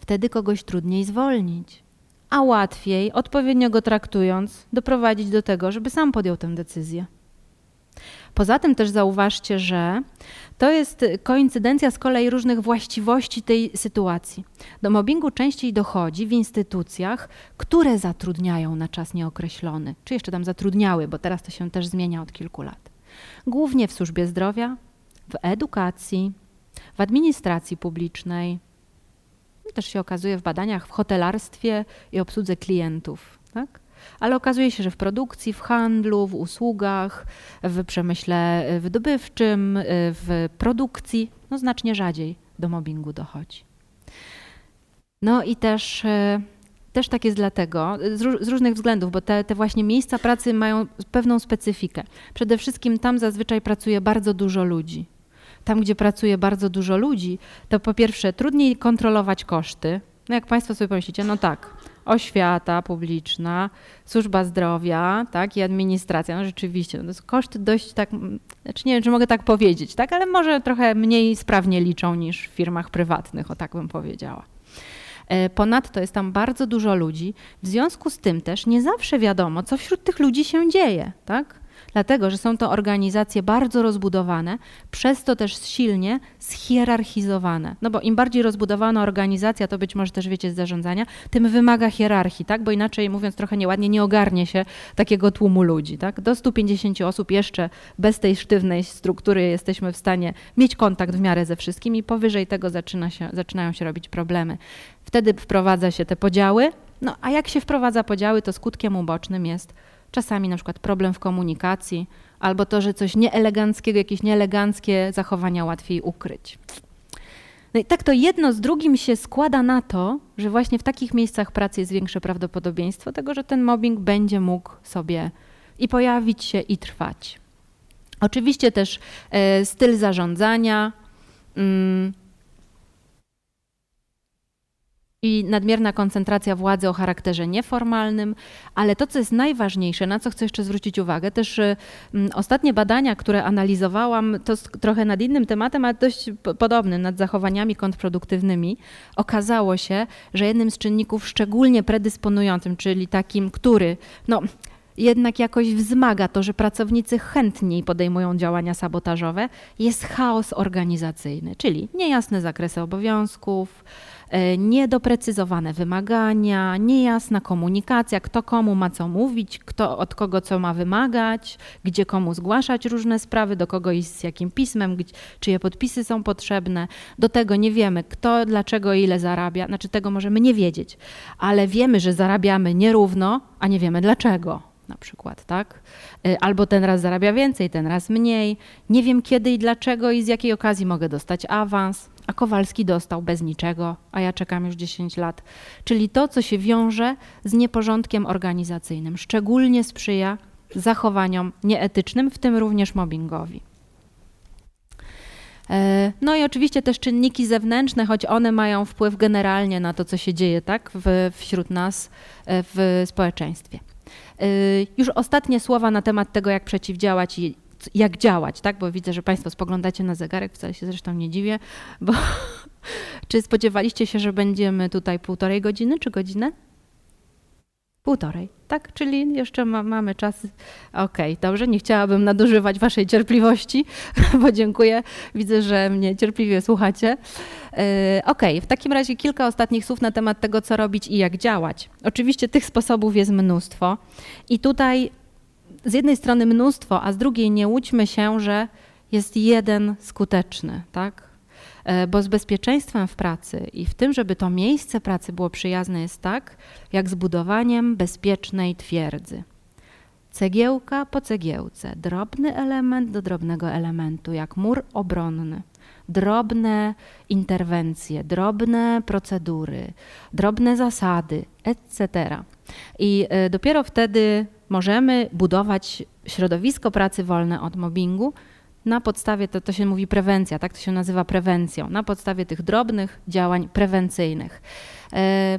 [0.00, 1.82] wtedy kogoś trudniej zwolnić,
[2.30, 7.06] a łatwiej, odpowiednio go traktując, doprowadzić do tego, żeby sam podjął tę decyzję.
[8.34, 10.02] Poza tym też zauważcie, że
[10.58, 14.44] to jest koincydencja z kolei różnych właściwości tej sytuacji.
[14.82, 21.08] Do mobbingu częściej dochodzi w instytucjach, które zatrudniają na czas nieokreślony, czy jeszcze tam zatrudniały,
[21.08, 22.90] bo teraz to się też zmienia od kilku lat.
[23.46, 24.76] Głównie w służbie zdrowia,
[25.28, 26.32] w edukacji,
[26.94, 28.58] w administracji publicznej,
[29.78, 33.38] też się okazuje w badaniach w hotelarstwie i obsłudze klientów.
[33.54, 33.80] Tak?
[34.20, 37.26] ale okazuje się, że w produkcji, w handlu, w usługach,
[37.62, 43.64] w przemyśle wydobywczym, w produkcji no znacznie rzadziej do mobbingu dochodzi.
[45.22, 46.40] No i też, e,
[46.92, 50.86] też tak jest dlatego, z, z różnych względów, bo te, te właśnie miejsca pracy mają
[51.12, 52.02] pewną specyfikę.
[52.34, 55.17] Przede wszystkim tam zazwyczaj pracuje bardzo dużo ludzi.
[55.68, 57.38] Tam, gdzie pracuje bardzo dużo ludzi,
[57.68, 60.00] to po pierwsze trudniej kontrolować koszty.
[60.28, 63.70] No jak Państwo sobie pomyślicie, no tak, oświata publiczna,
[64.04, 66.36] służba zdrowia, tak, i administracja.
[66.36, 68.10] No rzeczywiście, no to są koszty dość tak,
[68.64, 72.48] znaczy nie wiem, czy mogę tak powiedzieć, tak, ale może trochę mniej sprawnie liczą niż
[72.48, 74.44] w firmach prywatnych, o tak bym powiedziała.
[75.26, 79.62] E, ponadto jest tam bardzo dużo ludzi, w związku z tym też nie zawsze wiadomo,
[79.62, 81.60] co wśród tych ludzi się dzieje, tak?
[81.92, 84.58] Dlatego że są to organizacje bardzo rozbudowane,
[84.90, 87.76] przez to też silnie schierarchizowane.
[87.82, 91.90] No bo im bardziej rozbudowana organizacja, to być może też wiecie z zarządzania, tym wymaga
[91.90, 92.62] hierarchii, tak?
[92.62, 96.20] Bo inaczej mówiąc trochę nieładnie, nie ogarnie się takiego tłumu ludzi, tak?
[96.20, 101.46] Do 150 osób jeszcze bez tej sztywnej struktury jesteśmy w stanie mieć kontakt w miarę
[101.46, 104.58] ze wszystkimi, powyżej tego zaczyna się, zaczynają się robić problemy.
[105.04, 109.74] Wtedy wprowadza się te podziały, no a jak się wprowadza podziały, to skutkiem ubocznym jest
[110.10, 112.06] czasami na przykład problem w komunikacji,
[112.40, 116.58] albo to, że coś nieeleganckiego, jakieś nieeleganckie zachowania łatwiej ukryć.
[117.74, 121.14] No i tak to jedno z drugim się składa na to, że właśnie w takich
[121.14, 125.30] miejscach pracy jest większe prawdopodobieństwo tego, że ten mobbing będzie mógł sobie
[125.78, 127.40] i pojawić się, i trwać.
[128.20, 128.98] Oczywiście też
[129.30, 130.92] e, styl zarządzania,
[131.56, 132.12] mm,
[135.22, 138.34] i nadmierna koncentracja władzy o charakterze nieformalnym,
[138.74, 141.76] ale to, co jest najważniejsze, na co chcę jeszcze zwrócić uwagę, też y,
[142.34, 148.76] ostatnie badania, które analizowałam, to trochę nad innym tematem, ale dość podobnym, nad zachowaniami kontrproduktywnymi,
[149.16, 153.96] okazało się, że jednym z czynników szczególnie predysponującym, czyli takim, który
[154.28, 154.42] no,
[154.98, 162.40] jednak jakoś wzmaga to, że pracownicy chętniej podejmują działania sabotażowe, jest chaos organizacyjny, czyli niejasne
[162.40, 163.84] zakresy obowiązków,
[164.58, 171.58] niedoprecyzowane wymagania, niejasna komunikacja, kto komu ma co mówić, kto od kogo co ma wymagać,
[171.84, 174.96] gdzie komu zgłaszać różne sprawy, do kogo iść z jakim pismem,
[175.40, 176.88] czyje podpisy są potrzebne.
[177.18, 179.66] Do tego nie wiemy, kto, dlaczego, ile zarabia.
[179.66, 180.98] Znaczy tego możemy nie wiedzieć,
[181.38, 184.62] ale wiemy, że zarabiamy nierówno, a nie wiemy dlaczego.
[184.88, 185.80] na przykład, tak?
[186.26, 188.56] Y, albo ten raz zarabia więcej, ten raz mniej.
[188.90, 193.22] Nie wiem kiedy i dlaczego i z jakiej okazji mogę dostać awans, a Kowalski dostał
[193.22, 195.42] bez niczego, a ja czekam już 10 lat.
[195.84, 200.38] Czyli to, co się wiąże z nieporządkiem organizacyjnym, szczególnie sprzyja
[200.74, 203.60] zachowaniom nieetycznym, w tym również mobbingowi.
[205.70, 210.16] E, no i oczywiście też czynniki zewnętrzne, choć one mają wpływ generalnie na to, co
[210.16, 212.10] się dzieje tak, w, wśród nas
[212.46, 213.78] e, w społeczeństwie.
[214.40, 214.46] E,
[214.98, 217.40] już ostatnie słowa na temat tego, jak przeciwdziałać
[217.94, 218.78] jak działać, tak?
[218.78, 221.58] Bo widzę, że Państwo spoglądacie na zegarek, wcale się zresztą nie dziwię,
[222.00, 222.12] bo
[223.28, 226.52] czy spodziewaliście się, że będziemy tutaj półtorej godziny czy godzinę?
[228.02, 228.92] Półtorej, tak?
[228.92, 230.46] Czyli jeszcze ma, mamy czas.
[230.92, 233.84] Okej, okay, dobrze, nie chciałabym nadużywać Waszej cierpliwości,
[234.40, 235.02] bo dziękuję.
[235.34, 237.06] Widzę, że mnie cierpliwie słuchacie.
[237.06, 237.78] Yy,
[238.24, 241.36] Okej, okay, w takim razie kilka ostatnich słów na temat tego, co robić i jak
[241.36, 241.90] działać.
[242.04, 243.98] Oczywiście tych sposobów jest mnóstwo.
[244.48, 245.10] I tutaj
[245.84, 248.68] z jednej strony mnóstwo, a z drugiej nie łudźmy się, że
[249.12, 251.28] jest jeden skuteczny, tak?
[251.84, 256.00] E, bo z bezpieczeństwem w pracy i w tym, żeby to miejsce pracy było przyjazne,
[256.00, 256.56] jest tak,
[256.92, 259.42] jak z budowaniem bezpiecznej twierdzy.
[260.30, 265.62] Cegiełka po cegiełce, drobny element do drobnego elementu, jak mur obronny.
[266.08, 266.94] Drobne
[267.28, 269.92] interwencje, drobne procedury,
[270.32, 272.08] drobne zasady, etc.
[272.98, 278.32] I e, dopiero wtedy możemy budować środowisko pracy wolne od mobbingu,
[278.84, 282.62] na podstawie, to, to się mówi prewencja, tak to się nazywa prewencją, na podstawie tych
[282.62, 284.62] drobnych działań prewencyjnych.
[285.12, 285.58] E,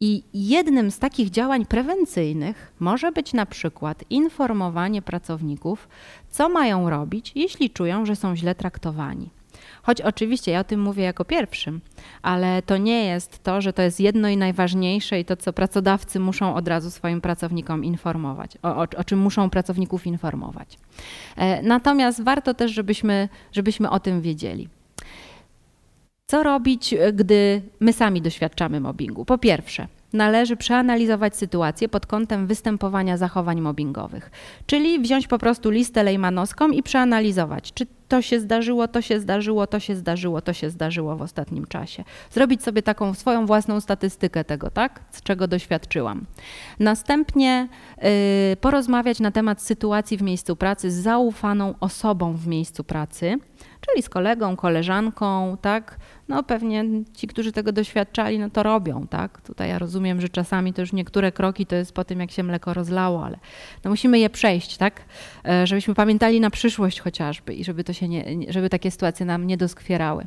[0.00, 5.88] I jednym z takich działań prewencyjnych może być na przykład informowanie pracowników,
[6.30, 9.30] co mają robić, jeśli czują, że są źle traktowani.
[9.88, 11.80] Choć oczywiście ja o tym mówię jako pierwszym,
[12.22, 16.20] ale to nie jest to, że to jest jedno i najważniejsze i to, co pracodawcy
[16.20, 20.78] muszą od razu swoim pracownikom informować, o, o, o czym muszą pracowników informować.
[21.36, 24.68] E, natomiast warto też, żebyśmy, żebyśmy o tym wiedzieli.
[26.26, 29.24] Co robić, gdy my sami doświadczamy mobbingu?
[29.24, 34.30] Po pierwsze, należy przeanalizować sytuację pod kątem występowania zachowań mobbingowych.
[34.66, 39.66] Czyli wziąć po prostu listę lejmanowską i przeanalizować, czy to się zdarzyło, to się zdarzyło,
[39.66, 42.04] to się zdarzyło, to się zdarzyło w ostatnim czasie.
[42.30, 46.26] Zrobić sobie taką swoją własną statystykę tego, tak, z czego doświadczyłam.
[46.78, 47.68] Następnie
[48.52, 53.38] y, porozmawiać na temat sytuacji w miejscu pracy z zaufaną osobą w miejscu pracy
[53.80, 55.98] czyli z kolegą, koleżanką, tak?
[56.28, 56.84] No pewnie
[57.14, 59.40] ci, którzy tego doświadczali, no to robią, tak?
[59.40, 62.42] Tutaj ja rozumiem, że czasami to już niektóre kroki to jest po tym, jak się
[62.42, 63.38] mleko rozlało, ale
[63.84, 65.02] no musimy je przejść, tak?
[65.48, 69.46] E, żebyśmy pamiętali na przyszłość chociażby i żeby to się nie, żeby takie sytuacje nam
[69.46, 70.26] nie doskwierały.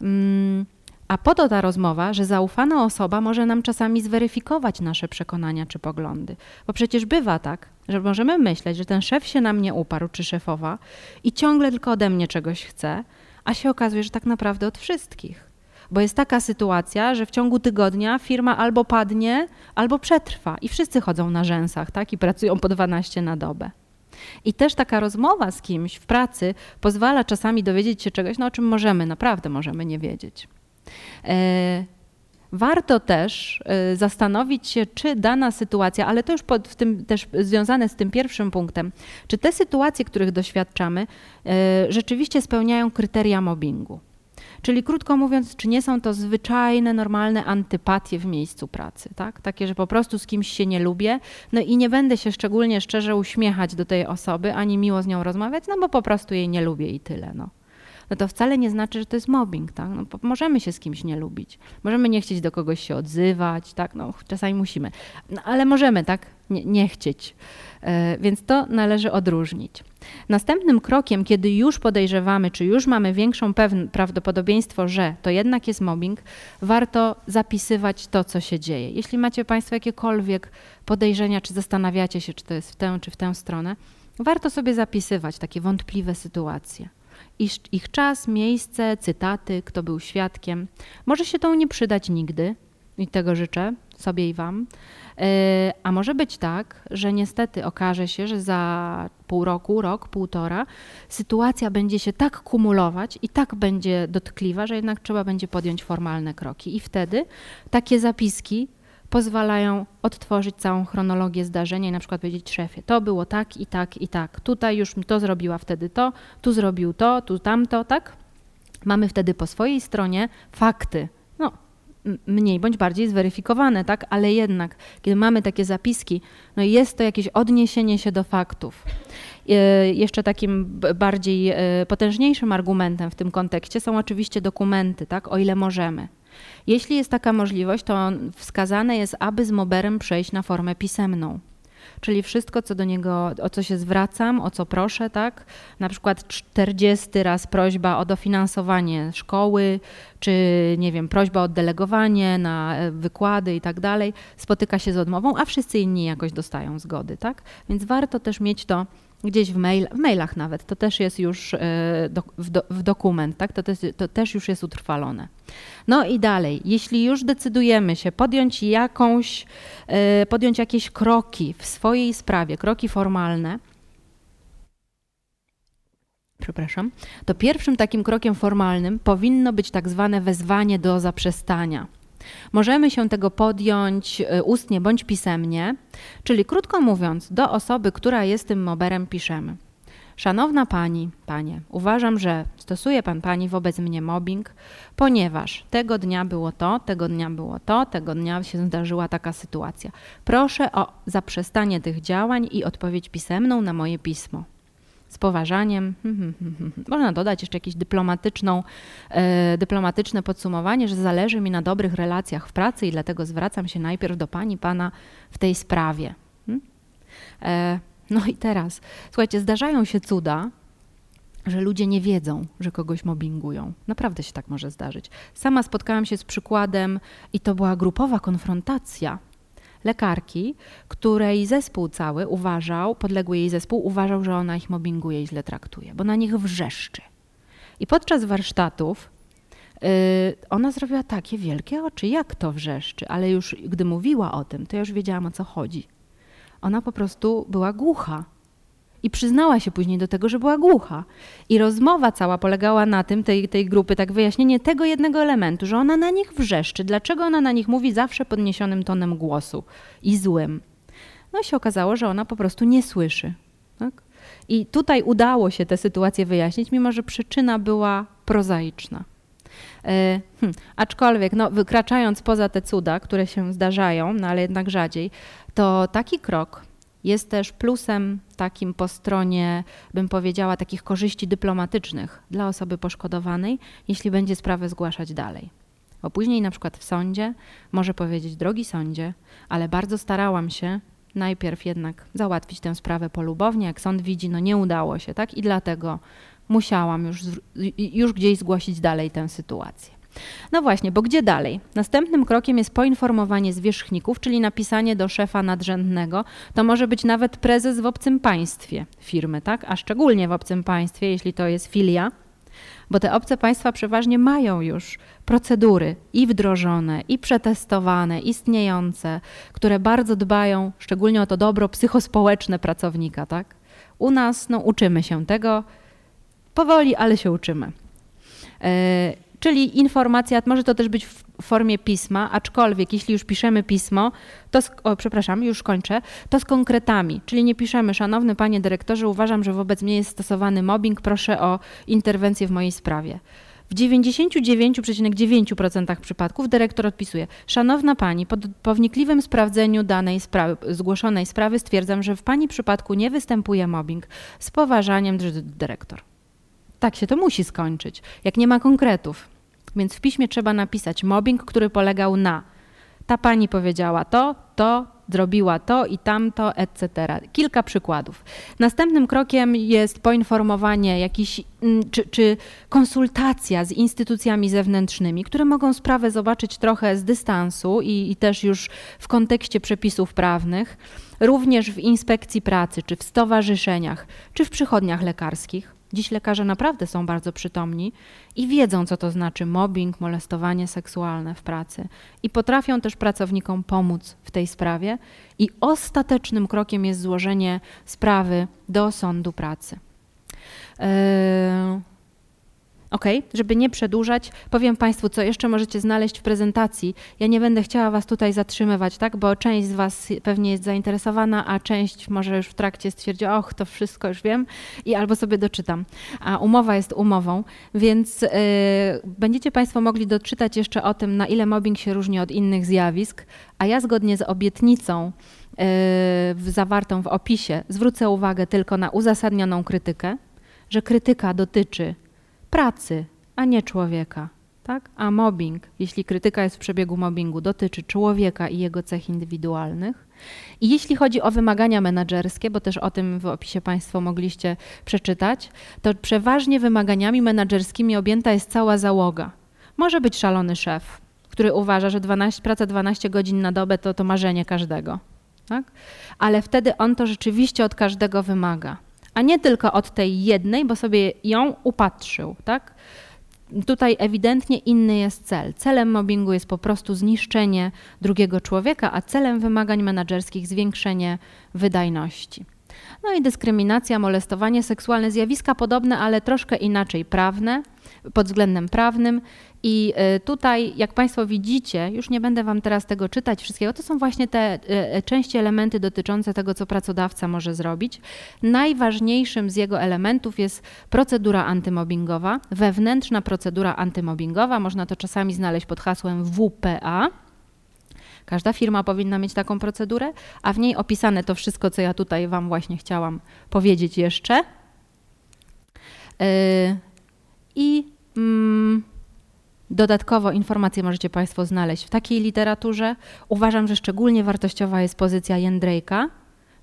[0.00, 0.66] Mm.
[1.08, 5.78] A po to ta rozmowa, że zaufana osoba może nam czasami zweryfikować nasze przekonania czy
[5.78, 6.36] poglądy.
[6.66, 10.24] Bo przecież bywa tak, że możemy myśleć, że ten szef się na mnie uparł, czy
[10.24, 10.78] szefowa,
[11.24, 13.04] i ciągle tylko ode mnie czegoś chce,
[13.44, 15.52] a się okazuje, że tak naprawdę od wszystkich.
[15.90, 21.00] Bo jest taka sytuacja, że w ciągu tygodnia firma albo padnie, albo przetrwa i wszyscy
[21.00, 22.12] chodzą na rzęsach tak?
[22.12, 23.70] i pracują po 12 na dobę.
[24.44, 28.50] I też taka rozmowa z kimś w pracy pozwala czasami dowiedzieć się czegoś, no, o
[28.50, 30.48] czym możemy, naprawdę możemy nie wiedzieć.
[31.24, 31.84] E,
[32.52, 37.26] warto też e, zastanowić się, czy dana sytuacja, ale to już pod, w tym też
[37.40, 38.92] związane z tym pierwszym punktem,
[39.26, 41.06] czy te sytuacje, których doświadczamy,
[41.46, 44.00] e, rzeczywiście spełniają kryteria mobbingu.
[44.62, 49.40] Czyli krótko mówiąc, czy nie są to zwyczajne, normalne antypatie w miejscu pracy, tak?
[49.40, 51.20] Takie, że po prostu z kimś się nie lubię,
[51.52, 55.22] no i nie będę się szczególnie szczerze uśmiechać do tej osoby, ani miło z nią
[55.22, 57.48] rozmawiać, no bo po prostu jej nie lubię i tyle, no
[58.12, 59.88] no to wcale nie znaczy, że to jest mobbing, tak?
[59.90, 63.94] No, możemy się z kimś nie lubić, możemy nie chcieć do kogoś się odzywać, tak?
[63.94, 64.90] No, czasami musimy,
[65.30, 66.26] no, ale możemy, tak?
[66.50, 67.34] Nie, nie chcieć.
[67.82, 69.84] E, więc to należy odróżnić.
[70.28, 73.54] Następnym krokiem, kiedy już podejrzewamy, czy już mamy większą
[73.92, 76.22] prawdopodobieństwo, że to jednak jest mobbing,
[76.62, 78.90] warto zapisywać to, co się dzieje.
[78.90, 80.50] Jeśli macie Państwo jakiekolwiek
[80.86, 83.76] podejrzenia, czy zastanawiacie się, czy to jest w tę, czy w tę stronę,
[84.18, 86.88] warto sobie zapisywać takie wątpliwe sytuacje
[87.38, 90.66] ich, ich czas, miejsce, cytaty, kto był świadkiem.
[91.06, 92.54] Może się to nie przydać nigdy
[92.98, 94.66] i tego życzę sobie i Wam.
[95.18, 100.66] E, a może być tak, że niestety okaże się, że za pół roku, rok, półtora,
[101.08, 106.34] sytuacja będzie się tak kumulować i tak będzie dotkliwa, że jednak trzeba będzie podjąć formalne
[106.34, 106.76] kroki.
[106.76, 107.24] I wtedy
[107.70, 108.68] takie zapiski
[109.12, 113.96] pozwalają odtworzyć całą chronologię zdarzenia i na przykład powiedzieć szefie, to było tak i tak
[113.96, 116.12] i tak, tutaj już to zrobiła wtedy to,
[116.42, 118.16] tu zrobił to, tu tamto, tak?
[118.84, 121.08] Mamy wtedy po swojej stronie fakty.
[121.38, 121.52] No,
[122.26, 124.06] mniej bądź bardziej zweryfikowane, tak?
[124.10, 126.20] Ale jednak, kiedy mamy takie zapiski,
[126.56, 128.84] no jest to jakieś odniesienie się do faktów.
[129.48, 129.54] E,
[129.92, 135.32] jeszcze takim bardziej e, potężniejszym argumentem w tym kontekście są oczywiście dokumenty, tak?
[135.32, 136.08] O ile możemy.
[136.66, 141.38] Jeśli jest taka możliwość, to wskazane jest, aby z moberem przejść na formę pisemną
[142.00, 145.44] czyli wszystko, co do niego, o co się zwracam, o co proszę, tak?
[145.80, 149.80] Na przykład 40 raz prośba o dofinansowanie szkoły,
[150.20, 150.32] czy
[150.78, 155.36] nie wiem, prośba o delegowanie na e, wykłady i tak dalej, spotyka się z odmową,
[155.36, 157.42] a wszyscy inni jakoś dostają zgody, tak?
[157.68, 158.86] Więc warto też mieć to
[159.24, 161.58] gdzieś w, mail, w mailach nawet, to też jest już e,
[162.38, 163.52] w, do, w dokument, tak?
[163.52, 165.28] To, też, to też już jest utrwalone.
[165.88, 169.46] No i dalej, jeśli już decydujemy się podjąć jakąś,
[169.86, 173.58] e, podjąć jakieś kroki w swojej sprawie, kroki formalne,
[176.40, 176.90] przepraszam,
[177.24, 181.86] to pierwszym takim krokiem formalnym powinno być tak zwane wezwanie do zaprzestania.
[182.52, 185.76] Możemy się tego podjąć e, ustnie bądź pisemnie,
[186.24, 189.56] czyli krótko mówiąc, do osoby, która jest tym moberem, piszemy.
[190.16, 194.54] Szanowna pani, panie, uważam, że stosuje pan pani wobec mnie mobbing,
[194.96, 199.90] ponieważ tego dnia było to, tego dnia było to, tego dnia się zdarzyła taka sytuacja.
[200.24, 204.44] Proszę o zaprzestanie tych działań i odpowiedź pisemną na moje pismo
[205.12, 205.94] z poważaniem.
[206.88, 208.62] Można dodać jeszcze jakieś dyplomatyczną,
[209.10, 213.80] e, dyplomatyczne podsumowanie, że zależy mi na dobrych relacjach w pracy i dlatego zwracam się
[213.80, 214.92] najpierw do pani, pana
[215.30, 216.14] w tej sprawie.
[217.42, 217.80] E,
[218.10, 220.50] no i teraz, słuchajcie, zdarzają się cuda,
[221.46, 223.72] że ludzie nie wiedzą, że kogoś mobbingują.
[223.88, 225.10] Naprawdę się tak może zdarzyć.
[225.34, 227.00] Sama spotkałam się z przykładem
[227.32, 229.18] i to była grupowa konfrontacja
[229.84, 230.54] lekarki,
[230.88, 235.94] której zespół cały uważał, podległy jej zespół uważał, że ona ich mobbinguje i źle traktuje,
[235.94, 237.02] bo na nich wrzeszczy.
[237.80, 239.10] I podczas warsztatów
[239.82, 239.88] yy,
[240.50, 244.76] ona zrobiła takie wielkie oczy, jak to wrzeszczy, ale już gdy mówiła o tym, to
[244.76, 245.86] ja już wiedziałam o co chodzi.
[246.60, 248.24] Ona po prostu była głucha
[249.02, 251.04] i przyznała się później do tego, że była głucha.
[251.48, 255.76] I rozmowa cała polegała na tym, tej, tej grupy, tak wyjaśnienie tego jednego elementu, że
[255.76, 256.84] ona na nich wrzeszczy.
[256.84, 259.64] Dlaczego ona na nich mówi zawsze podniesionym tonem głosu
[260.02, 260.60] i złym?
[261.32, 263.34] No i się okazało, że ona po prostu nie słyszy.
[263.78, 264.02] Tak?
[264.48, 269.04] I tutaj udało się tę sytuację wyjaśnić, mimo że przyczyna była prozaiczna.
[269.82, 270.22] Hmm,
[270.76, 275.10] aczkolwiek, no, wykraczając poza te cuda, które się zdarzają, no ale jednak rzadziej,
[275.54, 276.62] to taki krok
[277.04, 279.64] jest też plusem takim po stronie,
[279.94, 283.58] bym powiedziała, takich korzyści dyplomatycznych dla osoby poszkodowanej,
[283.88, 285.50] jeśli będzie sprawę zgłaszać dalej.
[286.02, 287.34] Bo później na przykład w sądzie
[287.72, 289.14] może powiedzieć, drogi sądzie,
[289.48, 290.80] ale bardzo starałam się
[291.14, 295.34] najpierw jednak załatwić tę sprawę polubownie, jak sąd widzi, no nie udało się, tak?
[295.34, 295.98] I dlatego
[296.48, 297.20] musiałam już,
[297.78, 300.01] już gdzieś zgłosić dalej tę sytuację.
[300.52, 301.60] No właśnie, bo gdzie dalej?
[301.74, 306.24] Następnym krokiem jest poinformowanie zwierzchników, czyli napisanie do szefa nadrzędnego.
[306.54, 309.64] To może być nawet prezes w obcym państwie firmy, tak?
[309.68, 312.10] A szczególnie w obcym państwie, jeśli to jest filia,
[312.90, 319.20] bo te obce państwa przeważnie mają już procedury i wdrożone, i przetestowane, istniejące,
[319.52, 323.54] które bardzo dbają szczególnie o to dobro psychospołeczne pracownika, tak?
[323.98, 325.64] U nas no, uczymy się tego
[326.54, 327.72] powoli, ale się uczymy.
[328.60, 329.12] E,
[329.42, 334.12] Czyli informacja, może to też być w formie pisma, aczkolwiek jeśli już piszemy pismo,
[334.50, 339.08] to, z, o, przepraszam, już kończę, to z konkretami, czyli nie piszemy, szanowny panie dyrektorze,
[339.08, 343.18] uważam, że wobec mnie jest stosowany mobbing, proszę o interwencję w mojej sprawie.
[343.70, 348.26] W 99,9% przypadków dyrektor odpisuje: Szanowna pani,
[348.62, 354.06] po, wnikliwym sprawdzeniu danej sprawy, zgłoszonej sprawy stwierdzam, że w pani przypadku nie występuje mobbing.
[354.38, 356.00] Z poważaniem, dyrektor.
[356.80, 359.31] Tak się to musi skończyć, jak nie ma konkretów.
[359.76, 362.42] Więc w piśmie trzeba napisać mobbing, który polegał na
[363.06, 367.20] ta pani powiedziała to, to, zrobiła to i tamto, etc.
[367.32, 368.24] Kilka przykładów.
[368.58, 372.36] Następnym krokiem jest poinformowanie jakiś, mm, czy, czy
[372.68, 378.70] konsultacja z instytucjami zewnętrznymi, które mogą sprawę zobaczyć trochę z dystansu i, i też już
[378.98, 380.76] w kontekście przepisów prawnych,
[381.20, 385.81] również w inspekcji pracy, czy w stowarzyszeniach, czy w przychodniach lekarskich.
[385.92, 387.92] Dziś lekarze naprawdę są bardzo przytomni
[388.36, 391.88] i wiedzą, co to znaczy mobbing, molestowanie seksualne w pracy
[392.22, 394.98] i potrafią też pracownikom pomóc w tej sprawie.
[395.38, 399.78] I ostatecznym krokiem jest złożenie sprawy do sądu pracy.
[400.78, 400.86] Yy,
[402.92, 403.04] Ok,
[403.34, 406.94] żeby nie przedłużać, powiem Państwu, co jeszcze możecie znaleźć w prezentacji.
[407.20, 409.16] Ja nie będę chciała Was tutaj zatrzymywać, tak?
[409.16, 413.54] bo część z Was pewnie jest zainteresowana, a część może już w trakcie stwierdzi, och,
[413.54, 414.46] to wszystko już wiem
[414.84, 415.84] i albo sobie doczytam.
[416.20, 417.44] A umowa jest umową,
[417.74, 418.30] więc yy,
[419.04, 423.26] będziecie Państwo mogli doczytać jeszcze o tym, na ile mobbing się różni od innych zjawisk,
[423.58, 425.12] a ja zgodnie z obietnicą
[425.58, 430.16] yy, zawartą w opisie zwrócę uwagę tylko na uzasadnioną krytykę,
[430.70, 431.94] że krytyka dotyczy
[432.52, 433.04] pracy,
[433.36, 434.28] a nie człowieka.
[434.62, 434.90] Tak?
[434.96, 440.08] A mobbing, jeśli krytyka jest w przebiegu mobbingu, dotyczy człowieka i jego cech indywidualnych.
[440.60, 445.50] I jeśli chodzi o wymagania menedżerskie, bo też o tym w opisie Państwo mogliście przeczytać,
[445.82, 449.32] to przeważnie wymaganiami menedżerskimi objęta jest cała załoga.
[449.76, 454.04] Może być szalony szef, który uważa, że 12, praca 12 godzin na dobę to, to
[454.04, 454.98] marzenie każdego.
[455.48, 455.64] Tak?
[456.18, 458.76] Ale wtedy on to rzeczywiście od każdego wymaga
[459.14, 462.74] a nie tylko od tej jednej, bo sobie ją upatrzył, tak?
[463.66, 465.54] Tutaj ewidentnie inny jest cel.
[465.54, 467.70] Celem mobbingu jest po prostu zniszczenie
[468.00, 471.18] drugiego człowieka, a celem wymagań menedżerskich zwiększenie
[471.54, 472.44] wydajności.
[473.04, 477.62] No i dyskryminacja, molestowanie seksualne, zjawiska podobne, ale troszkę inaczej prawne,
[478.12, 479.20] pod względem prawnym.
[479.62, 483.82] I y, tutaj, jak Państwo widzicie, już nie będę Wam teraz tego czytać wszystkiego, to
[483.82, 488.00] są właśnie te y, y, części elementy dotyczące tego, co pracodawca może zrobić.
[488.42, 494.60] Najważniejszym z jego elementów jest procedura antymobbingowa, wewnętrzna procedura antymobbingowa.
[494.60, 497.08] Można to czasami znaleźć pod hasłem WPA.
[498.24, 500.12] Każda firma powinna mieć taką procedurę,
[500.42, 503.20] a w niej opisane to wszystko, co ja tutaj Wam właśnie chciałam
[503.50, 504.42] powiedzieć jeszcze.
[507.54, 507.91] I
[509.70, 512.96] dodatkowo informacje możecie Państwo znaleźć w takiej literaturze.
[513.28, 516.08] Uważam, że szczególnie wartościowa jest pozycja Jędrejka.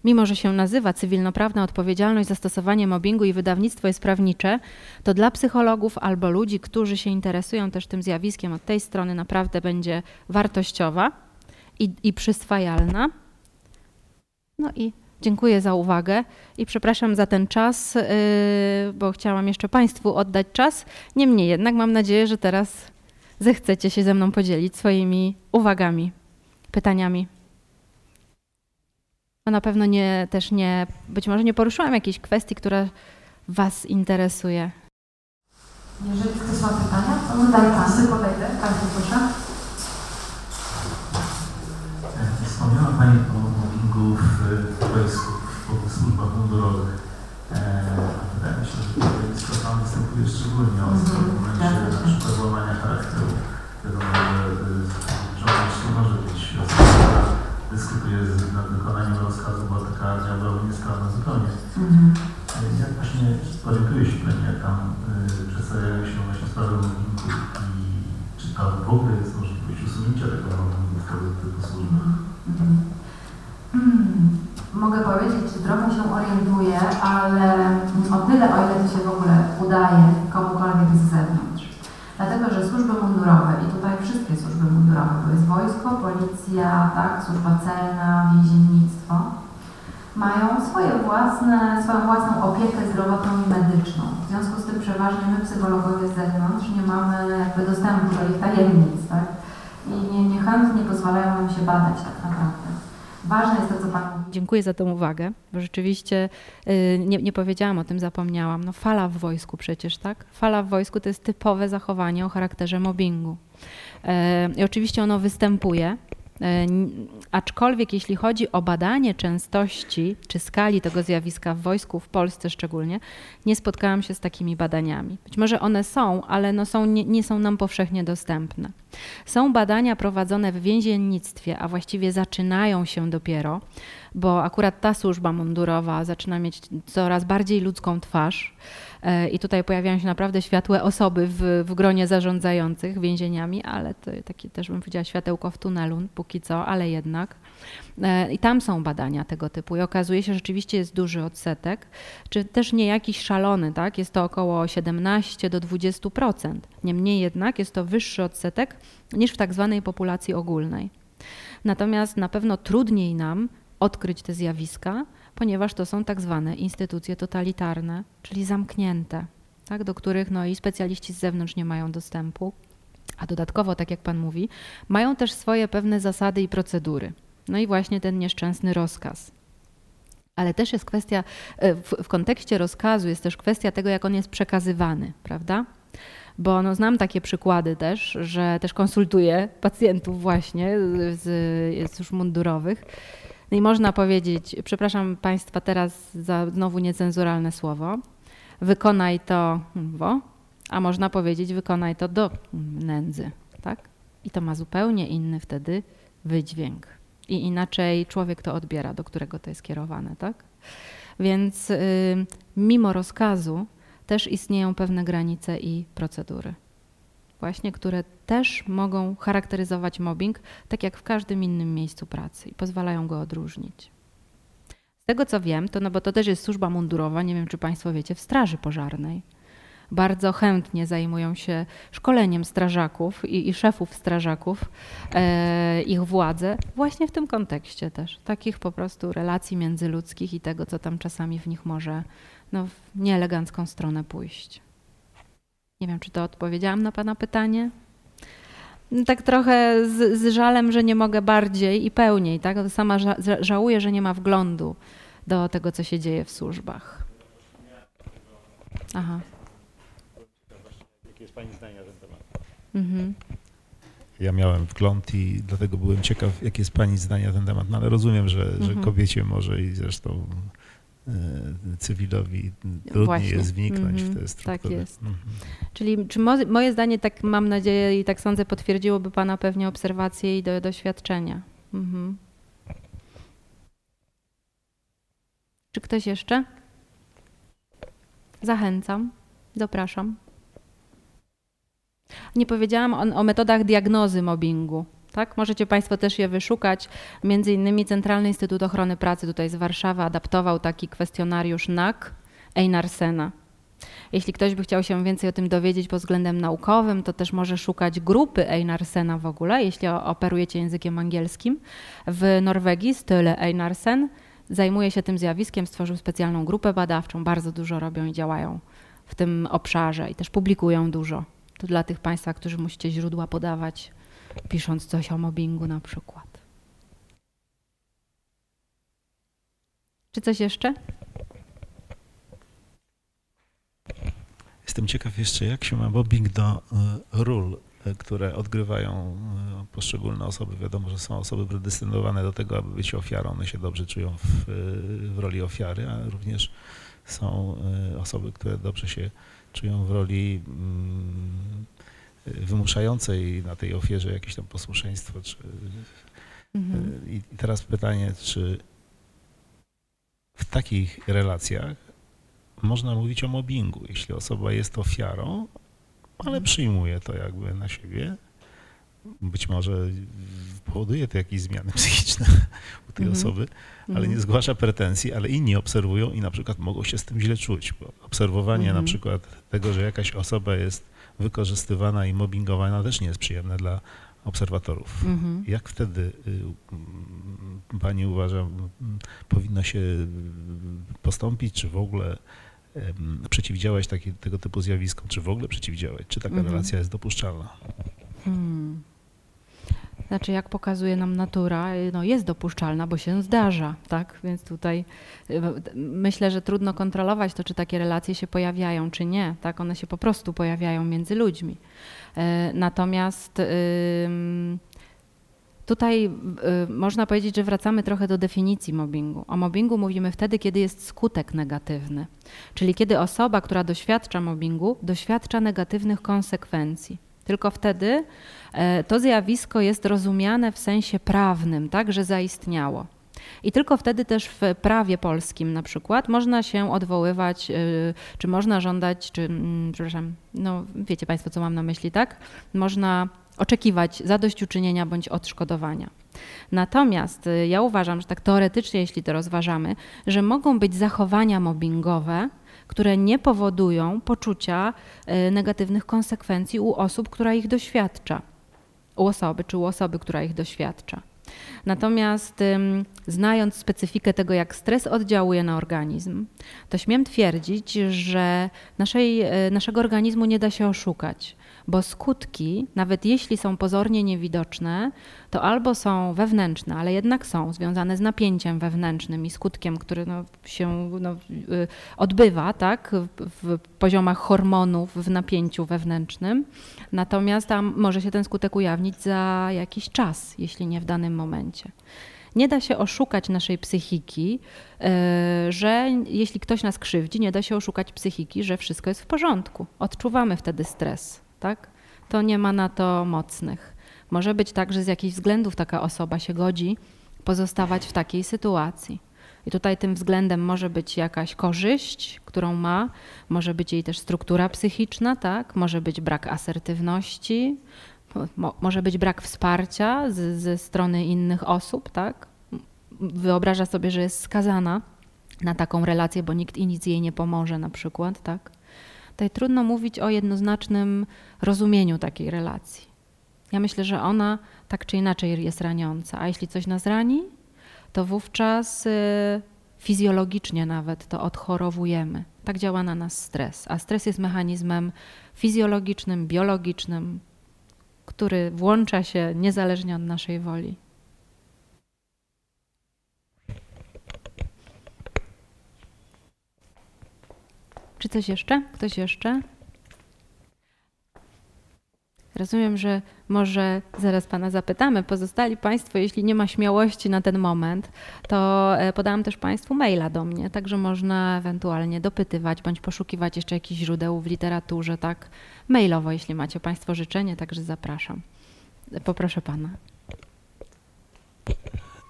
[0.04, 4.60] Mimo, że się nazywa cywilnoprawna odpowiedzialność za stosowanie mobbingu i wydawnictwo jest prawnicze,
[5.04, 9.62] to dla psychologów albo ludzi, którzy się interesują też tym zjawiskiem od tej strony naprawdę
[9.62, 11.12] będzie wartościowa
[11.80, 13.10] i, i przyswajalna.
[14.60, 16.24] No i Dziękuję za uwagę
[16.58, 18.02] i przepraszam za ten czas, y,
[18.94, 20.86] bo chciałam jeszcze Państwu oddać czas.
[21.16, 22.92] Niemniej jednak mam nadzieję, że teraz
[23.40, 26.12] zechcecie się ze mną podzielić swoimi uwagami,
[26.72, 27.28] pytaniami.
[29.46, 32.88] No na pewno nie, też nie, być może nie poruszyłam jakiejś kwestii, która
[33.48, 34.72] Was interesuje.
[36.06, 38.48] Jeżeli ktoś ma pytania, to daj kasy, podejdę.
[38.62, 39.20] Każdy proszę.
[42.46, 43.39] Wspomniała Pani o
[44.94, 45.32] wojsku,
[45.88, 46.94] w służbach mundurowych.
[48.34, 53.30] Wydaje mi się, że tutaj tam występuje szczególnie ostro w momencie na przykład łamania charakteru.
[53.84, 54.24] Wiadomo, że
[55.40, 57.22] żołnierz nie może być osobą, która
[57.72, 58.18] dyskutuje
[58.58, 61.52] nad wykonaniem rozkazu, bo taka działałoby niesprawna zupełnie.
[61.78, 62.14] Mhm.
[62.82, 63.26] Jak właśnie
[63.70, 67.28] orientuje się Pani, jak tam y, przedstawiają się właśnie sprawy mobbingu
[67.72, 67.74] i
[68.40, 72.08] czy tam w ogóle jest możliwość usunięcia tego mobbingu w tego typu służbach?
[72.48, 72.72] Mhm.
[74.74, 77.54] Mogę powiedzieć, że trochę się orientuję, ale
[78.16, 79.36] o tyle, o ile to się w ogóle
[79.66, 81.70] udaje komukolwiek z zewnątrz.
[82.18, 87.52] Dlatego, że służby mundurowe, i tutaj wszystkie służby mundurowe, to jest wojsko, policja, tak, służba
[87.66, 89.16] celna, więziennictwo,
[90.16, 94.04] mają swoje własne, swoją własną opiekę zdrowotną i medyczną.
[94.26, 98.40] W związku z tym przeważnie my, psychologowie z zewnątrz, nie mamy jakby dostępu do ich
[98.42, 99.26] tajemnic, tak?
[99.88, 102.69] I nie, niechętnie pozwalają nam się badać tak naprawdę.
[103.30, 104.32] Ważne jest to, co Pan mówi.
[104.32, 106.30] Dziękuję za tę uwagę, bo rzeczywiście
[106.66, 108.64] yy, nie, nie powiedziałam o tym, zapomniałam.
[108.64, 110.26] No fala w wojsku przecież, tak?
[110.32, 113.38] Fala w wojsku to jest typowe zachowanie o charakterze mobbingu.
[114.04, 114.12] Yy,
[114.56, 116.19] I oczywiście ono występuje E,
[117.32, 123.00] aczkolwiek jeśli chodzi o badanie częstości czy skali tego zjawiska w wojsku, w Polsce szczególnie,
[123.46, 125.18] nie spotkałam się z takimi badaniami.
[125.24, 128.70] Być może one są, ale no są, nie, nie są nam powszechnie dostępne.
[129.26, 133.62] Są badania prowadzone w więziennictwie, a właściwie zaczynają się dopiero,
[134.16, 138.54] bo akurat ta służba mundurowa zaczyna mieć coraz bardziej ludzką twarz.
[139.04, 144.12] E, I tutaj pojawiają się naprawdę światłe osoby w, w gronie zarządzających więzieniami, ale to
[144.26, 147.36] takie też bym powiedziała światełko w tunelu, póki co, ale jednak.
[148.02, 151.88] E, I tam są badania tego typu i okazuje się, że rzeczywiście jest duży odsetek,
[152.30, 153.98] czy też nie jakiś szalony, tak?
[153.98, 156.56] Jest to około 17 do 20%.
[156.84, 158.76] Niemniej jednak jest to wyższy odsetek
[159.14, 160.90] niż w tak zwanej populacji ogólnej.
[161.66, 163.50] Natomiast na pewno trudniej nam
[163.80, 169.26] odkryć te zjawiska, ponieważ to są tak zwane instytucje totalitarne, czyli zamknięte,
[169.66, 172.54] tak, do których no, i specjaliści z zewnątrz nie mają dostępu.
[173.18, 174.50] A dodatkowo, tak jak Pan mówi,
[174.88, 177.14] mają też swoje pewne zasady i procedury.
[177.48, 179.32] No i właśnie ten nieszczęsny rozkaz.
[180.36, 181.24] Ale też jest kwestia,
[181.58, 185.66] e, w, kontekście rozkazu jest też kwestia tego, jak on jest przekazywany, prawda?
[186.38, 190.80] Bo no, znam takie przykłady też, że też konsultuję pacjentów właśnie
[191.12, 191.22] z,
[191.92, 192.86] z mundurowych.
[193.52, 197.98] No i można powiedzieć, przepraszam Państwa teraz za znowu niecenzuralne słowo,
[198.62, 200.20] wykonaj to, bo,
[200.70, 202.32] a można powiedzieć wykonaj to do
[202.80, 203.32] nędzy,
[203.62, 203.90] tak?
[204.24, 205.84] I to ma zupełnie inny wtedy
[206.26, 206.88] wydźwięk.
[207.28, 210.44] I inaczej człowiek to odbiera, do którego to jest kierowane, tak?
[211.20, 212.26] Więc y,
[212.58, 213.66] mimo rozkazu
[214.08, 216.54] też istnieją pewne granice i procedury,
[217.40, 223.08] właśnie które też mogą charakteryzować mobbing, tak jak w każdym innym miejscu pracy i pozwalają
[223.08, 223.92] go odróżnić.
[225.04, 227.58] Z tego co wiem, to no bo to też jest służba mundurowa, nie wiem czy
[227.58, 229.22] Państwo wiecie, w Straży Pożarnej
[229.92, 234.72] bardzo chętnie zajmują się szkoleniem strażaków i, i szefów strażaków,
[235.14, 240.66] e, ich władze, właśnie w tym kontekście też, takich po prostu relacji międzyludzkich i tego,
[240.66, 242.04] co tam czasami w nich może
[242.52, 244.62] no, w nieelegancką stronę pójść.
[245.82, 247.70] Nie wiem, czy to odpowiedziałam na Pana pytanie.
[248.92, 252.40] No, tak trochę z, z, żalem, że nie mogę bardziej i pełniej.
[252.40, 252.58] Tak?
[252.70, 254.76] Sama ża żałuję, że nie ma wglądu
[255.28, 257.04] do tego, co się dzieje w służbach.
[258.94, 259.20] Aha.
[261.08, 262.20] Jakie jest Pani zdanie na ten temat?
[262.76, 263.14] Mhm.
[264.20, 267.70] Ja miałem wgląd i dlatego byłem ciekaw, jakie jest Pani zdanie na ten temat.
[267.70, 268.64] No ale rozumiem, że, mhm.
[268.64, 270.28] że kobiecie może i zresztą
[271.80, 273.30] cywilowi trudniej Właśnie.
[273.30, 274.60] jest wniknąć w te struktury.
[274.60, 275.02] Tak jest.
[275.02, 275.18] Mhm.
[275.74, 280.38] Czyli czy mo moje zdanie, tak mam nadzieję i tak sądzę, potwierdziłoby Pana pewnie obserwacje
[280.38, 281.42] i do, doświadczenia.
[281.74, 282.18] Mhm.
[285.72, 286.44] Czy ktoś jeszcze?
[288.42, 289.12] Zachęcam,
[289.56, 290.16] zapraszam.
[292.36, 294.86] Nie powiedziałam o, o metodach diagnozy mobbingu.
[295.20, 295.38] Tak?
[295.38, 296.90] Możecie Państwo też je wyszukać.
[297.24, 301.96] Między innymi Centralny Instytut Ochrony Pracy tutaj z Warszawy adaptował taki kwestionariusz NAC
[302.56, 303.32] Einarsena.
[304.12, 307.58] Jeśli ktoś by chciał się więcej o tym dowiedzieć pod względem naukowym, to też może
[307.58, 311.60] szukać grupy Einarsena w ogóle, jeśli operujecie językiem angielskim.
[312.08, 314.10] W Norwegii Style Einarsen
[314.50, 318.60] zajmuje się tym zjawiskiem, stworzył specjalną grupę badawczą, bardzo dużo robią i działają
[319.06, 321.24] w tym obszarze i też publikują dużo.
[321.58, 323.92] To dla tych Państwa, którzy musicie źródła podawać,
[324.50, 326.40] pisząc coś o mobbingu na przykład.
[330.12, 330.74] Czy coś jeszcze?
[334.64, 336.60] Jestem ciekaw jeszcze, jak się ma mobbing do e,
[337.12, 339.18] ról, e, które odgrywają
[339.62, 340.56] e, poszczególne osoby.
[340.58, 343.30] Wiadomo, że są osoby predestynowane do tego, aby być ofiarą.
[343.32, 344.46] One się dobrze czują w,
[345.16, 346.52] w roli ofiary, a również
[347.06, 347.56] są
[348.00, 349.12] osoby, które dobrze się
[349.54, 351.66] czują w roli mm,
[352.26, 355.22] wymuszającej na tej ofierze jakieś tam posłuszeństwo.
[355.22, 355.36] Czy,
[356.56, 357.12] mhm.
[357.12, 358.58] I teraz pytanie, czy
[360.36, 361.78] w takich relacjach
[362.62, 365.48] można mówić o mobbingu, jeśli osoba jest ofiarą,
[366.18, 366.44] ale mhm.
[366.44, 368.16] przyjmuje to jakby na siebie,
[369.22, 369.88] być może
[370.66, 372.26] powoduje to jakieś zmiany psychiczne
[372.90, 373.20] u tej mm -hmm.
[373.20, 373.48] osoby,
[373.88, 374.14] ale mm -hmm.
[374.14, 377.74] nie zgłasza pretensji, ale inni obserwują i na przykład mogą się z tym źle czuć,
[377.74, 378.74] bo obserwowanie mm -hmm.
[378.74, 378.86] na mhm.
[378.86, 380.90] przykład tego, że jakaś osoba jest
[381.20, 383.82] wykorzystywana i mobbingowana też nie jest przyjemne dla
[384.26, 385.06] obserwatorów.
[385.06, 385.44] Mhm.
[385.48, 388.48] Jak wtedy y, pani uważa,
[389.30, 389.82] powinno się
[391.02, 392.18] postąpić, czy w ogóle
[393.30, 397.50] przeciwdziałać taki, tego typu zjawiskom, czy w ogóle przeciwdziałać, czy taka relacja jest dopuszczalna?
[398.26, 398.84] Hmm.
[400.10, 404.20] Znaczy, jak pokazuje nam natura, no jest dopuszczalna, bo się zdarza, tak?
[404.24, 404.86] Więc tutaj
[405.30, 405.42] y,
[405.76, 409.62] myślę, że trudno kontrolować to, czy takie relacje się pojawiają, czy nie, tak?
[409.62, 411.58] One się po prostu pojawiają między ludźmi.
[412.18, 413.42] E, natomiast
[415.70, 416.10] tutaj y,
[416.70, 419.26] można powiedzieć, że wracamy trochę do definicji mobbingu.
[419.28, 422.08] O mobbingu mówimy wtedy, kiedy jest skutek negatywny,
[422.54, 427.09] czyli kiedy osoba, która doświadcza mobbingu, doświadcza negatywnych konsekwencji.
[427.30, 428.06] Tylko wtedy
[428.54, 432.86] e, to zjawisko jest rozumiane w sensie prawnym, tak, że zaistniało.
[433.44, 437.56] I tylko wtedy też w prawie polskim na przykład można się odwoływać, e,
[438.18, 442.18] czy można żądać, czy, mm, przepraszam, no wiecie Państwo, co mam na myśli, tak?
[442.54, 443.08] Można
[443.38, 445.90] oczekiwać zadośćuczynienia bądź odszkodowania.
[446.52, 449.76] Natomiast e, ja uważam, że tak teoretycznie, jeśli to rozważamy,
[450.08, 452.30] że mogą być zachowania mobbingowe,
[452.70, 454.74] które nie powodują poczucia
[455.06, 458.22] e, negatywnych konsekwencji u osób, która ich doświadcza.
[458.96, 461.02] U osoby czy u osoby, która ich doświadcza.
[461.66, 462.44] Natomiast
[463.08, 466.26] znając specyfikę tego, jak stres oddziałuje na organizm,
[466.70, 471.36] to śmiem twierdzić, że naszej, y, naszego organizmu nie da się oszukać,
[471.70, 474.92] bo skutki, nawet jeśli są pozornie niewidoczne,
[475.30, 480.26] to albo są wewnętrzne, ale jednak są związane z napięciem wewnętrznym i skutkiem, który no,
[480.46, 481.68] się no, y,
[481.98, 486.46] odbywa tak, w, poziomach hormonów w napięciu wewnętrznym.
[486.92, 491.72] Natomiast tam może się ten skutek ujawnić za jakiś czas, jeśli nie w danym momencie.
[492.36, 494.40] Nie da się oszukać naszej psychiki,
[494.82, 499.06] y, że jeśli ktoś nas krzywdzi, nie da się oszukać psychiki, że wszystko jest w
[499.06, 499.66] porządku.
[499.80, 501.70] Odczuwamy wtedy stres, tak?
[502.10, 503.76] To nie ma na to mocnych.
[504.12, 506.78] Może być tak, że z jakichś względów taka osoba się godzi
[507.24, 509.02] pozostawać w takiej sytuacji.
[509.46, 512.90] I tutaj tym względem może być jakaś korzyść, którą ma,
[513.30, 515.56] może być jej też struktura psychiczna, tak?
[515.56, 517.58] może być brak asertywności,
[518.38, 521.90] mo, może być brak wsparcia z, ze strony innych osób.
[521.90, 522.28] Tak?
[523.00, 524.82] Wyobraża sobie, że jest skazana
[525.42, 528.24] na taką relację, bo nikt i nic jej nie pomoże na przykład.
[528.24, 528.52] Tak?
[529.20, 531.06] Tutaj trudno mówić o jednoznacznym
[531.42, 532.88] rozumieniu takiej relacji.
[533.52, 537.24] Ja myślę, że ona tak czy inaczej jest raniąca, a jeśli coś nas rani,
[537.94, 538.90] to wówczas y,
[539.78, 542.24] fizjologicznie nawet to odchorowujemy.
[542.44, 544.92] Tak działa na nas stres, a stres jest mechanizmem
[545.34, 547.20] fizjologicznym, biologicznym,
[548.06, 550.76] który włącza się niezależnie od naszej woli.
[558.00, 558.64] Czy coś jeszcze?
[558.74, 559.42] Ktoś jeszcze?
[562.36, 565.04] Rozumiem, że może zaraz Pana zapytamy.
[565.04, 567.92] Pozostali Państwo, jeśli nie ma śmiałości na ten moment,
[568.28, 573.56] to e, podałam też Państwu maila do mnie, także można ewentualnie dopytywać bądź poszukiwać jeszcze
[573.56, 575.30] jakichś źródeł w literaturze, tak
[575.68, 578.22] mailowo, jeśli macie Państwo życzenie, także zapraszam.
[579.04, 579.70] Poproszę Pana.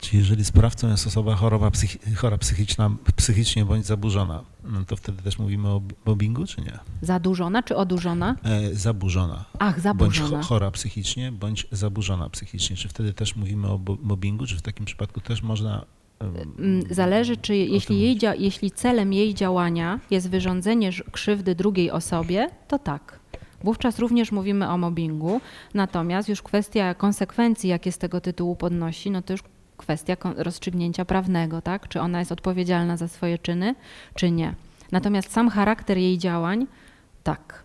[0.01, 5.39] Czy jeżeli sprawcą jest osoba psychi chora psychiczna, psychicznie bądź zaburzona, no to wtedy też
[5.39, 6.79] mówimy o mobbingu, czy nie?
[7.01, 8.35] Zadurzona czy odurzona?
[8.43, 9.45] E, zaburzona.
[9.59, 10.29] Ach, zaburzona.
[10.29, 12.75] Bądź chora psychicznie, bądź zaburzona psychicznie.
[12.75, 15.85] Czy wtedy też mówimy o mobbingu, czy w takim przypadku też można
[16.19, 22.79] mm, Zależy, czy jeśli, jej, jeśli celem jej działania jest wyrządzenie krzywdy drugiej osobie, to
[22.79, 23.19] tak.
[23.63, 25.41] Wówczas również mówimy o mobbingu,
[25.73, 29.41] natomiast już kwestia konsekwencji, jakie z tego tytułu podnosi, no to już
[29.79, 31.87] kwestia rozstrzygnięcia prawnego, tak?
[31.87, 33.75] Czy ona jest odpowiedzialna za swoje czyny,
[34.15, 34.55] czy nie.
[34.91, 36.67] Natomiast sam charakter jej działań,
[37.23, 37.63] tak.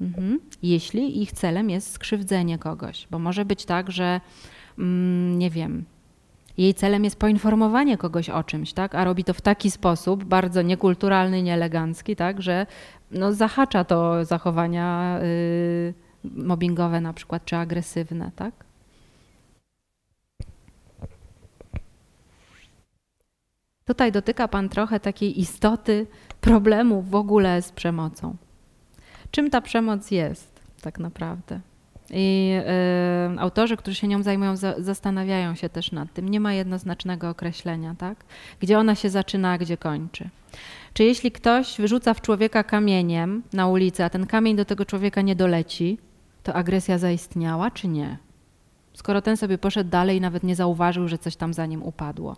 [0.00, 0.40] Mhm.
[0.62, 4.20] Jeśli ich celem jest skrzywdzenie kogoś, bo może być tak, że
[4.78, 5.84] mm, nie wiem,
[6.58, 8.94] jej celem jest poinformowanie kogoś o czymś, tak?
[8.94, 12.42] a robi to w taki sposób, bardzo niekulturalny, nieelegancki, tak?
[12.42, 12.66] że
[13.10, 18.30] no, zahacza to zachowania y, mobbingowe na przykład, czy agresywne.
[18.36, 18.54] Tak?
[23.84, 26.06] Tutaj dotyka Pan trochę takiej istoty
[26.40, 28.36] problemu w ogóle z przemocą.
[29.30, 31.60] Czym ta przemoc jest tak naprawdę?
[32.10, 32.54] I
[33.36, 36.28] y, autorzy, którzy się nią zajmują, za, zastanawiają się też nad tym.
[36.28, 38.24] Nie ma jednoznacznego określenia, tak?
[38.60, 40.28] Gdzie ona się zaczyna, a gdzie kończy.
[40.92, 45.22] Czy jeśli ktoś wyrzuca w człowieka kamieniem na ulicy, a ten kamień do tego człowieka
[45.22, 45.98] nie doleci,
[46.42, 48.18] to agresja zaistniała, czy nie?
[48.94, 52.36] Skoro ten sobie poszedł dalej i nawet nie zauważył, że coś tam za nim upadło.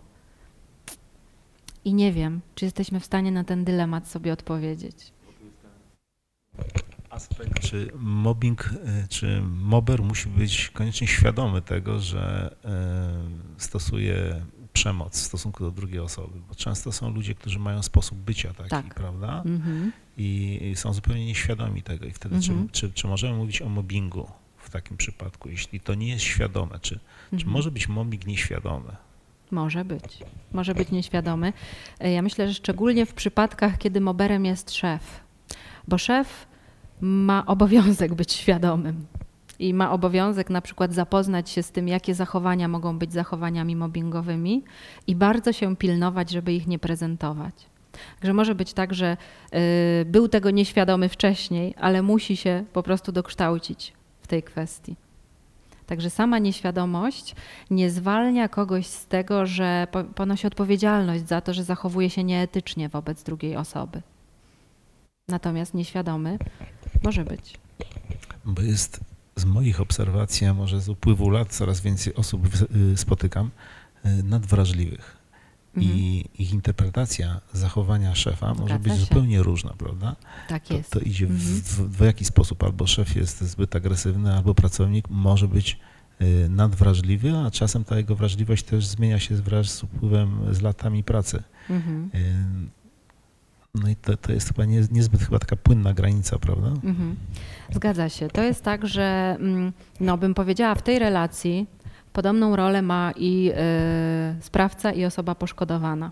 [1.85, 4.95] I nie wiem, czy jesteśmy w stanie na ten dylemat sobie odpowiedzieć.
[7.09, 14.41] Aspekt, czy mobbing, e, czy mobber musi być koniecznie świadomy tego, że e, stosuje
[14.73, 18.69] przemoc w stosunku do drugiej osoby, bo często są ludzie, którzy mają sposób bycia taki,
[18.69, 18.93] tak.
[18.93, 19.43] prawda?
[19.45, 19.91] Mhm.
[20.17, 22.05] I, I, są zupełnie nieświadomi tego.
[22.05, 22.69] I wtedy mhm.
[22.69, 26.79] czy, czy, czy, możemy mówić o mobbingu w takim przypadku, jeśli to nie jest świadome?
[26.79, 27.39] Czy, mhm.
[27.39, 28.95] czy może być mobbing nieświadomy?
[29.51, 30.23] Może być.
[30.53, 31.53] Może być nieświadomy.
[31.99, 35.23] E, ja myślę, że szczególnie w przypadkach, kiedy moberem jest szef,
[35.87, 36.47] bo szef
[37.01, 39.05] ma obowiązek być świadomym
[39.59, 44.63] i ma obowiązek na przykład zapoznać się z tym, jakie zachowania mogą być zachowaniami mobbingowymi
[45.07, 47.53] i bardzo się pilnować, żeby ich nie prezentować.
[48.19, 49.17] Także może być tak, że
[50.01, 54.95] y, był tego nieświadomy wcześniej, ale musi się po prostu dokształcić w tej kwestii.
[55.87, 57.35] Także sama nieświadomość
[57.69, 63.23] nie zwalnia kogoś z tego, że ponosi odpowiedzialność za to, że zachowuje się nieetycznie wobec
[63.23, 64.01] drugiej osoby.
[65.27, 66.37] Natomiast nieświadomy
[67.03, 67.57] może być.
[68.45, 68.99] Bo jest
[69.35, 72.47] z moich obserwacji, a może z upływu lat coraz więcej osób
[72.93, 73.51] y, spotykam,
[74.05, 75.16] y, nadwrażliwych.
[75.77, 75.97] Mhm.
[75.97, 78.99] I ich interpretacja zachowania szefa Zgadza może być się.
[78.99, 80.15] zupełnie różna, prawda?
[80.47, 80.89] Tak jest.
[80.91, 81.41] To, to idzie mhm.
[81.41, 82.63] w, w, w jaki sposób.
[82.63, 85.79] Albo szef jest zbyt agresywny, albo pracownik może być
[86.21, 91.03] y, nadwrażliwy, a czasem ta jego wrażliwość też zmienia się wraz z upływem, z latami
[91.03, 91.43] pracy.
[91.69, 92.09] Mhm.
[92.15, 92.77] Y,
[93.83, 96.67] No i to, to jest chyba nie, niezbyt chyba taka płynna granica, prawda?
[96.67, 97.15] Mhm.
[97.71, 98.27] Zgadza się.
[98.27, 101.67] To jest tak, że mm, no, bym powiedziała, w tej relacji
[102.17, 103.51] podobną rolę ma i
[104.39, 106.11] y, sprawca, i osoba poszkodowana.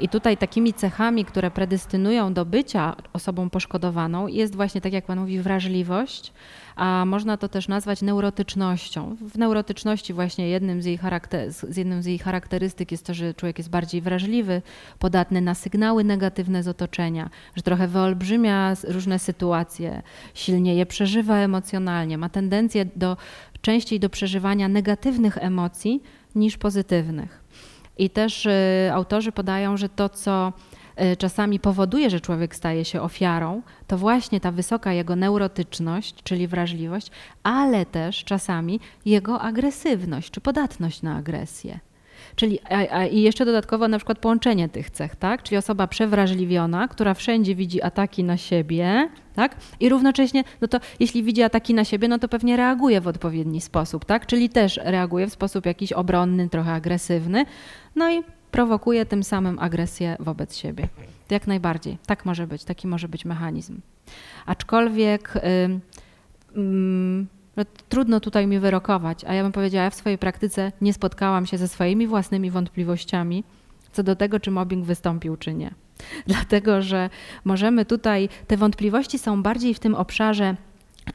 [0.00, 5.20] I tutaj takimi cechami, które predestynują do bycia osobą poszkodowaną, jest właśnie, tak jak Pan
[5.20, 6.32] mówi, wrażliwość,
[6.76, 9.16] a można to też nazwać neurotycznością.
[9.20, 13.34] W neurotyczności właśnie jednym z jej, charakter, z jednym z jej charakterystyk jest to, że
[13.34, 14.62] człowiek jest bardziej wrażliwy,
[14.98, 20.02] podatny na sygnały negatywne z otoczenia, że trochę wyolbrzymia różne sytuacje,
[20.34, 23.16] silnie je przeżywa emocjonalnie, ma tendencję do
[23.62, 26.02] częściej do przeżywania negatywnych emocji
[26.34, 27.44] niż pozytywnych.
[27.98, 28.50] I też y,
[28.92, 30.52] autorzy podają, że to, co
[31.12, 36.48] y, czasami powoduje, że człowiek staje się ofiarą, to właśnie ta wysoka jego neurotyczność, czyli
[36.48, 37.10] wrażliwość,
[37.42, 41.80] ale też czasami jego agresywność czy podatność na agresję.
[42.36, 42.58] Czyli
[43.10, 45.42] i jeszcze dodatkowo na przykład połączenie tych cech, tak?
[45.42, 49.56] Czyli osoba przewrażliwiona, która wszędzie widzi ataki na siebie, tak?
[49.80, 53.60] I równocześnie, no to jeśli widzi ataki na siebie, no to pewnie reaguje w odpowiedni
[53.60, 54.26] sposób, tak?
[54.26, 57.44] Czyli też reaguje w sposób jakiś obronny, trochę agresywny,
[57.96, 60.88] no i prowokuje tym samym agresję wobec siebie.
[61.30, 61.98] Jak najbardziej.
[62.06, 63.80] Tak może być, taki może być mechanizm.
[64.46, 65.80] Aczkolwiek ym,
[66.56, 67.26] no,
[67.88, 71.68] trudno tutaj mi wyrokować, a ja bym powiedziała, w swojej praktyce nie spotkałam się ze
[71.68, 73.44] swoimi własnymi wątpliwościami
[73.92, 75.74] co do tego, czy mobbing wystąpił, czy nie.
[76.26, 77.10] Dlatego, że
[77.44, 80.56] możemy tutaj, te wątpliwości są bardziej w tym obszarze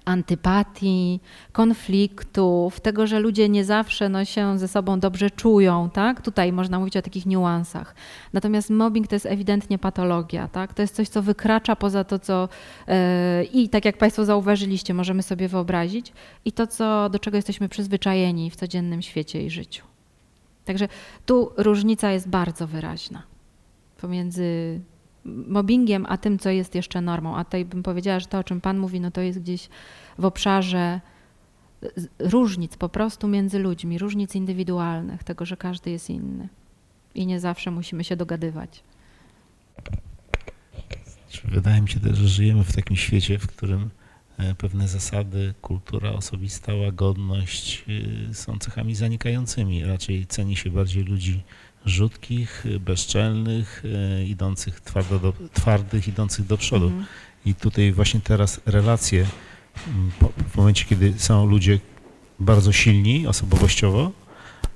[0.05, 1.19] antypatii,
[1.51, 6.22] konfliktów, tego, że ludzie nie zawsze no, się ze sobą dobrze czują, tak?
[6.22, 7.95] Tutaj można mówić o takich niuansach.
[8.34, 10.73] Natomiast mobbing to jest ewidentnie patologia, tak?
[10.73, 12.49] To jest coś, co wykracza poza to, co
[12.88, 12.93] yy,
[13.43, 16.14] i tak jak Państwo zauważyliście, możemy sobie wyobrazić
[16.45, 19.84] i to, co, do czego jesteśmy przyzwyczajeni w codziennym świecie i życiu.
[20.65, 20.88] Także
[21.26, 23.23] tu różnica jest bardzo wyraźna
[24.01, 24.80] pomiędzy
[25.47, 27.35] mobbingiem, a tym, co jest jeszcze normą.
[27.35, 29.69] A tutaj bym powiedziała, że to, o czym Pan mówi, no to jest gdzieś
[30.17, 31.01] w obszarze
[32.19, 36.49] różnic po prostu między ludźmi, różnic indywidualnych, tego, że każdy jest inny.
[37.15, 38.83] I nie zawsze musimy się dogadywać.
[41.43, 43.89] Wydaje mi się też, że żyjemy w takim świecie, w którym
[44.37, 47.83] e, pewne zasady, kultura osobista, łagodność
[48.29, 49.85] y, są cechami zanikającymi.
[49.85, 51.43] Raczej ceni się bardziej ludzi
[51.88, 53.84] rzutkich, bezczelnych,
[54.22, 56.85] y, idących twardo do, twardych, idących do przodu.
[56.85, 57.05] Mhm.
[57.45, 59.26] I tutaj właśnie teraz relacje,
[60.19, 61.80] po, w momencie, kiedy są ludzie
[62.39, 64.11] bardzo silni osobowościowo,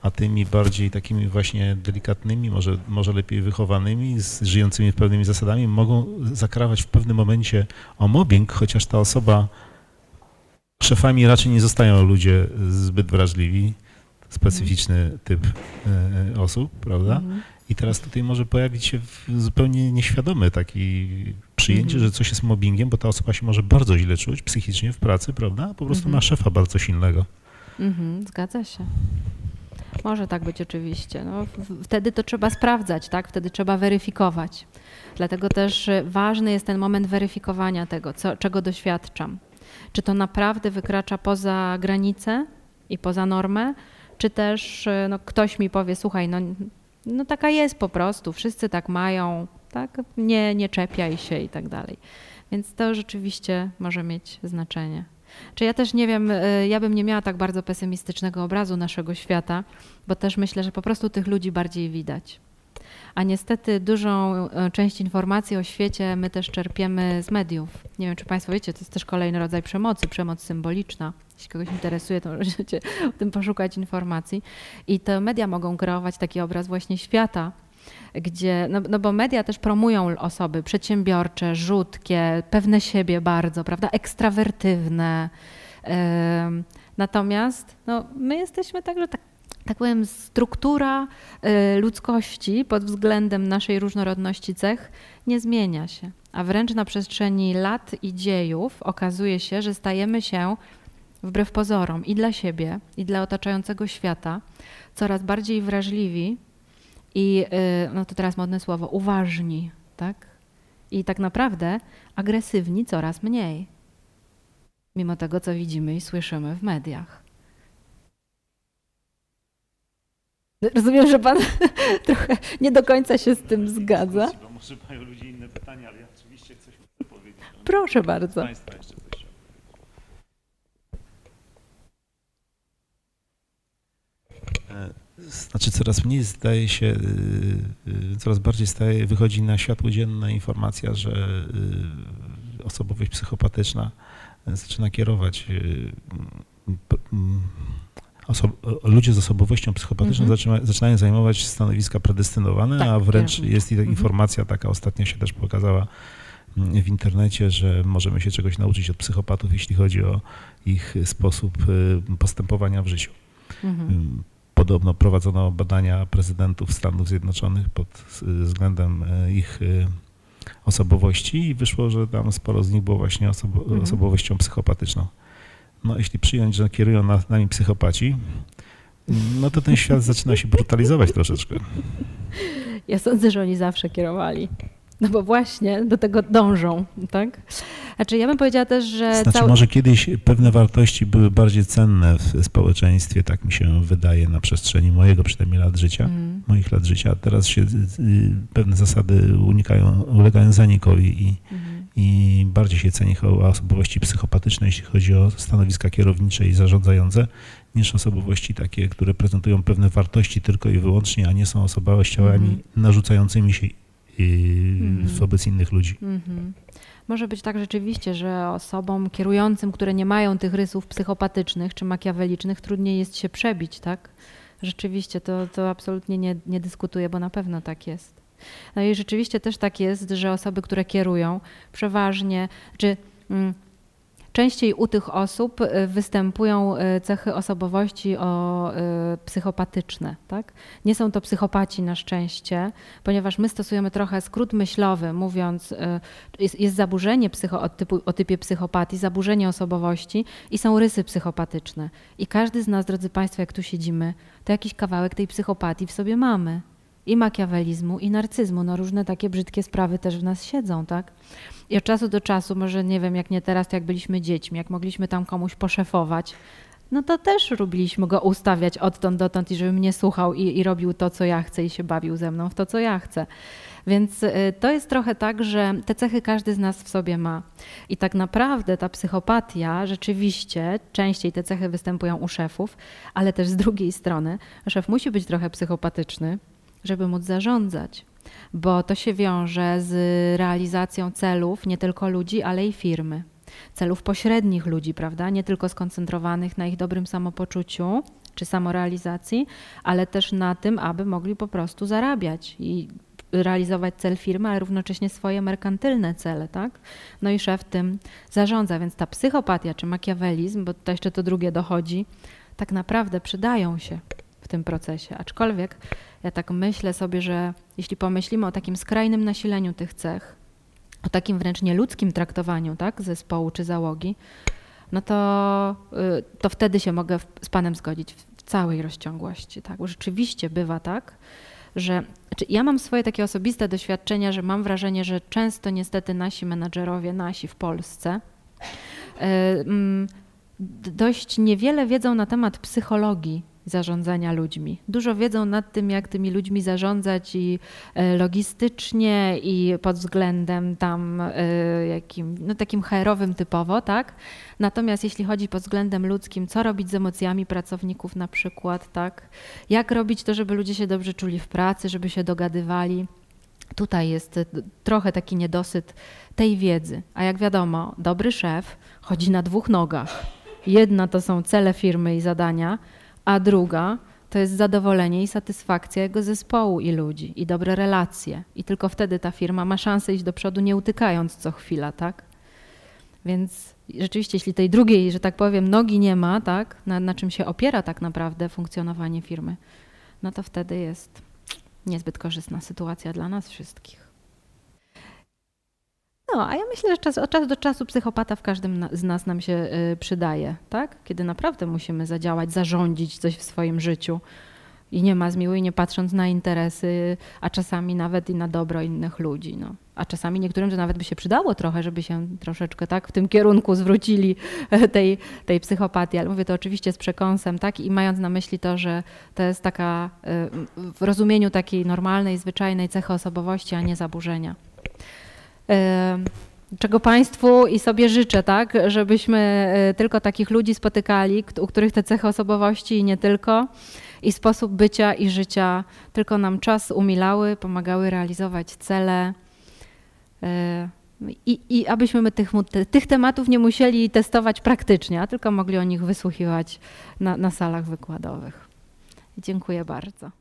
[0.01, 6.05] a tymi bardziej takimi właśnie delikatnymi, może, może lepiej wychowanymi, z, żyjącymi pewnymi zasadami, mogą
[6.31, 7.65] zakrawać w pewnym momencie
[7.97, 9.47] o mobbing, chociaż ta osoba,
[10.83, 13.73] szefami raczej nie zostają ludzie zbyt wrażliwi,
[14.31, 15.47] specyficzny typ
[16.35, 17.15] e, osób, prawda?
[17.17, 17.41] Mhm.
[17.69, 18.99] I teraz tutaj może pojawić się
[19.37, 20.79] zupełnie nieświadome takie
[21.55, 22.03] przyjęcie, Mhm.
[22.03, 25.33] że coś jest mobbingiem, bo ta osoba się może bardzo źle czuć psychicznie w pracy,
[25.33, 25.67] prawda?
[25.67, 26.13] Po prostu Mhm.
[26.15, 27.25] ma szefa bardzo silnego.
[28.27, 28.85] Zgadza się.
[30.03, 31.23] Może tak być oczywiście.
[31.23, 31.45] No,
[31.83, 33.27] wtedy to trzeba sprawdzać, tak?
[33.27, 34.67] Wtedy trzeba weryfikować.
[35.15, 39.37] Dlatego też y, ważny jest ten moment weryfikowania tego, co, czego doświadczam.
[39.93, 42.45] Czy to naprawdę wykracza poza granicę
[42.89, 43.73] i poza normę,
[44.21, 46.37] czy też y, no, ktoś mi powie, słuchaj, no,
[47.05, 50.01] no taka jest po prostu, wszyscy tak mają, tak?
[50.17, 51.97] Nie, nie czepiaj się i tak dalej.
[52.51, 55.05] Więc to rzeczywiście może mieć znaczenie.
[55.55, 59.15] Czy ja też nie wiem, y, ja bym nie miała tak bardzo pesymistycznego obrazu naszego
[59.15, 59.63] świata,
[60.07, 62.39] bo też myślę, że po prostu tych ludzi bardziej widać.
[63.15, 67.69] A niestety dużą y, część informacji o świecie my też czerpiemy z mediów.
[67.99, 71.13] Nie wiem, czy Państwo wiecie, to jest też kolejny rodzaj przemocy, przemoc symboliczna.
[71.41, 74.43] Jeśli kogoś interesuje, to możecie o tym poszukać informacji.
[74.87, 77.51] I te media mogą kreować taki obraz właśnie świata,
[78.13, 85.29] gdzie, no, no bo media też promują osoby przedsiębiorcze, rzutkie, pewne siebie bardzo, prawda, ekstrawertywne.
[86.97, 89.21] Natomiast no, my jesteśmy także tak,
[89.65, 91.07] tak powiem, struktura
[91.77, 94.91] y, ludzkości pod względem naszej różnorodności cech
[95.27, 96.11] nie zmienia się.
[96.31, 100.55] A wręcz na przestrzeni lat i dziejów okazuje się, że stajemy się
[101.23, 104.41] wbrew pozorom i dla siebie, i dla otaczającego świata
[104.95, 106.37] coraz bardziej wrażliwi
[107.15, 107.45] i,
[107.85, 110.27] y, no to teraz modne słowo, uważni, tak?
[110.91, 111.79] I tak naprawdę
[112.15, 113.67] agresywni coraz mniej,
[114.95, 117.21] mimo tego, co widzimy i słyszymy w mediach.
[120.75, 121.37] Rozumiem, że pan
[122.05, 124.31] trochę nie do końca się z tym zgadza.
[124.43, 127.41] Bo może mają ludzie inne pytania, ale ja oczywiście coś chcę powiedzieć.
[127.65, 128.41] Proszę bardzo.
[128.41, 129.25] Państwa jeszcze coś.
[135.29, 140.93] Znaczy coraz mniej zdaje się, y, y, coraz bardziej staje, wychodzi na światło dzienne informacja,
[140.93, 141.45] że
[142.59, 143.91] y, osobowość psychopatyczna
[144.47, 145.47] zaczyna kierować
[146.87, 147.41] p- m,
[148.27, 148.49] oso-
[148.83, 150.37] ludzie z osobowością psychopatyczną Mhm.
[150.37, 153.53] zaczyna, zaczynają zajmować stanowiska predestynowane, Tak, a wręcz kierownicze.
[153.55, 153.89] jest Mhm.
[153.89, 155.87] informacja taka ostatnio się też pokazała
[156.57, 160.21] mm, w internecie, że możemy się czegoś nauczyć od psychopatów, jeśli chodzi o
[160.65, 161.57] ich sposób
[162.19, 163.11] postępowania w życiu.
[163.63, 164.23] Mhm.
[164.53, 169.87] Podobno prowadzono badania prezydentów Stanów Zjednoczonych pod s- względem e, ich y,
[170.65, 173.81] osobowości i wyszło, że tam sporo z nich było właśnie osobo- Mhm.
[173.81, 175.07] osobowością psychopatyczną.
[175.83, 178.15] No jeśli przyjąć, że kierują nas, nami psychopaci,
[179.41, 181.55] no to ten świat zaczyna się brutalizować troszeczkę.
[182.87, 184.49] Ja sądzę, że oni zawsze kierowali.
[185.01, 187.41] No bo właśnie do tego dążą, tak?
[187.95, 189.49] Znaczy ja bym powiedziała też, że Znaczy cały...
[189.49, 194.91] może kiedyś pewne wartości były bardziej cenne w społeczeństwie, tak mi się wydaje na przestrzeni
[194.91, 196.05] mojego przynajmniej lat życia.
[196.05, 196.41] Mm.
[196.47, 197.65] moich lat życia, a teraz się
[198.53, 201.85] pewne zasady unikają, ulegają zanikowi i, Mhm.
[201.95, 207.27] i bardziej się ceni osobowości psychopatyczne, jeśli chodzi o stanowiska kierownicze i zarządzające,
[207.75, 212.59] niż osobowości takie, które prezentują pewne wartości tylko i wyłącznie, a nie są osobowościami Mhm.
[212.75, 213.67] narzucającymi się
[214.19, 215.07] Mhm.
[215.07, 215.97] wobec innych ludzi.
[216.01, 216.53] Mhm.
[217.07, 222.61] Może być tak rzeczywiście, że osobom kierującym, które nie mają tych rysów psychopatycznych czy makiawelicznych,
[222.61, 224.09] trudniej jest się przebić, tak?
[224.63, 228.21] Rzeczywiście, to, to absolutnie nie, nie dyskutuję, bo na pewno tak jest.
[228.75, 231.39] No i rzeczywiście też tak jest, że osoby, które kierują,
[231.71, 232.97] przeważnie, czy
[233.29, 233.53] mm,
[234.31, 238.71] częściej u tych osób y, występują y, cechy osobowości o,
[239.13, 240.53] y, psychopatyczne, tak?
[240.85, 242.71] Nie są to psychopaci na szczęście,
[243.03, 245.73] ponieważ my stosujemy trochę skrót myślowy, mówiąc,
[246.39, 251.89] jest, jest zaburzenie psycho, o, typu, o typie psychopatii, zaburzenie osobowości i są rysy psychopatyczne.
[252.17, 254.13] I każdy z nas, drodzy Państwo, jak tu siedzimy,
[254.43, 256.61] to jakiś kawałek tej psychopatii w sobie mamy.
[257.05, 258.63] I makiawelizmu, i narcyzmu.
[258.63, 261.11] No różne takie brzydkie sprawy też w nas siedzą, tak?
[261.69, 264.57] I od czasu do czasu, może nie wiem, jak nie teraz, to jak byliśmy dziećmi,
[264.57, 266.35] jak mogliśmy tam komuś poszefować,
[266.91, 270.93] no to też lubiliśmy go ustawiać odtąd dotąd i żeby mnie słuchał i, i robił
[270.93, 273.25] to, co ja chcę i się bawił ze mną w to, co ja chcę.
[273.87, 277.41] Więc y, to jest trochę tak, że te cechy każdy z nas w sobie ma.
[277.89, 282.77] I tak naprawdę ta psychopatia, rzeczywiście, częściej te cechy występują u szefów,
[283.13, 284.37] ale też z drugiej strony
[284.67, 286.37] szef musi być trochę psychopatyczny,
[286.83, 288.05] żeby móc zarządzać
[288.53, 289.93] bo to się wiąże z
[290.39, 293.23] realizacją celów nie tylko ludzi, ale i firmy.
[293.73, 295.29] Celów pośrednich ludzi, prawda?
[295.29, 298.03] Nie tylko skoncentrowanych na ich dobrym samopoczuciu
[298.35, 299.47] czy samorealizacji,
[299.83, 302.87] ale też na tym, aby mogli po prostu zarabiać i
[303.31, 306.79] realizować cel firmy, ale równocześnie swoje merkantylne cele, tak?
[307.21, 307.99] No i szef tym
[308.31, 312.05] zarządza, więc ta psychopatia czy makiawelizm, bo tutaj jeszcze to drugie dochodzi,
[312.55, 313.99] tak naprawdę przydają się
[314.41, 315.17] w tym procesie.
[315.17, 315.77] Aczkolwiek
[316.23, 320.35] ja tak myślę sobie, że jeśli pomyślimy o takim skrajnym nasileniu tych cech,
[321.03, 324.15] o takim wręcz nieludzkim traktowaniu tak, zespołu czy załogi,
[324.91, 325.75] no to,
[326.19, 329.61] y, to wtedy się mogę z Panem zgodzić w całej rozciągłości.
[329.61, 329.77] Tak?
[329.77, 331.17] Bo rzeczywiście bywa tak,
[331.75, 336.45] że znaczy ja mam swoje takie osobiste doświadczenia, że mam wrażenie, że często niestety nasi
[336.45, 338.21] menadżerowie, nasi w Polsce,
[339.21, 339.21] y,
[340.91, 344.77] dość niewiele wiedzą na temat psychologii zarządzania ludźmi.
[344.87, 347.59] Dużo wiedzą nad tym, jak tymi ludźmi zarządzać i
[347.95, 351.33] e, logistycznie, i pod względem tam e,
[351.87, 354.15] jakim, no takim HR-owym typowo, tak?
[354.59, 359.29] Natomiast jeśli chodzi pod względem ludzkim, co robić z emocjami pracowników na przykład, tak?
[359.69, 363.07] Jak robić to, żeby ludzie się dobrze czuli w pracy, żeby się dogadywali,
[363.75, 364.45] Tutaj jest e,
[364.83, 365.93] trochę taki niedosyt
[366.35, 367.01] tej wiedzy.
[367.13, 370.25] A jak wiadomo, dobry szef chodzi na dwóch nogach.
[370.67, 372.79] Jedna to są cele firmy i zadania,
[373.25, 373.97] a druga
[374.29, 378.43] to jest zadowolenie i satysfakcja jego zespołu i ludzi i dobre relacje.
[378.55, 382.23] I tylko wtedy ta firma ma szansę iść do przodu, nie utykając co chwila, tak?
[383.25, 387.31] Więc rzeczywiście, jeśli tej drugiej, że tak powiem, nogi nie ma, tak, na, na czym
[387.31, 389.55] się opiera tak naprawdę funkcjonowanie firmy,
[390.23, 391.21] no to wtedy jest
[391.85, 394.00] niezbyt korzystna sytuacja dla nas wszystkich.
[396.35, 399.25] No, a ja myślę, że czas, od czasu do czasu psychopata w każdym z nas
[399.25, 399.53] nam się
[399.93, 400.95] y, przydaje, tak?
[401.03, 404.19] Kiedy naprawdę musimy zadziałać, zarządzić coś w swoim życiu
[404.91, 408.81] i nie ma zmiłu i nie patrząc na interesy, a czasami nawet i na dobro
[408.81, 409.57] innych ludzi.
[409.57, 409.75] No.
[409.95, 413.27] A czasami niektórym to nawet by się przydało trochę, żeby się troszeczkę tak w tym
[413.27, 414.35] kierunku zwrócili
[414.69, 417.79] e, tej, tej psychopatii, ale mówię to oczywiście z przekąsem, tak?
[417.79, 419.03] I mając na myśli to, że
[419.35, 424.55] to jest taka y, w rozumieniu takiej normalnej, zwyczajnej cechy osobowości, a nie zaburzenia.
[426.79, 432.03] Czego Państwu i sobie życzę, tak, żebyśmy e, tylko takich ludzi spotykali, u których te
[432.03, 433.67] cechy osobowości i nie tylko,
[434.21, 435.83] i sposób bycia i życia
[436.13, 439.33] tylko nam czas umilały, pomagały realizować cele.
[440.43, 440.89] e,
[441.45, 442.51] I, I abyśmy my tych,
[442.91, 446.79] tych tematów nie musieli testować praktycznie, a tylko mogli o nich wysłuchiwać
[447.19, 448.67] na, na salach wykładowych.
[449.37, 450.40] Dziękuję bardzo.